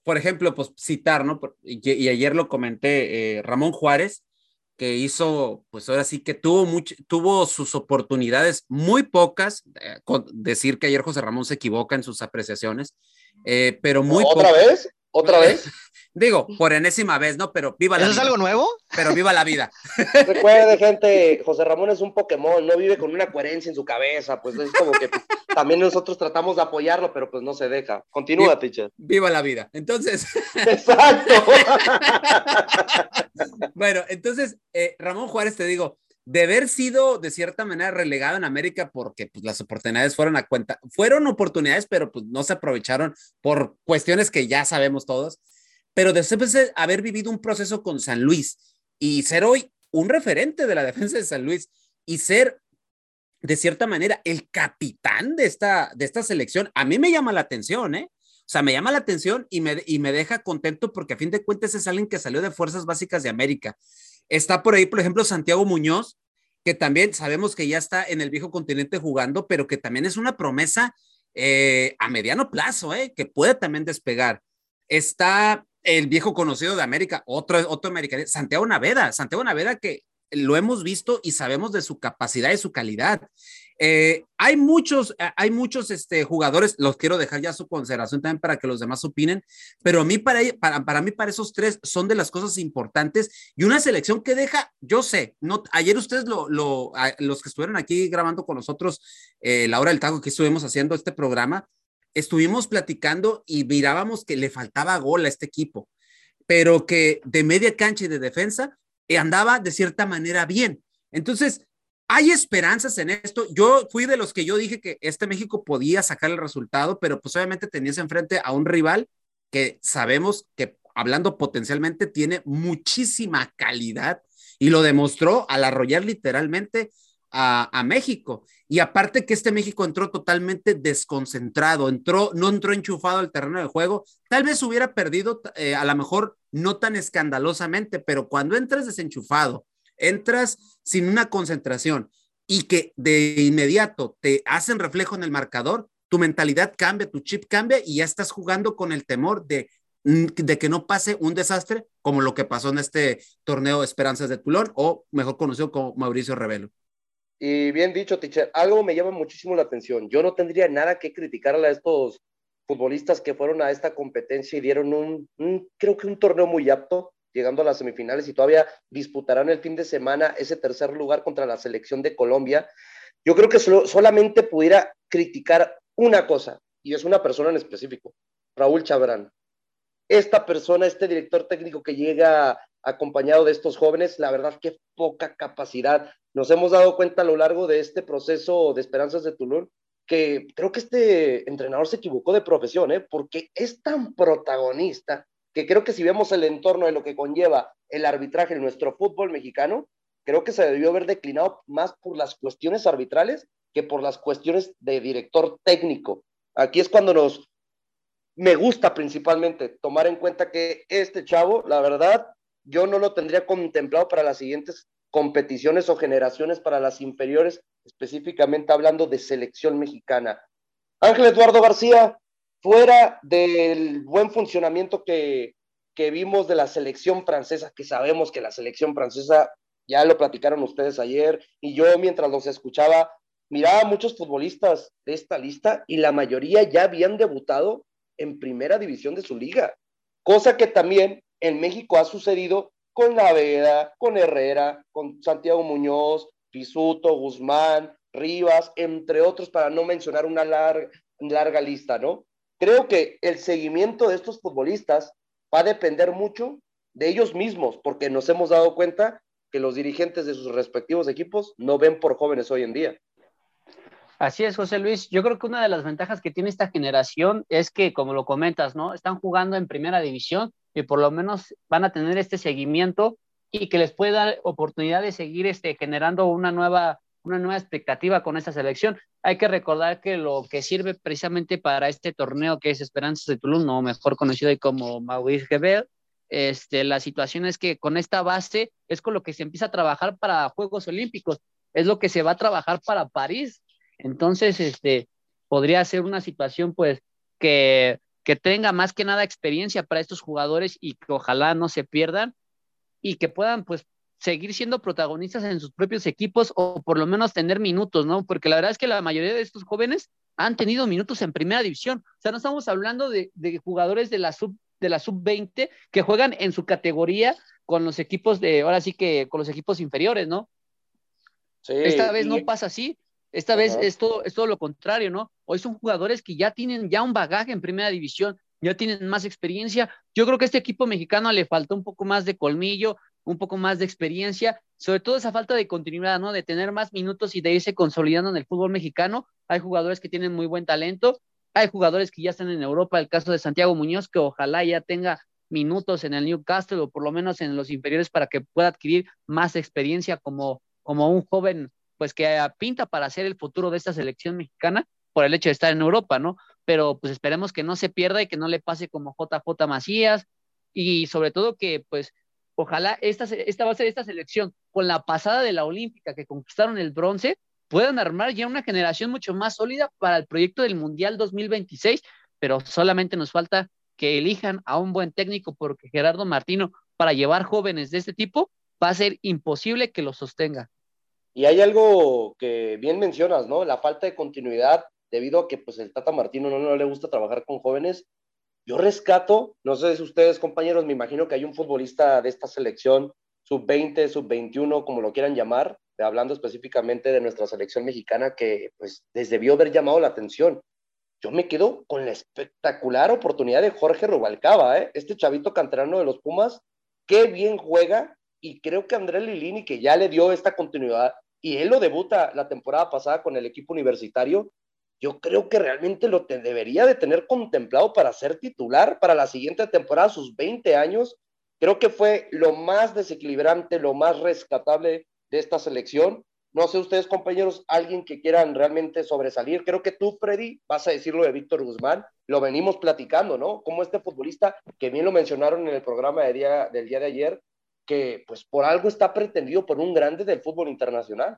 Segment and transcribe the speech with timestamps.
[0.02, 1.40] por ejemplo, pues citar, ¿no?
[1.62, 4.24] Y, y ayer lo comenté, eh, Ramón Juárez,
[4.76, 10.26] que hizo, pues ahora sí que tuvo, mucho, tuvo sus oportunidades muy pocas, eh, con
[10.32, 12.94] decir que ayer José Ramón se equivoca en sus apreciaciones,
[13.44, 14.66] eh, pero muy ¿Otra pocas.
[14.66, 14.88] vez?
[15.18, 15.64] ¿Otra vez?
[16.18, 17.52] Digo, por enésima vez, ¿no?
[17.52, 18.22] Pero viva la ¿Eso es vida.
[18.24, 18.66] algo nuevo?
[18.94, 19.70] Pero viva la vida.
[20.26, 24.40] Recuerde, gente, José Ramón es un Pokémon, no vive con una coherencia en su cabeza,
[24.40, 25.22] pues es como que pues,
[25.54, 28.02] también nosotros tratamos de apoyarlo, pero pues no se deja.
[28.08, 28.60] Continúa, Sí.
[28.60, 28.90] teacher.
[28.96, 29.68] Viva la vida.
[29.74, 31.34] Entonces, Exacto.
[33.74, 38.44] bueno, entonces, eh, Ramón Juárez, te digo, de haber sido de cierta manera relegado en
[38.44, 43.14] América porque pues, las oportunidades fueron a cuenta, fueron oportunidades, pero pues no se aprovecharon
[43.40, 45.40] por cuestiones que ya sabemos todos,
[45.94, 48.58] pero después de haber vivido un proceso con San Luis
[48.98, 51.70] y ser hoy un referente de la defensa de San Luis
[52.04, 52.60] y ser
[53.40, 57.40] de cierta manera el capitán de esta, de esta selección, a mí me llama la
[57.40, 58.10] atención, ¿eh?
[58.10, 61.30] O sea, me llama la atención y me, y me deja contento porque a fin
[61.30, 63.76] de cuentas es alguien que salió de Fuerzas Básicas de América.
[64.28, 66.18] Está por ahí, por ejemplo, Santiago Muñoz,
[66.64, 70.16] que también sabemos que ya está en el viejo continente jugando, pero que también es
[70.16, 70.94] una promesa
[71.34, 73.12] eh, a mediano plazo, ¿eh?
[73.14, 74.42] que puede también despegar.
[74.88, 80.56] Está el viejo conocido de América, otro, otro americano, Santiago Naveda, Santiago Naveda que lo
[80.56, 83.28] hemos visto y sabemos de su capacidad y su calidad.
[83.78, 88.22] Eh, hay muchos, eh, hay muchos este, jugadores, los quiero dejar ya a su consideración
[88.22, 89.42] también para que los demás opinen,
[89.82, 93.52] pero a mí para, para, para mí, para esos tres, son de las cosas importantes
[93.54, 97.76] y una selección que deja, yo sé, no, ayer ustedes, lo, lo, los que estuvieron
[97.76, 99.00] aquí grabando con nosotros
[99.40, 101.68] eh, la hora del taco que estuvimos haciendo este programa,
[102.14, 105.88] estuvimos platicando y mirábamos que le faltaba gol a este equipo,
[106.46, 110.82] pero que de media cancha y de defensa eh, andaba de cierta manera bien.
[111.12, 111.66] Entonces,
[112.08, 113.46] hay esperanzas en esto.
[113.52, 117.20] Yo fui de los que yo dije que este México podía sacar el resultado, pero
[117.20, 119.08] pues obviamente tenías enfrente a un rival
[119.50, 124.22] que sabemos que hablando potencialmente tiene muchísima calidad
[124.58, 126.90] y lo demostró al arrollar literalmente
[127.30, 128.46] a, México.
[128.66, 133.66] Y aparte que este México entró totalmente desconcentrado, entró, no entró enchufado al terreno de
[133.66, 138.86] juego, tal vez hubiera perdido eh, a lo mejor no tan escandalosamente, pero cuando entras
[138.86, 142.10] desenchufado, entras sin una concentración
[142.46, 147.44] y que de inmediato te hacen reflejo en el marcador, tu mentalidad cambia, tu chip
[147.48, 149.68] cambia y ya estás jugando con el temor de,
[150.04, 154.38] de que no pase un desastre como lo que pasó en este torneo Esperanzas de
[154.38, 156.70] Tulón o mejor conocido como Mauricio Revelo.
[157.38, 160.08] Y bien dicho, teacher, algo me llama muchísimo la atención.
[160.08, 162.22] Yo no tendría nada que criticarle a estos
[162.66, 167.12] futbolistas que fueron a esta competencia y dieron un creo que un torneo muy apto
[167.36, 171.44] llegando a las semifinales y todavía disputarán el fin de semana ese tercer lugar contra
[171.44, 172.68] la selección de Colombia.
[173.24, 178.14] Yo creo que solo, solamente pudiera criticar una cosa, y es una persona en específico,
[178.56, 179.30] Raúl Chabrán.
[180.08, 185.34] Esta persona, este director técnico que llega acompañado de estos jóvenes, la verdad que poca
[185.34, 186.10] capacidad.
[186.32, 189.68] Nos hemos dado cuenta a lo largo de este proceso de Esperanzas de Tulón
[190.06, 193.00] que creo que este entrenador se equivocó de profesión, ¿eh?
[193.00, 195.26] porque es tan protagonista
[195.56, 198.94] que creo que si vemos el entorno de lo que conlleva el arbitraje en nuestro
[198.94, 199.88] fútbol mexicano,
[200.26, 204.74] creo que se debió haber declinado más por las cuestiones arbitrales que por las cuestiones
[204.80, 206.24] de director técnico.
[206.54, 207.48] Aquí es cuando nos,
[208.36, 212.26] me gusta principalmente tomar en cuenta que este chavo, la verdad,
[212.64, 218.74] yo no lo tendría contemplado para las siguientes competiciones o generaciones para las inferiores, específicamente
[218.74, 220.38] hablando de selección mexicana.
[221.00, 222.18] Ángel Eduardo García,
[222.66, 225.54] fuera del buen funcionamiento que,
[225.94, 229.52] que, vimos de la selección francesa, que sabemos que la selección francesa,
[229.88, 233.08] ya lo platicaron ustedes ayer, y yo mientras los escuchaba,
[233.50, 237.86] miraba a muchos futbolistas de esta lista y la mayoría ya habían debutado
[238.18, 239.72] en primera división de su liga,
[240.24, 247.14] cosa que también en México ha sucedido con Naveda, con Herrera, con Santiago Muñoz, Pisuto,
[247.14, 250.90] Guzmán, Rivas, entre otros, para no mencionar una larga,
[251.20, 252.26] larga lista, ¿no?
[252.58, 255.12] Creo que el seguimiento de estos futbolistas
[255.54, 256.58] va a depender mucho
[256.94, 261.54] de ellos mismos, porque nos hemos dado cuenta que los dirigentes de sus respectivos equipos
[261.58, 262.98] no ven por jóvenes hoy en día.
[264.18, 265.10] Así es, José Luis.
[265.10, 268.24] Yo creo que una de las ventajas que tiene esta generación es que, como lo
[268.24, 268.94] comentas, ¿no?
[268.94, 273.18] Están jugando en primera división y por lo menos van a tener este seguimiento
[273.50, 278.22] y que les puede dar oportunidad de seguir este, generando una nueva, una nueva expectativa
[278.22, 278.98] con esta selección.
[279.26, 283.36] Hay que recordar que lo que sirve precisamente para este torneo que es Esperanzas de
[283.36, 285.88] Tulum, o mejor conocido como Maurice Gebel,
[286.28, 289.72] este, la situación es que con esta base es con lo que se empieza a
[289.72, 291.40] trabajar para Juegos Olímpicos,
[291.74, 293.64] es lo que se va a trabajar para París.
[293.98, 295.08] Entonces, este,
[295.48, 297.00] podría ser una situación, pues,
[297.40, 301.82] que, que tenga más que nada experiencia para estos jugadores y que ojalá no se
[301.82, 302.36] pierdan
[303.02, 303.84] y que puedan, pues,
[304.18, 308.24] seguir siendo protagonistas en sus propios equipos o por lo menos tener minutos, ¿no?
[308.24, 311.62] Porque la verdad es que la mayoría de estos jóvenes han tenido minutos en primera
[311.62, 312.02] división.
[312.06, 316.02] O sea, no estamos hablando de, de jugadores de la sub de la sub-20 que
[316.02, 320.28] juegan en su categoría con los equipos de, ahora sí que con los equipos inferiores,
[320.28, 320.50] ¿no?
[321.62, 322.98] Sí, Esta vez y- no pasa así.
[323.32, 323.62] Esta Ajá.
[323.62, 325.32] vez es todo, es todo lo contrario, ¿no?
[325.46, 329.24] Hoy son jugadores que ya tienen ya un bagaje en primera división, ya tienen más
[329.24, 329.92] experiencia.
[330.14, 332.96] Yo creo que a este equipo mexicano le faltó un poco más de colmillo,
[333.26, 336.32] un poco más de experiencia, sobre todo esa falta de continuidad, ¿no?
[336.32, 339.26] De tener más minutos y de irse consolidando en el fútbol mexicano.
[339.48, 341.20] Hay jugadores que tienen muy buen talento,
[341.52, 344.80] hay jugadores que ya están en Europa, el caso de Santiago Muñoz, que ojalá ya
[344.80, 348.68] tenga minutos en el Newcastle o por lo menos en los inferiores para que pueda
[348.68, 353.78] adquirir más experiencia como, como un joven pues que pinta para ser el futuro de
[353.78, 356.36] esta selección mexicana por el hecho de estar en Europa, ¿no?
[356.64, 360.26] Pero pues esperemos que no se pierda y que no le pase como JJ Macías
[360.74, 362.12] y sobre todo que pues
[362.56, 366.78] ojalá esta, esta base de esta selección con la pasada de la Olímpica que conquistaron
[366.78, 367.38] el bronce
[367.68, 372.02] puedan armar ya una generación mucho más sólida para el proyecto del Mundial 2026,
[372.38, 377.44] pero solamente nos falta que elijan a un buen técnico porque Gerardo Martino para llevar
[377.44, 378.50] jóvenes de este tipo
[378.82, 380.70] va a ser imposible que lo sostenga.
[381.34, 383.64] Y hay algo que bien mencionas, ¿no?
[383.64, 387.08] La falta de continuidad debido a que pues el Tata Martino no, no le gusta
[387.08, 388.06] trabajar con jóvenes.
[388.66, 392.48] Yo rescato, no sé si ustedes compañeros, me imagino que hay un futbolista de esta
[392.48, 393.12] selección,
[393.44, 399.30] sub-20, sub-21, como lo quieran llamar, hablando específicamente de nuestra selección mexicana, que pues les
[399.30, 400.60] debió haber llamado la atención.
[401.22, 404.90] Yo me quedo con la espectacular oportunidad de Jorge Rubalcaba, ¿eh?
[404.94, 406.60] este chavito canterano de los Pumas,
[407.06, 411.58] qué bien juega, y creo que André Lilini, que ya le dio esta continuidad, y
[411.58, 414.50] él lo debuta la temporada pasada con el equipo universitario,
[415.00, 419.66] yo creo que realmente lo debería de tener contemplado para ser titular para la siguiente
[419.66, 421.16] temporada, sus 20 años.
[421.60, 426.24] Creo que fue lo más desequilibrante, lo más rescatable de esta selección.
[426.52, 429.64] No sé ustedes, compañeros, alguien que quieran realmente sobresalir.
[429.64, 432.04] Creo que tú, Freddy, vas a decirlo de Víctor Guzmán.
[432.26, 433.60] Lo venimos platicando, ¿no?
[433.62, 436.34] Como este futbolista, que bien lo mencionaron en el programa del
[436.88, 437.42] día de ayer,
[437.86, 441.36] que pues por algo está pretendido por un grande del fútbol internacional.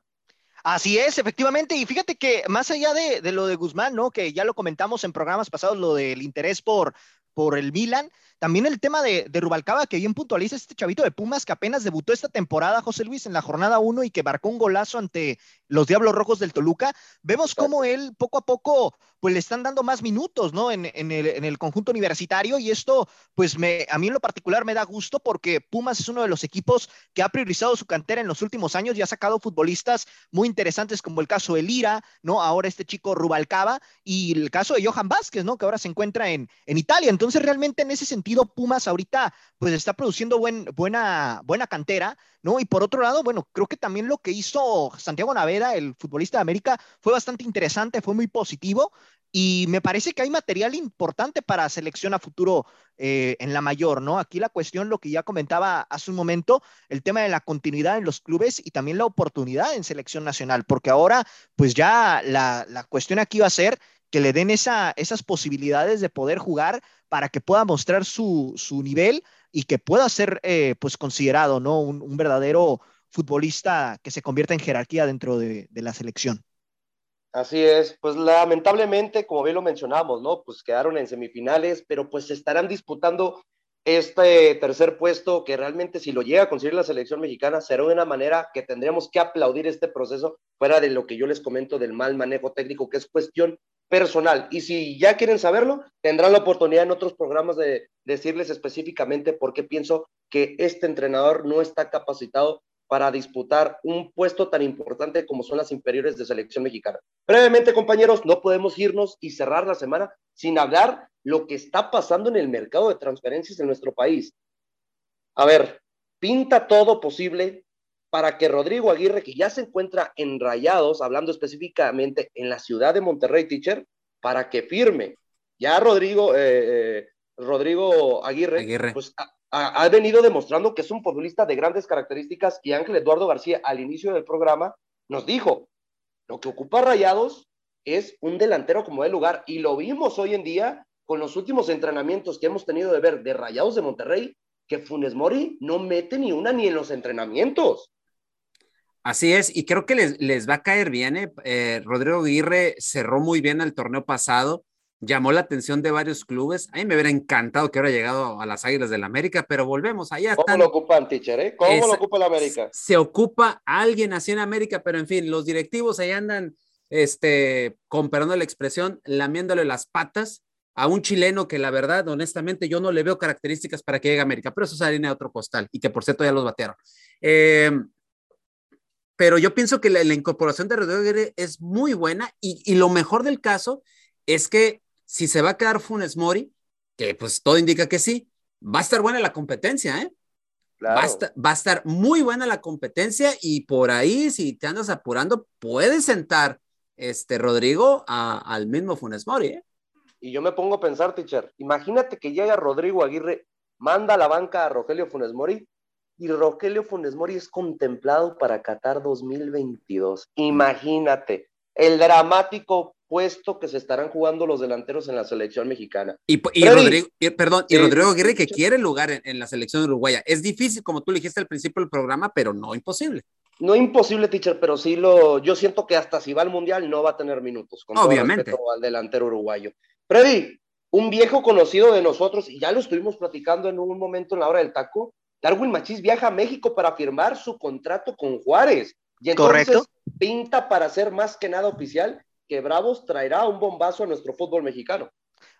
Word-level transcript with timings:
Así 0.63 0.97
es, 0.97 1.17
efectivamente. 1.17 1.75
Y 1.75 1.85
fíjate 1.85 2.15
que 2.15 2.43
más 2.47 2.71
allá 2.71 2.93
de, 2.93 3.31
lo 3.31 3.47
de 3.47 3.55
Guzmán, 3.55 3.95
¿no? 3.95 4.11
Que 4.11 4.33
ya 4.33 4.43
lo 4.43 4.53
comentamos 4.53 5.03
en 5.03 5.13
programas 5.13 5.49
pasados, 5.49 5.77
lo 5.77 5.93
del 5.95 6.21
interés 6.21 6.61
por, 6.61 6.93
por 7.33 7.57
el 7.57 7.71
Milan. 7.71 8.09
También 8.39 8.65
el 8.65 8.79
tema 8.79 9.01
de, 9.01 9.25
de, 9.29 9.39
Rubalcaba, 9.41 9.85
que 9.85 9.97
bien 9.97 10.13
puntualiza 10.13 10.55
este 10.55 10.73
chavito 10.73 11.03
de 11.03 11.11
Pumas 11.11 11.45
que 11.45 11.51
apenas 11.51 11.83
debutó 11.83 12.13
esta 12.13 12.29
temporada, 12.29 12.81
José 12.81 13.03
Luis, 13.03 13.25
en 13.25 13.33
la 13.33 13.41
jornada 13.41 13.79
1 13.79 14.03
y 14.03 14.11
que 14.11 14.23
marcó 14.23 14.47
un 14.47 14.57
golazo 14.57 14.97
ante 14.97 15.39
los 15.67 15.87
Diablos 15.87 16.15
Rojos 16.15 16.39
del 16.39 16.53
Toluca. 16.53 16.93
Vemos 17.21 17.53
cómo 17.53 17.83
él 17.83 18.13
poco 18.17 18.37
a 18.37 18.45
poco 18.45 18.97
pues 19.19 19.33
le 19.33 19.39
están 19.39 19.63
dando 19.63 19.83
más 19.83 20.01
minutos, 20.01 20.53
¿no? 20.53 20.71
En, 20.71 20.89
en, 20.93 21.11
el, 21.11 21.27
en 21.27 21.43
el, 21.43 21.57
conjunto 21.57 21.91
universitario 21.91 22.57
y 22.57 22.71
esto, 22.71 23.07
pues 23.35 23.57
me, 23.57 23.85
a 23.89 23.97
mí 23.97 24.07
en 24.07 24.13
lo 24.13 24.19
particular 24.19 24.65
me 24.65 24.73
da 24.73 24.83
gusto 24.83 25.19
porque 25.19 25.61
Pumas 25.61 25.99
es 25.99 26.07
uno 26.07 26.21
de 26.21 26.27
los 26.27 26.43
equipos 26.43 26.89
que 27.13 27.21
ha 27.21 27.29
priorizado 27.29 27.75
su 27.75 27.85
cantera 27.85 28.21
en 28.21 28.27
los 28.27 28.41
últimos 28.41 28.75
años 28.75 28.95
y 28.95 29.01
ha 29.01 29.05
sacado 29.05 29.39
futbolistas 29.39 30.07
muy 30.31 30.47
interesantes 30.47 31.01
como 31.01 31.21
el 31.21 31.27
caso 31.27 31.55
de 31.55 31.63
Lira, 31.63 32.03
¿no? 32.21 32.41
Ahora 32.41 32.67
este 32.67 32.85
chico 32.85 33.13
Rubalcaba 33.13 33.81
y 34.03 34.39
el 34.39 34.49
caso 34.51 34.75
de 34.75 34.85
Johan 34.85 35.09
Vázquez, 35.09 35.43
¿no? 35.43 35.57
Que 35.57 35.65
ahora 35.65 35.77
se 35.77 35.89
encuentra 35.89 36.29
en, 36.29 36.49
en 36.65 36.77
Italia. 36.77 37.09
Entonces 37.19 37.41
realmente 37.41 37.81
en 37.81 37.91
ese 37.91 38.05
sentido 38.05 38.45
Pumas 38.45 38.87
ahorita 38.87 39.33
pues 39.57 39.73
está 39.73 39.91
produciendo 39.91 40.39
buen, 40.39 40.63
buena, 40.73 41.41
buena 41.43 41.67
cantera, 41.67 42.17
¿no? 42.41 42.61
Y 42.61 42.65
por 42.65 42.81
otro 42.81 43.01
lado, 43.01 43.23
bueno, 43.23 43.45
creo 43.51 43.67
que 43.67 43.75
también 43.75 44.07
lo 44.07 44.19
que 44.19 44.31
hizo 44.31 44.89
Santiago 44.97 45.33
Naveda, 45.33 45.75
el 45.75 45.95
futbolista 45.99 46.37
de 46.37 46.43
América, 46.43 46.79
fue 47.01 47.11
bastante 47.11 47.43
interesante, 47.43 48.01
fue 48.01 48.15
muy 48.15 48.27
positivo 48.27 48.93
y 49.33 49.65
me 49.67 49.81
parece 49.81 50.13
que 50.13 50.21
hay 50.21 50.29
material 50.29 50.75
importante 50.75 51.41
para 51.41 51.67
selección 51.67 52.13
a 52.13 52.19
futuro 52.19 52.65
eh, 52.97 53.35
en 53.39 53.51
la 53.51 53.59
mayor, 53.59 54.01
¿no? 54.01 54.17
Aquí 54.17 54.39
la 54.39 54.47
cuestión, 54.47 54.87
lo 54.87 54.99
que 54.99 55.09
ya 55.09 55.23
comentaba 55.23 55.81
hace 55.81 56.11
un 56.11 56.15
momento, 56.15 56.63
el 56.87 57.03
tema 57.03 57.19
de 57.19 57.27
la 57.27 57.41
continuidad 57.41 57.97
en 57.97 58.05
los 58.05 58.21
clubes 58.21 58.61
y 58.63 58.71
también 58.71 58.97
la 58.97 59.05
oportunidad 59.05 59.75
en 59.75 59.83
selección 59.83 60.23
nacional, 60.23 60.63
porque 60.63 60.89
ahora 60.89 61.27
pues 61.57 61.73
ya 61.73 62.21
la, 62.23 62.65
la 62.69 62.85
cuestión 62.85 63.19
aquí 63.19 63.39
va 63.39 63.47
a 63.47 63.49
ser 63.49 63.77
que 64.09 64.19
le 64.19 64.33
den 64.33 64.49
esa, 64.49 64.91
esas 64.97 65.23
posibilidades 65.23 66.01
de 66.01 66.09
poder 66.09 66.37
jugar 66.37 66.81
para 67.07 67.29
que 67.29 67.41
pueda 67.41 67.65
mostrar 67.65 68.05
su, 68.05 68.55
nivel 68.83 69.23
y 69.51 69.63
que 69.63 69.79
pueda 69.79 70.07
ser 70.09 70.39
eh, 70.43 70.75
pues 70.79 70.97
considerado, 70.97 71.59
¿no? 71.59 71.81
Un, 71.81 72.17
verdadero 72.17 72.81
futbolista 73.09 73.97
que 74.03 74.11
se 74.11 74.21
convierta 74.21 74.53
en 74.53 74.59
jerarquía 74.59 75.05
dentro 75.05 75.37
de, 75.37 75.67
de 75.69 75.81
la 75.81 75.93
selección. 75.93 76.43
Así 77.31 77.63
es, 77.63 77.97
pues 78.01 78.15
lamentablemente, 78.15 79.27
como 79.27 79.43
bien 79.43 79.55
lo 79.55 79.61
mencionamos, 79.61 80.21
¿no? 80.21 80.43
Pues 80.43 80.63
quedaron 80.63 80.97
en 80.97 81.07
semifinales, 81.07 81.83
pero 81.87 82.09
pues 82.09 82.31
estarán 82.31 82.67
disputando 82.67 83.43
este 83.97 84.55
tercer 84.55 84.97
puesto 84.97 85.43
que 85.43 85.57
realmente 85.57 85.99
si 85.99 86.11
lo 86.11 86.21
llega 86.21 86.43
a 86.43 86.49
conseguir 86.49 86.73
la 86.73 86.83
selección 86.83 87.21
mexicana 87.21 87.61
será 87.61 87.83
de 87.85 87.93
una 87.93 88.05
manera 88.05 88.49
que 88.53 88.61
tendremos 88.61 89.09
que 89.09 89.19
aplaudir 89.19 89.67
este 89.67 89.87
proceso 89.87 90.37
fuera 90.57 90.79
de 90.79 90.89
lo 90.89 91.07
que 91.07 91.17
yo 91.17 91.25
les 91.27 91.41
comento 91.41 91.79
del 91.79 91.93
mal 91.93 92.15
manejo 92.15 92.51
técnico, 92.51 92.89
que 92.89 92.97
es 92.97 93.07
cuestión 93.07 93.57
personal. 93.89 94.47
Y 94.51 94.61
si 94.61 94.99
ya 94.99 95.17
quieren 95.17 95.39
saberlo, 95.39 95.83
tendrán 96.01 96.31
la 96.31 96.39
oportunidad 96.39 96.83
en 96.83 96.91
otros 96.91 97.15
programas 97.15 97.57
de 97.57 97.89
decirles 98.05 98.49
específicamente 98.49 99.33
por 99.33 99.53
qué 99.53 99.63
pienso 99.63 100.07
que 100.29 100.55
este 100.59 100.85
entrenador 100.85 101.45
no 101.45 101.61
está 101.61 101.89
capacitado 101.89 102.61
para 102.89 103.11
disputar 103.11 103.79
un 103.83 104.11
puesto 104.11 104.49
tan 104.49 104.63
importante 104.63 105.27
como 105.27 105.43
son 105.43 105.59
las 105.59 105.71
inferiores 105.71 106.17
de 106.17 106.25
selección 106.25 106.63
mexicana. 106.63 106.99
Brevemente, 107.27 107.71
compañeros, 107.71 108.25
no 108.25 108.41
podemos 108.41 108.79
irnos 108.79 109.15
y 109.21 109.29
cerrar 109.29 109.67
la 109.67 109.75
semana 109.75 110.11
sin 110.33 110.57
hablar 110.57 111.07
lo 111.23 111.45
que 111.45 111.53
está 111.53 111.91
pasando 111.91 112.29
en 112.29 112.35
el 112.35 112.49
mercado 112.49 112.89
de 112.89 112.95
transferencias 112.95 113.59
en 113.59 113.67
nuestro 113.67 113.93
país. 113.93 114.33
A 115.35 115.45
ver, 115.45 115.81
pinta 116.17 116.65
todo 116.65 116.99
posible 116.99 117.63
para 118.09 118.39
que 118.39 118.47
Rodrigo 118.47 118.89
Aguirre, 118.89 119.21
que 119.21 119.35
ya 119.35 119.51
se 119.51 119.61
encuentra 119.61 120.11
en 120.15 120.39
Rayados, 120.39 121.03
hablando 121.03 121.31
específicamente 121.31 122.31
en 122.33 122.49
la 122.49 122.57
ciudad 122.57 122.95
de 122.95 123.01
Monterrey, 123.01 123.47
teacher, 123.47 123.85
para 124.19 124.49
que 124.49 124.63
firme. 124.63 125.13
Ya 125.59 125.79
Rodrigo, 125.79 126.33
eh, 126.33 126.39
eh, 126.41 127.07
Rodrigo 127.37 128.25
Aguirre, 128.25 128.61
Aguirre. 128.61 128.93
pues 128.93 129.13
ha, 129.51 129.89
venido 129.89 130.21
demostrando 130.21 130.75
que 130.75 130.81
es 130.81 130.91
un 130.91 131.03
futbolista 131.03 131.45
de 131.45 131.55
grandes 131.55 131.87
características 131.87 132.59
y 132.63 132.73
Ángel 132.73 132.95
Eduardo 132.95 133.27
García 133.27 133.61
al 133.63 133.79
inicio 133.79 134.13
del 134.13 134.23
programa 134.23 134.75
nos 135.07 135.25
dijo, 135.25 135.69
lo 136.27 136.39
que 136.39 136.49
ocupa 136.49 136.81
Rayados 136.81 137.49
es 137.83 138.15
un 138.21 138.37
delantero 138.37 138.83
como 138.83 139.03
de 139.03 139.09
lugar 139.09 139.43
y 139.47 139.59
lo 139.59 139.75
vimos 139.75 140.19
hoy 140.19 140.35
en 140.35 140.43
día 140.43 140.85
con 141.05 141.19
los 141.19 141.35
últimos 141.35 141.69
entrenamientos 141.69 142.39
que 142.39 142.45
hemos 142.45 142.65
tenido 142.65 142.93
de 142.93 142.99
ver 142.99 143.23
de 143.23 143.33
Rayados 143.33 143.73
de 143.73 143.81
Monterrey, 143.81 144.37
que 144.67 144.77
Funes 144.77 145.15
Mori 145.15 145.57
no 145.59 145.79
mete 145.79 146.19
ni 146.19 146.31
una 146.31 146.53
ni 146.53 146.67
en 146.67 146.75
los 146.75 146.91
entrenamientos. 146.91 147.91
Así 149.01 149.33
es, 149.33 149.55
y 149.55 149.65
creo 149.65 149.87
que 149.87 149.95
les, 149.95 150.21
les 150.21 150.47
va 150.47 150.55
a 150.55 150.61
caer 150.61 150.91
bien. 150.91 151.17
¿eh? 151.17 151.33
Eh, 151.43 151.81
Rodrigo 151.83 152.19
Aguirre 152.19 152.75
cerró 152.77 153.19
muy 153.19 153.41
bien 153.41 153.61
el 153.61 153.73
torneo 153.73 154.05
pasado, 154.05 154.65
llamó 155.01 155.31
la 155.31 155.41
atención 155.41 155.81
de 155.81 155.91
varios 155.91 156.25
clubes. 156.25 156.67
A 156.73 156.77
mí 156.77 156.85
me 156.85 156.95
hubiera 156.95 157.09
encantado 157.09 157.71
que 157.71 157.79
hubiera 157.79 157.95
llegado 157.95 158.41
a 158.41 158.45
las 158.45 158.65
Águilas 158.65 158.89
del 158.89 159.03
América, 159.03 159.45
pero 159.47 159.65
volvemos, 159.65 160.11
allá 160.11 160.35
¿Cómo 160.35 160.45
están. 160.45 160.59
lo 160.59 160.67
ocupan, 160.67 161.07
teacher? 161.07 161.39
Eh? 161.39 161.55
¿Cómo 161.55 161.87
lo 161.87 161.93
ocupa 161.93 162.17
el 162.17 162.23
América? 162.23 162.69
Se 162.73 162.97
ocupa 162.97 163.61
alguien 163.65 164.13
así 164.13 164.31
en 164.31 164.39
América, 164.39 164.83
pero 164.83 164.99
en 164.99 165.07
fin, 165.07 165.29
los 165.29 165.45
directivos 165.45 165.99
ahí 165.99 166.11
andan, 166.11 166.55
este, 166.89 167.77
con 167.87 168.09
perdón 168.09 168.29
de 168.29 168.37
la 168.37 168.43
expresión, 168.43 168.99
lamiéndole 169.05 169.65
las 169.65 169.85
patas 169.85 170.43
a 170.75 170.87
un 170.87 171.01
chileno 171.01 171.47
que 171.47 171.59
la 171.59 171.71
verdad, 171.71 172.07
honestamente, 172.07 172.69
yo 172.69 172.79
no 172.79 172.91
le 172.91 173.03
veo 173.03 173.17
características 173.17 173.83
para 173.83 173.99
que 173.99 174.09
llegue 174.09 174.19
a 174.19 174.23
América, 174.23 174.53
pero 174.53 174.65
eso 174.65 174.75
es 174.75 174.81
harina 174.81 175.09
de 175.09 175.13
otro 175.13 175.31
costal 175.31 175.67
y 175.71 175.79
que 175.79 175.89
por 175.89 176.03
cierto 176.05 176.23
ya 176.23 176.31
los 176.31 176.45
batearon. 176.45 176.75
Eh, 177.21 177.71
pero 179.17 179.37
yo 179.37 179.53
pienso 179.53 179.81
que 179.81 179.89
la, 179.89 180.01
la 180.05 180.13
incorporación 180.13 180.69
de 180.69 180.77
Rodrigo 180.77 181.01
Aguirre 181.01 181.33
es 181.35 181.59
muy 181.59 181.93
buena 181.93 182.31
y, 182.39 182.61
y 182.63 182.75
lo 182.75 182.87
mejor 182.87 183.23
del 183.23 183.41
caso 183.41 183.83
es 184.25 184.47
que 184.47 184.81
si 185.09 185.27
se 185.27 185.41
va 185.41 185.49
a 185.49 185.57
quedar 185.57 185.79
Funes 185.79 186.17
Mori, 186.17 186.53
que 186.95 187.15
pues 187.15 187.41
todo 187.41 187.57
indica 187.57 187.89
que 187.89 187.97
sí, 187.97 188.29
va 188.61 188.77
a 188.77 188.83
estar 188.83 189.01
buena 189.01 189.19
la 189.19 189.33
competencia, 189.33 190.03
¿eh? 190.03 190.13
Claro. 190.77 190.97
Va, 190.97 191.01
a 191.01 191.05
estar, 191.07 191.33
va, 191.33 191.49
a 191.49 191.53
estar, 191.53 191.81
muy 191.83 192.21
buena 192.21 192.45
la 192.45 192.61
competencia 192.61 193.31
y 193.41 193.61
por 193.61 193.89
ahí, 193.89 194.29
si 194.29 194.53
te 194.53 194.67
andas 194.67 194.87
apurando, 194.91 195.47
puedes 195.57 196.05
sentar 196.05 196.59
este 196.95 197.39
Rodrigo 197.39 198.05
a, 198.07 198.37
al 198.37 198.67
mismo 198.67 198.95
Funes 198.95 199.25
Mori. 199.25 199.47
¿eh? 199.47 199.63
Y 200.19 200.31
yo 200.31 200.43
me 200.43 200.51
pongo 200.51 200.75
a 200.75 200.79
pensar, 200.79 201.15
teacher, 201.15 201.51
imagínate 201.57 202.17
que 202.17 202.31
llega 202.31 202.55
Rodrigo 202.55 203.03
Aguirre, 203.03 203.47
manda 203.79 204.13
a 204.13 204.17
la 204.17 204.27
banca 204.27 204.67
a 204.67 204.69
Rogelio 204.69 205.07
Funes 205.07 205.33
Mori 205.33 205.67
y 206.19 206.27
Rogelio 206.27 206.83
Funes 206.83 207.15
Mori 207.15 207.33
es 207.33 207.49
contemplado 207.49 208.37
para 208.37 208.61
Qatar 208.61 209.01
2022. 209.01 210.27
Imagínate 210.35 211.49
el 211.73 211.97
dramático 211.97 212.95
puesto 213.09 213.59
que 213.59 213.67
se 213.67 213.77
estarán 213.77 214.09
jugando 214.09 214.45
los 214.45 214.61
delanteros 214.61 215.09
en 215.09 215.15
la 215.15 215.25
selección 215.25 215.67
mexicana. 215.67 216.15
Y, 216.27 216.35
y 216.35 216.61
Freddy, 216.61 216.83
Rodrigo, 216.83 217.07
y, 217.19 217.29
perdón, 217.31 217.65
y 217.67 217.75
eh, 217.75 217.79
Rodrigo 217.79 218.11
Aguirre 218.11 218.35
que 218.35 218.47
quiere 218.47 218.77
lugar 218.77 219.09
en, 219.09 219.21
en, 219.25 219.39
la 219.39 219.47
selección 219.47 219.83
uruguaya. 219.83 220.23
Es 220.25 220.43
difícil, 220.43 220.83
como 220.83 221.01
tú 221.01 221.11
le 221.11 221.17
dijiste 221.17 221.39
al 221.39 221.47
principio 221.47 221.81
del 221.81 221.89
programa, 221.89 222.31
pero 222.33 222.53
no 222.53 222.75
imposible. 222.75 223.23
No 223.59 223.75
imposible, 223.75 224.29
teacher, 224.29 224.59
pero 224.59 224.77
sí 224.77 224.95
lo. 224.95 225.39
Yo 225.39 225.55
siento 225.55 225.85
que 225.85 225.97
hasta 225.97 226.21
si 226.21 226.33
va 226.33 226.43
al 226.43 226.49
mundial 226.49 226.89
no 226.89 227.03
va 227.03 227.11
a 227.11 227.17
tener 227.17 227.41
minutos. 227.41 227.83
Con 227.83 227.97
Obviamente. 227.97 228.51
Todo 228.51 228.71
al 228.71 228.79
delantero 228.79 229.25
uruguayo. 229.25 229.73
Freddy, 230.07 230.57
un 230.91 231.09
viejo 231.09 231.41
conocido 231.41 231.91
de 231.91 232.01
nosotros, 232.01 232.49
y 232.49 232.59
ya 232.59 232.71
lo 232.71 232.79
estuvimos 232.79 233.17
platicando 233.17 233.67
en 233.67 233.79
un 233.79 233.97
momento 233.97 234.35
en 234.35 234.41
la 234.41 234.47
hora 234.47 234.59
del 234.59 234.71
taco. 234.71 235.13
Darwin 235.41 235.71
Machís 235.71 236.01
viaja 236.01 236.27
a 236.27 236.31
México 236.31 236.75
para 236.75 236.95
firmar 236.95 237.35
su 237.37 237.57
contrato 237.57 238.15
con 238.15 238.39
Juárez. 238.39 238.95
Y 239.19 239.31
entonces 239.31 239.67
Correcto. 239.67 239.89
pinta 240.17 240.69
para 240.69 240.87
ser 240.89 241.11
más 241.11 241.35
que 241.35 241.49
nada 241.49 241.67
oficial 241.67 242.23
que 242.49 242.59
Bravos 242.59 243.05
traerá 243.05 243.47
un 243.47 243.59
bombazo 243.59 244.03
a 244.03 244.07
nuestro 244.07 244.33
fútbol 244.33 244.63
mexicano. 244.63 245.09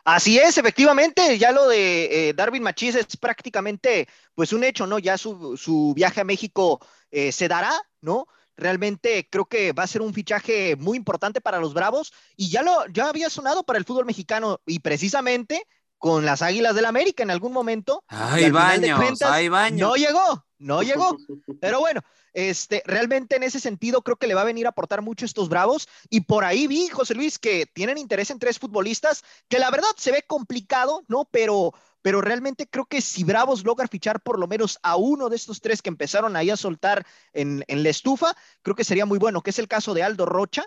Así 0.04 0.40
es, 0.40 0.58
efectivamente, 0.58 1.38
ya 1.38 1.52
lo 1.52 1.68
de 1.68 2.30
eh, 2.30 2.34
Darwin 2.34 2.64
Machís 2.64 2.96
es 2.96 3.16
prácticamente 3.16 4.08
pues 4.34 4.52
un 4.52 4.64
hecho, 4.64 4.88
¿no? 4.88 4.98
Ya 4.98 5.18
su, 5.18 5.56
su 5.56 5.94
viaje 5.96 6.20
a 6.20 6.26
México 6.26 6.80
eh, 7.12 7.32
se 7.32 7.48
dará, 7.48 7.72
¿no? 8.02 8.26
Realmente 8.58 9.28
creo 9.30 9.46
que 9.46 9.72
va 9.72 9.84
a 9.84 9.88
ser 9.88 10.02
un 10.02 10.14
fichaje 10.14 10.76
muy 10.76 10.98
importante 10.98 11.40
para 11.40 11.60
los 11.60 11.74
Bravos 11.74 12.12
y 12.36 12.50
ya 12.50 12.62
lo 12.62 12.86
ya 12.92 13.08
había 13.08 13.30
sonado 13.30 13.64
para 13.64 13.80
el 13.80 13.86
fútbol 13.86 14.06
mexicano 14.06 14.60
y 14.66 14.80
precisamente 14.80 15.66
con 16.00 16.26
las 16.26 16.42
Águilas 16.42 16.74
del 16.74 16.86
América 16.86 17.22
en 17.22 17.30
algún 17.30 17.54
momento. 17.54 18.04
Hay 18.08 18.50
baños, 18.50 18.98
cuentas, 18.98 19.30
hay 19.30 19.50
baños. 19.50 19.88
No 19.88 19.96
llegó, 19.96 20.46
no 20.58 20.82
llegó. 20.84 21.18
Pero 21.62 21.80
bueno, 21.80 22.02
este, 22.34 22.82
realmente 22.86 23.36
en 23.36 23.44
ese 23.44 23.60
sentido 23.60 24.02
creo 24.02 24.16
que 24.16 24.28
le 24.28 24.34
va 24.34 24.42
a 24.42 24.46
venir 24.46 24.66
a 24.66 24.70
aportar 24.70 25.02
mucho 25.02 25.26
estos 25.26 25.50
Bravos. 25.50 25.88
Y 26.10 26.22
por 26.22 26.46
ahí 26.46 26.68
vi, 26.68 26.88
José 26.88 27.14
Luis, 27.14 27.38
que 27.38 27.66
tienen 27.66 27.98
interés 27.98 28.32
en 28.32 28.40
tres 28.40 28.58
futbolistas, 28.58 29.24
que 29.50 29.60
la 29.60 29.70
verdad 29.70 29.90
se 29.98 30.12
ve 30.12 30.24
complicado, 30.26 31.04
¿no? 31.10 31.28
Pero, 31.32 31.74
pero 32.02 32.22
realmente 32.22 32.68
creo 32.68 32.86
que 32.86 33.02
si 33.02 33.26
Bravos 33.26 33.66
logra 33.66 33.88
fichar 33.88 34.22
por 34.22 34.40
lo 34.40 34.48
menos 34.48 34.80
a 34.82 34.96
uno 34.96 35.30
de 35.30 35.36
estos 35.36 35.60
tres 35.60 35.82
que 35.82 35.90
empezaron 35.90 36.36
ahí 36.36 36.50
a 36.50 36.58
soltar 36.58 37.06
en, 37.34 37.66
en 37.68 37.84
la 37.84 37.90
estufa, 37.90 38.34
creo 38.62 38.76
que 38.76 38.86
sería 38.86 39.06
muy 39.06 39.20
bueno, 39.20 39.42
que 39.42 39.50
es 39.50 39.60
el 39.60 39.68
caso 39.68 39.94
de 39.94 40.04
Aldo 40.04 40.26
Rocha, 40.26 40.66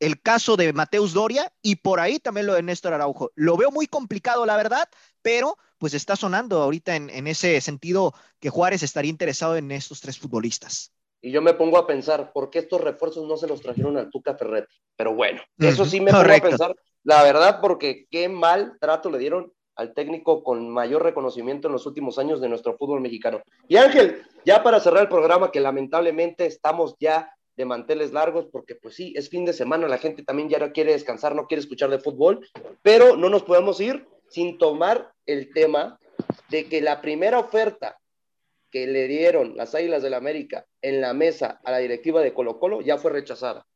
el 0.00 0.20
caso 0.20 0.56
de 0.56 0.72
Mateus 0.72 1.12
Doria 1.12 1.52
y 1.62 1.76
por 1.76 2.00
ahí 2.00 2.18
también 2.18 2.46
lo 2.46 2.54
de 2.54 2.62
Néstor 2.62 2.92
Araujo. 2.92 3.30
Lo 3.34 3.56
veo 3.56 3.70
muy 3.70 3.86
complicado, 3.86 4.46
la 4.46 4.56
verdad, 4.56 4.88
pero 5.22 5.56
pues 5.78 5.94
está 5.94 6.16
sonando 6.16 6.62
ahorita 6.62 6.96
en, 6.96 7.10
en 7.10 7.26
ese 7.26 7.60
sentido 7.60 8.14
que 8.40 8.50
Juárez 8.50 8.82
estaría 8.82 9.10
interesado 9.10 9.56
en 9.56 9.70
estos 9.70 10.00
tres 10.00 10.18
futbolistas. 10.18 10.92
Y 11.20 11.32
yo 11.32 11.42
me 11.42 11.54
pongo 11.54 11.78
a 11.78 11.86
pensar, 11.86 12.32
¿por 12.32 12.50
qué 12.50 12.60
estos 12.60 12.80
refuerzos 12.80 13.26
no 13.26 13.36
se 13.36 13.48
los 13.48 13.60
trajeron 13.60 13.96
al 13.96 14.08
Tuca 14.10 14.36
Ferretti? 14.36 14.74
Pero 14.96 15.14
bueno, 15.14 15.40
eso 15.58 15.84
sí 15.84 16.00
me 16.00 16.12
Correcto. 16.12 16.42
pongo 16.42 16.54
a 16.54 16.68
pensar, 16.68 16.76
la 17.02 17.22
verdad, 17.24 17.58
porque 17.60 18.06
qué 18.10 18.28
mal 18.28 18.76
trato 18.80 19.10
le 19.10 19.18
dieron 19.18 19.52
al 19.74 19.94
técnico 19.94 20.42
con 20.42 20.68
mayor 20.68 21.02
reconocimiento 21.02 21.68
en 21.68 21.72
los 21.72 21.86
últimos 21.86 22.18
años 22.18 22.40
de 22.40 22.48
nuestro 22.48 22.76
fútbol 22.76 23.00
mexicano. 23.00 23.40
Y 23.68 23.76
Ángel, 23.76 24.22
ya 24.44 24.62
para 24.62 24.80
cerrar 24.80 25.02
el 25.02 25.08
programa, 25.08 25.50
que 25.50 25.60
lamentablemente 25.60 26.46
estamos 26.46 26.96
ya 26.98 27.32
de 27.58 27.64
manteles 27.64 28.12
largos, 28.12 28.46
porque 28.50 28.76
pues 28.76 28.94
sí, 28.94 29.12
es 29.16 29.28
fin 29.28 29.44
de 29.44 29.52
semana, 29.52 29.88
la 29.88 29.98
gente 29.98 30.22
también 30.22 30.48
ya 30.48 30.60
no 30.60 30.72
quiere 30.72 30.92
descansar, 30.92 31.34
no 31.34 31.48
quiere 31.48 31.60
escuchar 31.60 31.90
de 31.90 31.98
fútbol, 31.98 32.48
pero 32.82 33.16
no 33.16 33.28
nos 33.28 33.42
podemos 33.42 33.80
ir 33.80 34.06
sin 34.28 34.58
tomar 34.58 35.12
el 35.26 35.52
tema 35.52 35.98
de 36.50 36.68
que 36.68 36.80
la 36.80 37.00
primera 37.00 37.40
oferta 37.40 37.98
que 38.70 38.86
le 38.86 39.08
dieron 39.08 39.56
las 39.56 39.74
Águilas 39.74 40.02
del 40.02 40.12
la 40.12 40.18
América 40.18 40.66
en 40.82 41.00
la 41.00 41.14
mesa 41.14 41.60
a 41.64 41.72
la 41.72 41.78
directiva 41.78 42.20
de 42.20 42.32
Colo 42.32 42.60
Colo 42.60 42.80
ya 42.80 42.96
fue 42.96 43.10
rechazada. 43.10 43.66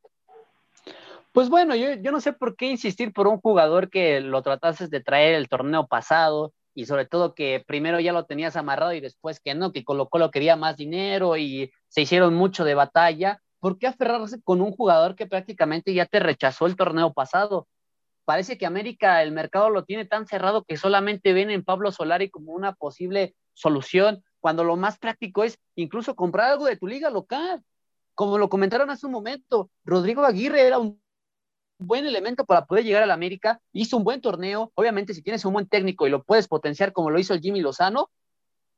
Pues 1.33 1.49
bueno, 1.49 1.74
yo, 1.74 1.95
yo 1.95 2.12
no 2.12 2.20
sé 2.20 2.33
por 2.33 2.55
qué 2.55 2.66
insistir 2.66 3.12
por 3.12 3.26
un 3.26 3.41
jugador 3.41 3.91
que 3.91 4.20
lo 4.20 4.43
tratases 4.43 4.91
de 4.91 5.01
traer 5.01 5.35
el 5.35 5.49
torneo 5.49 5.89
pasado 5.89 6.53
y 6.74 6.87
sobre 6.87 7.07
todo 7.07 7.35
que 7.35 7.64
primero 7.66 7.99
ya 7.99 8.12
lo 8.12 8.26
tenías 8.26 8.55
amarrado 8.55 8.93
y 8.93 9.01
después 9.01 9.41
que 9.41 9.55
no, 9.55 9.72
que 9.72 9.83
Colo 9.83 10.09
Colo 10.09 10.30
quería 10.30 10.55
más 10.55 10.76
dinero 10.76 11.37
y 11.37 11.72
se 11.89 12.03
hicieron 12.03 12.35
mucho 12.35 12.64
de 12.64 12.74
batalla. 12.74 13.41
¿Por 13.63 13.79
qué 13.79 13.87
aferrarse 13.87 14.43
con 14.43 14.61
un 14.61 14.73
jugador 14.73 15.15
que 15.15 15.29
prácticamente 15.29 15.95
ya 15.95 16.05
te 16.05 16.19
rechazó 16.19 16.67
el 16.67 16.75
torneo 16.75 17.13
pasado? 17.13 17.69
Parece 18.25 18.59
que 18.59 18.67
América 18.67 19.23
el 19.23 19.31
mercado 19.31 19.71
lo 19.71 19.85
tiene 19.85 20.05
tan 20.05 20.27
cerrado 20.27 20.65
que 20.65 20.77
solamente 20.77 21.33
ven 21.33 21.49
en 21.49 21.63
Pablo 21.63 21.93
Solari 21.93 22.29
como 22.29 22.55
una 22.55 22.73
posible 22.73 23.37
solución, 23.55 24.25
cuando 24.41 24.65
lo 24.65 24.75
más 24.75 24.99
práctico 24.99 25.45
es 25.45 25.61
incluso 25.77 26.17
comprar 26.17 26.51
algo 26.51 26.67
de 26.67 26.77
tu 26.77 26.89
liga 26.89 27.09
local. 27.09 27.63
Como 28.17 28.37
lo 28.37 28.49
comentaron 28.49 28.91
hace 28.91 29.07
un 29.07 29.13
momento, 29.13 29.71
Rodrigo 29.85 30.25
Aguirre 30.25 30.67
era 30.67 30.81
un 30.81 31.01
buen 31.79 32.05
elemento 32.05 32.45
para 32.45 32.67
poder 32.67 32.83
llegar 32.83 33.05
a 33.05 33.07
la 33.07 33.15
América, 33.15 33.61
hizo 33.73 33.97
un 33.97 34.03
buen 34.03 34.21
torneo, 34.21 34.73
obviamente 34.75 35.15
si 35.15 35.23
tienes 35.23 35.45
un 35.45 35.53
buen 35.53 35.69
técnico 35.69 36.05
y 36.05 36.11
lo 36.11 36.25
puedes 36.25 36.49
potenciar 36.49 36.93
como 36.93 37.11
lo 37.11 37.21
hizo 37.21 37.33
el 37.33 37.41
Jimmy 37.41 37.61
Lozano, 37.61 38.11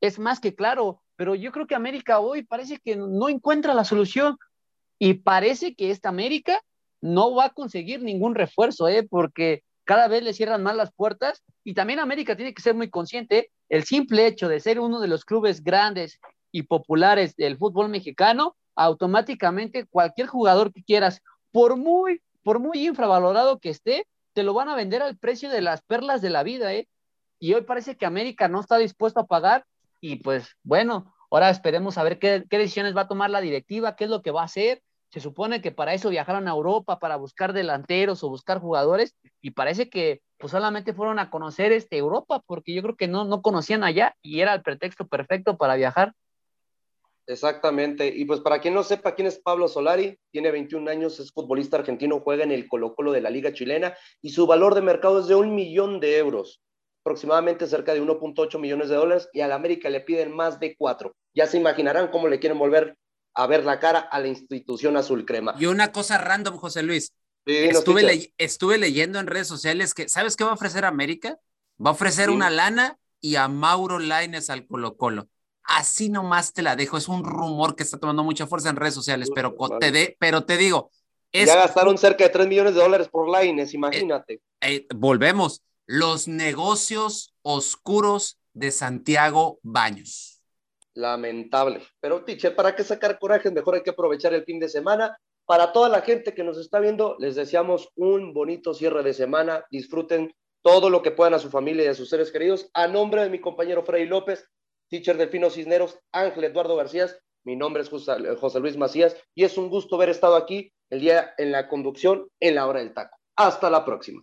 es 0.03 0.19
más 0.19 0.41
que 0.41 0.55
claro, 0.55 1.01
pero 1.17 1.35
yo 1.35 1.53
creo 1.53 1.67
que 1.67 1.75
América 1.75 2.19
hoy 2.19 2.43
parece 2.43 2.81
que 2.81 2.97
no 2.97 3.31
encuentra 3.31 3.73
la 3.73 3.85
solución 3.85 4.37
y 4.99 5.15
parece 5.15 5.75
que 5.75 5.91
esta 5.91 6.09
América 6.09 6.61
no 7.01 7.35
va 7.35 7.47
a 7.47 7.51
conseguir 7.51 8.03
ningún 8.03 8.35
refuerzo, 8.35 8.89
¿eh? 8.89 9.07
porque 9.09 9.63
cada 9.85 10.09
vez 10.09 10.23
le 10.23 10.33
cierran 10.33 10.63
más 10.63 10.77
las 10.77 10.93
puertas 10.93 11.43
y 11.63 11.75
también 11.75 11.99
América 11.99 12.37
tiene 12.37 12.55
que 12.55 12.63
ser 12.63 12.75
muy 12.75 12.89
consciente, 12.89 13.51
el 13.69 13.85
simple 13.85 14.27
hecho 14.27 14.49
de 14.49 14.61
ser 14.61 14.81
uno 14.81 15.01
de 15.01 15.09
los 15.09 15.25
clubes 15.25 15.63
grandes 15.63 16.21
y 16.51 16.63
populares 16.63 17.37
del 17.37 17.59
fútbol 17.59 17.89
mexicano, 17.89 18.57
automáticamente 18.75 19.87
cualquier 19.87 20.29
jugador 20.29 20.73
que 20.73 20.83
quieras, 20.83 21.21
por 21.53 21.77
muy 21.77 22.21
por 22.45 22.61
muy 22.61 22.87
infravalorado 22.87 23.59
que 23.59 23.71
esté, 23.71 24.07
te 24.35 24.43
lo 24.43 24.55
van 24.55 24.69
a 24.69 24.77
vender 24.77 25.03
al 25.03 25.17
precio 25.17 25.49
de 25.49 25.63
las 25.63 25.83
perlas 25.83 26.21
de 26.21 26.31
la 26.31 26.43
vida, 26.43 26.75
¿eh? 26.75 26.87
Y 27.41 27.55
hoy 27.55 27.63
parece 27.63 27.97
que 27.97 28.07
América 28.07 28.49
no 28.49 28.61
está 28.61 28.77
dispuesto 28.77 29.21
a 29.21 29.27
pagar 29.27 29.65
y 30.01 30.17
pues 30.17 30.57
bueno, 30.63 31.15
ahora 31.35 31.51
esperemos 31.51 31.99
a 31.99 32.03
ver 32.03 32.19
qué, 32.19 32.45
decisiones 32.49 32.97
va 32.97 33.03
a 33.03 33.09
tomar 33.09 33.31
la 33.31 33.41
directiva, 33.41 33.97
qué 33.97 34.05
es 34.05 34.11
lo 34.11 34.23
que 34.23 34.31
va 34.31 34.43
a 34.43 34.47
hacer. 34.47 34.83
Se 35.11 35.21
supone 35.21 35.61
que 35.61 35.71
para 35.71 35.95
eso 35.95 36.11
viajaron 36.11 36.49
a 36.49 36.53
Europa, 36.53 36.99
para 36.99 37.17
buscar 37.17 37.53
delanteros 37.53 38.25
o 38.25 38.29
buscar 38.29 38.61
jugadores 38.61 39.15
y 39.41 39.53
parece 39.53 39.89
que 39.89 40.23
pues 40.39 40.51
solamente 40.51 40.93
fueron 40.93 41.19
a 41.19 41.31
conocer 41.31 41.73
este 41.73 41.97
Europa 41.97 42.43
porque 42.47 42.75
yo 42.75 42.83
creo 42.83 42.97
que 42.97 43.09
no, 43.09 43.25
no 43.25 43.43
conocían 43.43 43.85
allá 43.85 44.17
y 44.23 44.41
era 44.41 44.55
el 44.55 44.63
pretexto 44.63 45.07
perfecto 45.07 45.57
para 45.57 45.77
viajar. 45.77 46.15
Exactamente. 47.27 48.09
Y 48.09 48.25
pues 48.25 48.41
para 48.41 48.61
quien 48.61 48.75
no 48.75 48.83
sepa 48.83 49.15
quién 49.15 49.27
es 49.27 49.39
Pablo 49.39 49.69
Solari, 49.69 50.19
tiene 50.31 50.51
21 50.51 50.91
años, 50.91 51.19
es 51.21 51.33
futbolista 51.33 51.79
argentino, 51.79 52.21
juega 52.21 52.45
en 52.45 52.53
el 52.53 52.69
Colo 52.69 52.95
Colo 52.95 53.13
de 53.13 53.21
la 53.21 53.31
Liga 53.31 53.53
Chilena 53.53 53.95
y 54.21 54.31
su 54.31 54.47
valor 54.47 54.75
de 54.75 54.83
mercado 54.83 55.21
es 55.21 55.27
de 55.27 55.35
un 55.35 55.55
millón 55.55 56.01
de 56.01 56.19
euros, 56.19 56.61
aproximadamente 57.15 57.67
cerca 57.67 57.93
de 57.93 58.01
1.8 58.01 58.59
millones 58.59 58.89
de 58.89 58.97
dólares 58.97 59.29
y 59.35 59.43
al 59.43 59.53
América 59.53 59.91
le 59.91 60.01
piden 60.01 60.35
más 60.35 60.59
de 60.59 60.75
cuatro. 60.75 61.15
Ya 61.35 61.47
se 61.47 61.59
imaginarán 61.59 62.09
cómo 62.09 62.29
le 62.29 62.39
quieren 62.41 62.59
volver 62.59 62.97
a 63.35 63.47
ver 63.47 63.63
la 63.65 63.79
cara 63.79 63.99
a 64.01 64.21
la 64.21 64.29
institución 64.29 64.97
azul 64.97 65.27
crema. 65.27 65.55
Y 65.59 65.67
una 65.67 65.93
cosa 65.93 66.17
random, 66.17 66.57
José 66.57 66.83
Luis. 66.83 67.13
Sí, 67.47 67.55
estuve, 67.57 68.03
le- 68.05 68.33
estuve 68.39 68.79
leyendo 68.79 69.19
en 69.19 69.27
redes 69.27 69.47
sociales 69.49 69.93
que, 69.93 70.09
¿sabes 70.09 70.35
qué 70.35 70.45
va 70.45 70.51
a 70.53 70.55
ofrecer 70.55 70.87
América? 70.87 71.39
Va 71.85 71.91
a 71.91 71.93
ofrecer 71.93 72.29
Sí. 72.31 72.35
una 72.35 72.49
lana 72.49 72.97
y 73.21 73.37
a 73.37 73.49
Mauro 73.49 73.99
Laines 73.99 74.49
al 74.49 74.67
Colo 74.67 74.97
Colo. 74.97 75.29
Así 75.63 76.09
nomás 76.09 76.55
te 76.55 76.63
la 76.63 76.75
dejo. 76.75 76.97
Es 76.97 77.07
un 77.09 77.23
rumor 77.23 77.77
que 77.77 77.83
está 77.83 77.99
tomando 77.99 78.25
mucha 78.25 78.47
fuerza 78.47 78.71
en 78.71 78.77
redes 78.77 78.95
sociales, 78.95 79.29
pero, 79.35 79.55
vale. 79.55 79.77
te 79.79 79.93
de- 79.93 80.17
pero 80.19 80.45
te 80.45 80.57
digo, 80.57 80.91
es, 81.33 81.49
Ya 81.49 81.57
gastaron 81.57 81.99
cerca 81.99 82.25
de 82.25 82.31
3 82.31 82.47
millones 82.47 82.75
de 82.75 82.81
dólares 82.81 83.09
por 83.09 83.29
Laines, 83.29 83.75
imagínate. 83.75 84.41
eh, 84.63 84.87
volvemos, 84.95 85.61
los 85.87 86.29
negocios 86.29 87.35
oscuros 87.43 88.39
de 88.53 88.71
Santiago 88.71 89.59
Baños. 89.63 90.43
Lamentable. 90.95 91.83
Pero, 92.01 92.25
teacher, 92.25 92.55
¿para 92.55 92.75
qué 92.75 92.85
sacar 92.85 93.19
coraje? 93.19 93.51
Mejor 93.51 93.75
hay 93.75 93.83
que 93.83 93.91
aprovechar 93.91 94.33
el 94.33 94.45
fin 94.45 94.61
de 94.61 94.69
semana. 94.69 95.19
Para 95.45 95.73
toda 95.73 95.89
la 95.89 96.03
gente 96.03 96.35
que 96.35 96.45
nos 96.45 96.57
está 96.59 96.79
viendo, 96.79 97.17
les 97.19 97.35
deseamos 97.35 97.89
un 97.97 98.33
bonito 98.33 98.73
cierre 98.73 99.03
de 99.03 99.13
semana. 99.13 99.65
Disfruten 99.71 100.33
todo 100.63 100.89
lo 100.89 101.03
que 101.03 101.11
puedan 101.11 101.35
a 101.35 101.39
su 101.39 101.51
familia 101.51 101.85
y 101.85 101.89
a 101.89 101.95
sus 101.95 102.09
seres 102.09 102.33
queridos. 102.33 102.71
A 102.73 102.87
nombre 102.87 103.23
de 103.23 103.31
mi 103.31 103.41
compañero 103.41 103.85
Freddy 103.85 104.07
López, 104.07 104.49
teacher 104.89 105.17
Delfino 105.17 105.51
Cisneros, 105.51 105.99
Ángel 106.13 106.45
Eduardo 106.45 106.77
García, 106.77 107.09
mi 107.45 107.57
nombre 107.57 107.83
es 107.83 107.91
José 107.91 108.61
Luis 108.61 108.77
Macías 108.79 109.17
y 109.35 109.45
es 109.45 109.59
un 109.59 109.69
gusto 109.69 109.97
haber 109.97 110.09
estado 110.09 110.37
aquí 110.37 110.73
el 110.89 111.01
día 111.01 111.35
en 111.37 111.53
la 111.53 111.69
conducción 111.69 112.27
en 112.41 112.55
la 112.55 112.67
hora 112.67 112.81
del 112.81 112.95
taco. 112.95 113.19
Hasta 113.37 113.69
la 113.69 113.85
próxima. 113.85 114.23